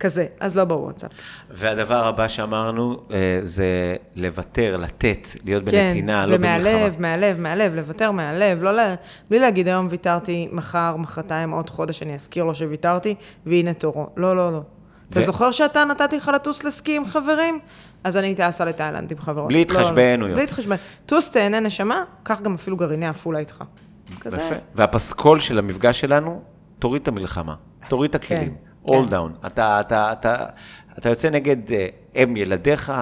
כזה, 0.01 0.27
אז 0.41 0.57
לא 0.57 0.65
בוואטסאפ. 0.65 1.11
והדבר 1.51 2.07
הבא 2.07 2.29
שאמרנו 2.29 2.97
אה, 3.11 3.39
זה 3.43 3.97
לוותר, 4.17 4.77
לתת, 4.77 5.29
להיות 5.45 5.65
בנתינה, 5.65 6.27
לא 6.27 6.37
במלחמה. 6.37 6.63
כן, 6.63 6.69
ומהלב, 6.69 7.01
מהלב, 7.01 7.41
מהלב, 7.41 7.75
לוותר 7.75 8.11
מהלב, 8.11 8.63
לא 8.63 8.73
לה, 8.73 8.95
בלי 9.31 9.39
להגיד 9.39 9.69
היום 9.69 9.89
ויתרתי, 9.91 10.49
מחר, 10.53 10.97
מחרתיים, 10.97 11.51
עוד 11.51 11.71
חודש 11.71 12.03
אני 12.03 12.15
אזכיר 12.15 12.45
לו 12.45 12.55
שוויתרתי, 12.55 13.15
והנה 13.47 13.75
תורו. 13.75 14.07
לא, 14.17 14.37
לא, 14.37 14.53
לא. 14.53 14.61
אתה 15.11 15.21
זוכר 15.21 15.51
שאתה 15.51 15.85
נתתי 15.85 16.17
לך 16.17 16.31
לטוס 16.35 16.65
לסקי 16.65 16.97
עם 16.97 17.05
חברים? 17.07 17.59
אז 18.05 18.17
אני 18.17 18.35
טסה 18.35 18.65
לתאילנד 18.65 19.11
עם 19.11 19.19
חברות. 19.19 19.49
בלי 19.49 19.65
לא, 19.69 19.75
לא, 19.75 19.81
התחשבנויות. 19.81 20.35
בלי 20.35 20.43
להתחשבן. 20.43 20.77
טוס, 21.07 21.31
תהנה 21.31 21.61
נשמה, 21.61 22.05
קח 22.23 22.41
גם 22.41 22.55
אפילו 22.55 22.77
גרעיני 22.77 23.07
עפולה 23.07 23.39
איתך. 23.39 23.65
כזה. 24.21 24.59
והפסקול 24.75 25.41
של 25.41 25.59
המפגש 25.59 26.01
שלנו, 26.01 26.43
תוריד 26.79 27.03
את 27.03 27.09
המלחמה, 27.09 27.55
תוריד 27.89 28.09
את 28.09 28.15
הכלים. 28.15 28.51
כן, 28.51 28.55
all 28.87 28.91
כן. 28.91 29.17
down. 29.17 29.47
אתה, 29.47 29.81
אתה, 29.81 30.13
אתה, 30.13 30.47
אתה 30.99 31.09
יוצא 31.09 31.31
נגד 31.31 31.73
אה, 31.73 31.87
אם 32.23 32.37
ילדיך, 32.37 32.93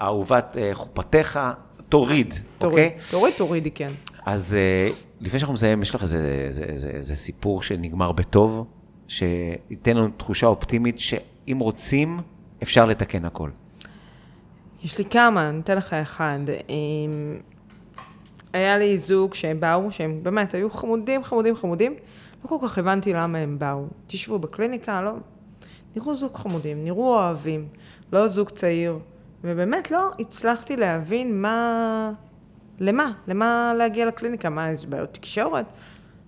אהובת 0.00 0.56
אה, 0.58 0.70
חופתך, 0.72 1.40
תוריד, 1.88 2.34
תוריד, 2.58 2.78
אוקיי? 2.78 2.98
תוריד, 3.10 3.34
תורידי, 3.36 3.70
כן. 3.70 3.90
אז 4.26 4.54
אה, 4.54 4.88
לפני 5.20 5.38
שאנחנו 5.38 5.54
מסיים, 5.54 5.82
יש 5.82 5.94
לך 5.94 6.02
איזה, 6.02 6.44
איזה, 6.46 6.64
איזה, 6.64 6.90
איזה 6.90 7.16
סיפור 7.16 7.62
שנגמר 7.62 8.12
בטוב, 8.12 8.66
שייתן 9.08 9.96
לנו 9.96 10.08
תחושה 10.16 10.46
אופטימית 10.46 11.00
שאם 11.00 11.58
רוצים, 11.58 12.20
אפשר 12.62 12.86
לתקן 12.86 13.24
הכל. 13.24 13.50
יש 14.84 14.98
לי 14.98 15.04
כמה, 15.04 15.48
אני 15.48 15.60
אתן 15.60 15.76
לך 15.76 15.92
אחד. 15.92 16.38
אמ, 16.68 17.36
היה 18.52 18.78
לי 18.78 18.98
זוג 18.98 19.34
שהם 19.34 19.60
באו, 19.60 19.92
שהם 19.92 20.20
באמת 20.22 20.54
היו 20.54 20.70
חמודים, 20.70 21.24
חמודים, 21.24 21.56
חמודים. 21.56 21.94
לא 22.44 22.48
כל 22.48 22.58
כך 22.62 22.78
הבנתי 22.78 23.12
למה 23.12 23.38
הם 23.38 23.58
באו. 23.58 23.86
תשבו 24.06 24.38
בקליניקה, 24.38 25.02
לא... 25.02 25.12
נראו 25.96 26.14
זוג 26.14 26.36
חמודים, 26.36 26.84
נראו 26.84 27.14
אוהבים, 27.14 27.68
לא 28.12 28.28
זוג 28.28 28.50
צעיר. 28.50 28.98
ובאמת 29.44 29.90
לא 29.90 30.10
הצלחתי 30.18 30.76
להבין 30.76 31.42
מה... 31.42 32.12
למה? 32.80 33.12
למה 33.28 33.74
להגיע 33.78 34.06
לקליניקה? 34.06 34.48
מה, 34.48 34.70
יש 34.70 34.86
בעיות 34.86 35.14
תקשורת? 35.14 35.66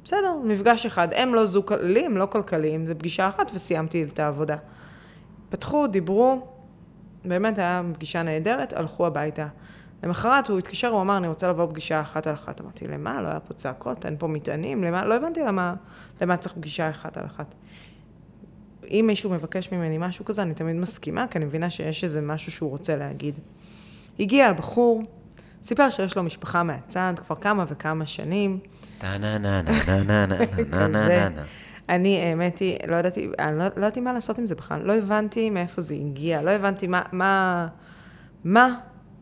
בסדר, 0.04 0.34
מפגש 0.44 0.86
אחד. 0.86 1.08
הם 1.12 1.34
לא 1.34 1.46
זוג 1.46 1.68
כללי, 1.68 2.06
הם 2.06 2.16
לא 2.16 2.26
כלכליים, 2.26 2.86
זה 2.86 2.94
פגישה 2.94 3.28
אחת 3.28 3.50
וסיימתי 3.54 4.04
את 4.04 4.18
העבודה. 4.18 4.56
פתחו, 5.48 5.86
דיברו, 5.86 6.46
באמת 7.24 7.58
היה 7.58 7.82
פגישה 7.94 8.22
נהדרת, 8.22 8.72
הלכו 8.72 9.06
הביתה. 9.06 9.46
למחרת 10.02 10.48
הוא 10.48 10.58
התקשר, 10.58 10.88
הוא 10.88 11.00
אמר, 11.00 11.16
אני 11.16 11.28
רוצה 11.28 11.48
לבוא 11.48 11.66
פגישה 11.66 12.00
אחת 12.00 12.26
על 12.26 12.34
אחת. 12.34 12.60
אמרתי, 12.60 12.88
למה? 12.88 13.22
לא 13.22 13.28
היה 13.28 13.40
פה 13.40 13.54
צעקות, 13.54 14.06
אין 14.06 14.16
פה 14.18 14.26
מטענים, 14.26 14.84
למה? 14.84 15.04
לא 15.04 15.14
הבנתי 15.14 15.40
למה, 15.40 15.74
למה 16.20 16.36
צריך 16.36 16.54
פגישה 16.54 16.90
אחת 16.90 17.16
על 17.16 17.26
אחת. 17.26 17.54
אם 18.90 19.04
מישהו 19.06 19.30
מבקש 19.30 19.72
ממני 19.72 19.98
משהו 19.98 20.24
כזה, 20.24 20.42
אני 20.42 20.54
תמיד 20.54 20.76
מסכימה, 20.76 21.26
כי 21.26 21.38
אני 21.38 21.44
מבינה 21.44 21.70
שיש 21.70 22.04
איזה 22.04 22.20
משהו 22.20 22.52
שהוא 22.52 22.70
רוצה 22.70 22.96
להגיד. 22.96 23.38
הגיע 24.20 24.46
הבחור, 24.46 25.02
סיפר 25.62 25.90
שיש 25.90 26.16
לו 26.16 26.22
משפחה 26.22 26.62
מהצד 26.62 27.14
כבר 27.26 27.36
כמה 27.36 27.64
וכמה 27.68 28.06
שנים. 28.06 28.58
אני, 31.88 32.20
האמת 32.20 32.58
היא, 32.58 32.78
לא 32.88 32.96
ידעתי, 32.96 33.28
אני 33.38 33.58
לא, 33.58 33.64
לא 33.64 33.70
ידעתי 33.76 34.00
מה 34.00 34.12
לעשות 34.12 34.38
עם 34.38 34.46
זה 34.46 34.54
בכלל. 34.54 34.82
לא 34.82 34.92
הבנתי 34.92 35.50
מאיפה 35.50 35.82
זה 35.82 35.94
הגיע, 35.94 36.42
לא 36.42 36.50
הבנתי 36.50 36.86
מה, 36.86 37.02
מה, 37.12 37.66
מה, 38.44 38.74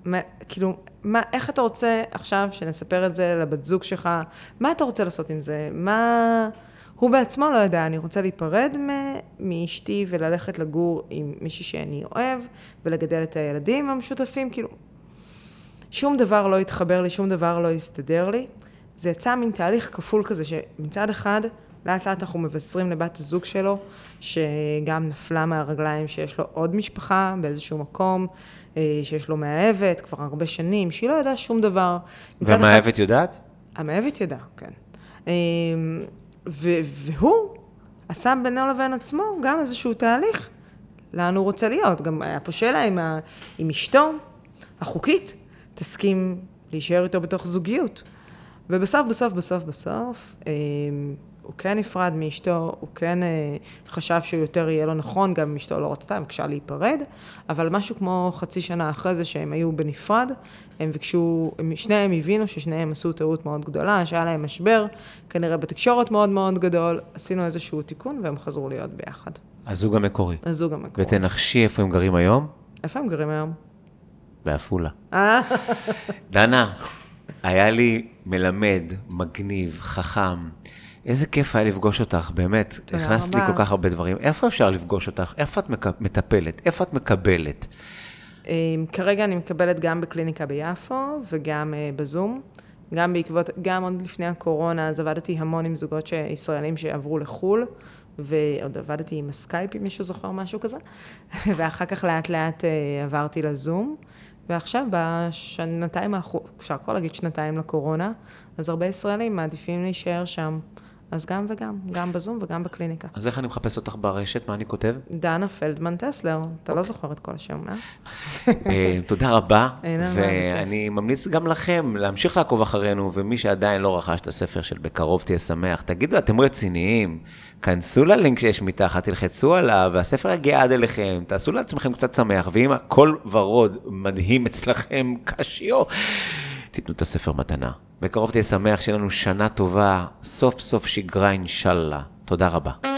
מה 0.04 0.20
כאילו, 0.48 0.76
מה, 1.02 1.20
איך 1.32 1.50
אתה 1.50 1.60
רוצה 1.60 2.02
עכשיו 2.10 2.48
שנספר 2.52 3.06
את 3.06 3.14
זה 3.14 3.36
לבת 3.40 3.66
זוג 3.66 3.82
שלך? 3.82 4.08
מה 4.60 4.70
אתה 4.72 4.84
רוצה 4.84 5.04
לעשות 5.04 5.30
עם 5.30 5.40
זה? 5.40 5.68
מה... 5.72 6.48
הוא 6.96 7.10
בעצמו 7.10 7.50
לא 7.52 7.56
יודע, 7.56 7.86
אני 7.86 7.98
רוצה 7.98 8.20
להיפרד 8.20 8.76
מאשתי 9.40 10.06
וללכת 10.08 10.58
לגור 10.58 11.02
עם 11.10 11.34
מישהי 11.40 11.64
שאני 11.64 12.04
אוהב, 12.16 12.40
ולגדל 12.84 13.22
את 13.22 13.36
הילדים 13.36 13.90
המשותפים, 13.90 14.50
כאילו... 14.50 14.68
שום 15.90 16.16
דבר 16.16 16.48
לא 16.48 16.58
התחבר 16.58 17.02
לי, 17.02 17.10
שום 17.10 17.28
דבר 17.28 17.60
לא 17.60 17.70
הסתדר 17.70 18.30
לי. 18.30 18.46
זה 18.96 19.10
יצא 19.10 19.34
מין 19.34 19.50
תהליך 19.50 19.90
כפול 19.92 20.24
כזה, 20.24 20.44
שמצד 20.44 21.10
אחד, 21.10 21.40
לאט 21.86 22.06
לאט 22.08 22.22
אנחנו 22.22 22.38
מבשרים 22.38 22.90
לבת 22.90 23.16
הזוג 23.16 23.44
שלו, 23.44 23.78
שגם 24.20 25.08
נפלה 25.08 25.46
מהרגליים, 25.46 26.08
שיש 26.08 26.38
לו 26.38 26.44
עוד 26.52 26.76
משפחה 26.76 27.34
באיזשהו 27.40 27.78
מקום, 27.78 28.26
אה, 28.76 29.00
שיש 29.04 29.28
לו 29.28 29.36
מאהבת 29.36 30.00
כבר 30.00 30.22
הרבה 30.22 30.46
שנים, 30.46 30.90
שהיא 30.90 31.10
לא 31.10 31.14
ידעה 31.20 31.36
שום 31.36 31.60
דבר. 31.60 31.96
והמאהבת 32.40 32.98
יודעת? 32.98 33.40
המאהבת 33.76 34.20
ידע, 34.20 34.36
כן. 34.56 34.70
אמ, 35.26 35.32
ו- 36.48 36.80
והוא 36.84 37.48
עשה 38.08 38.34
בינו 38.44 38.68
לבין 38.68 38.92
עצמו 38.92 39.22
גם 39.42 39.60
איזשהו 39.60 39.94
תהליך, 39.94 40.48
לאן 41.12 41.36
הוא 41.36 41.44
רוצה 41.44 41.68
להיות. 41.68 42.02
גם 42.02 42.22
היה 42.22 42.40
פה 42.40 42.52
שאלה 42.52 42.84
אם, 42.84 42.98
ה- 42.98 43.18
אם 43.60 43.70
אשתו, 43.70 44.12
החוקית, 44.80 45.34
תסכים 45.74 46.40
להישאר 46.72 47.04
איתו 47.04 47.20
בתוך 47.20 47.46
זוגיות. 47.46 48.02
ובסוף, 48.70 49.06
בסוף, 49.08 49.32
בסוף, 49.32 49.62
בסוף, 49.64 50.34
אמ, 50.46 51.14
הוא 51.42 51.52
כן 51.58 51.78
נפרד 51.78 52.12
מאשתו, 52.16 52.76
הוא 52.80 52.88
כן 52.94 53.22
אה, 53.22 53.56
חשב 53.88 54.20
שהוא 54.22 54.40
יותר 54.40 54.68
יהיה 54.68 54.86
לו 54.86 54.94
נכון, 54.94 55.34
גם 55.34 55.50
אם 55.50 55.56
אשתו 55.56 55.80
לא 55.80 55.92
רצתה, 55.92 56.16
הם 56.16 56.22
ביקשה 56.22 56.46
להיפרד, 56.46 57.02
אבל 57.48 57.68
משהו 57.68 57.96
כמו 57.96 58.32
חצי 58.34 58.60
שנה 58.60 58.90
אחרי 58.90 59.14
זה 59.14 59.24
שהם 59.24 59.52
היו 59.52 59.72
בנפרד, 59.72 60.32
הם 60.80 60.92
ביקשו, 60.92 61.52
הם, 61.58 61.76
שניהם 61.76 62.12
הבינו 62.12 62.48
ששניהם 62.48 62.92
עשו 62.92 63.12
טעות 63.12 63.46
מאוד 63.46 63.64
גדולה, 63.64 64.06
שהיה 64.06 64.24
להם 64.24 64.44
משבר, 64.44 64.86
כנראה 65.30 65.56
בתקשורת 65.56 66.10
מאוד 66.10 66.28
מאוד 66.28 66.58
גדול, 66.58 67.00
עשינו 67.14 67.44
איזשהו 67.44 67.82
תיקון 67.82 68.20
והם 68.22 68.38
חזרו 68.38 68.68
להיות 68.68 68.90
ביחד. 68.90 69.30
הזוג 69.66 69.96
המקורי. 69.96 70.36
הזוג 70.46 70.72
המקורי. 70.72 71.06
ותנחשי 71.06 71.64
איפה 71.64 71.82
הם 71.82 71.90
גרים 71.90 72.14
היום? 72.14 72.46
איפה 72.84 73.00
הם 73.00 73.08
גרים 73.08 73.28
היום? 73.28 73.52
בעפולה. 74.44 74.88
אה, 75.12 75.40
דנה, 76.30 76.72
היה 77.42 77.70
לי 77.70 78.06
מלמד, 78.26 78.82
מגניב, 79.08 79.78
חכם. 79.80 80.48
איזה 81.06 81.26
כיף 81.26 81.56
היה 81.56 81.64
לפגוש 81.68 82.00
אותך, 82.00 82.30
באמת. 82.34 82.80
תודה 82.84 83.04
הכנסת 83.04 83.34
לי 83.34 83.40
רבה. 83.40 83.52
כל 83.52 83.58
כך 83.58 83.70
הרבה 83.70 83.88
דברים. 83.88 84.16
איפה 84.20 84.46
אפשר 84.46 84.70
לפגוש 84.70 85.06
אותך? 85.06 85.34
איפה 85.38 85.60
את 85.60 85.70
מק- 85.70 86.00
מטפלת? 86.00 86.62
איפה 86.66 86.84
את 86.84 86.94
מקבלת? 86.94 87.66
אמ, 88.46 88.52
כרגע 88.92 89.24
אני 89.24 89.36
מקבלת 89.36 89.80
גם 89.80 90.00
בקליניקה 90.00 90.46
ביפו 90.46 90.94
וגם 91.32 91.74
אה, 91.76 91.90
בזום. 91.96 92.40
גם 92.94 93.12
בעקבות, 93.12 93.50
גם 93.62 93.82
עוד 93.82 94.02
לפני 94.02 94.26
הקורונה, 94.26 94.88
אז 94.88 95.00
עבדתי 95.00 95.38
המון 95.38 95.64
עם 95.66 95.76
זוגות 95.76 96.06
ש- 96.06 96.12
ישראלים 96.12 96.76
שעברו 96.76 97.18
לחו"ל, 97.18 97.66
ועוד 98.18 98.78
עבדתי 98.78 99.16
עם 99.16 99.28
הסקייפ, 99.28 99.76
אם 99.76 99.82
מישהו 99.82 100.04
זוכר 100.04 100.30
משהו 100.30 100.60
כזה, 100.60 100.76
ואחר 101.56 101.84
כך 101.84 102.04
לאט 102.04 102.28
לאט 102.28 102.64
אה, 102.64 102.70
עברתי 103.04 103.42
לזום, 103.42 103.96
ועכשיו 104.48 104.86
בשנתיים 104.90 106.14
האחרונות, 106.14 106.50
אפשר 106.58 106.76
כבר 106.84 106.94
להגיד 106.94 107.14
שנתיים 107.14 107.58
לקורונה, 107.58 108.12
אז 108.58 108.68
הרבה 108.68 108.86
ישראלים 108.86 109.36
מעדיפים 109.36 109.82
להישאר 109.82 110.24
שם. 110.24 110.60
אז 111.12 111.26
גם 111.26 111.46
וגם, 111.48 111.78
גם 111.90 112.12
בזום 112.12 112.38
וגם 112.42 112.64
בקליניקה. 112.64 113.08
אז 113.14 113.26
איך 113.26 113.38
אני 113.38 113.46
מחפש 113.46 113.76
אותך 113.76 113.96
ברשת? 114.00 114.48
מה 114.48 114.54
אני 114.54 114.66
כותב? 114.66 114.94
דנה 115.10 115.48
פלדמן 115.48 115.96
טסלר, 115.96 116.40
אתה 116.62 116.74
לא 116.74 116.82
זוכר 116.82 117.12
את 117.12 117.18
כל 117.18 117.32
השם, 117.34 117.60
אה? 117.68 117.74
אה? 118.66 118.98
תודה 119.06 119.30
רבה, 119.30 119.68
ואני 120.14 120.88
ממליץ 120.88 121.28
גם 121.28 121.46
לכם 121.46 121.96
להמשיך 121.96 122.36
לעקוב 122.36 122.60
אחרינו, 122.62 123.10
ומי 123.14 123.38
שעדיין 123.38 123.82
לא 123.82 123.98
רכש 123.98 124.20
את 124.20 124.26
הספר 124.26 124.62
של 124.62 124.78
בקרוב 124.78 125.22
תהיה 125.22 125.38
שמח, 125.38 125.82
תגידו, 125.82 126.18
אתם 126.18 126.40
רציניים? 126.40 127.18
כנסו 127.62 128.04
ללינק 128.04 128.38
שיש 128.38 128.62
מתחת, 128.62 129.04
תלחצו 129.04 129.54
עליו, 129.54 129.90
והספר 129.94 130.30
יגיע 130.30 130.62
עד 130.62 130.72
אליכם, 130.72 131.22
תעשו 131.26 131.52
לעצמכם 131.52 131.92
קצת 131.92 132.14
שמח, 132.14 132.48
ואם 132.52 132.72
הכל 132.72 133.14
ורוד 133.30 133.78
מדהים 133.86 134.46
אצלכם, 134.46 135.14
קשיו, 135.24 135.82
תיתנו 136.70 136.94
את 136.94 137.02
הספר 137.02 137.32
מתנה. 137.32 137.72
בקרוב 138.02 138.30
תהיה 138.30 138.44
שמח, 138.44 138.80
שיהיה 138.80 138.98
לנו 138.98 139.10
שנה 139.10 139.48
טובה, 139.48 140.06
סוף 140.22 140.60
סוף 140.60 140.86
שגרה 140.86 141.30
אינשאללה. 141.30 142.00
תודה 142.24 142.48
רבה. 142.48 142.91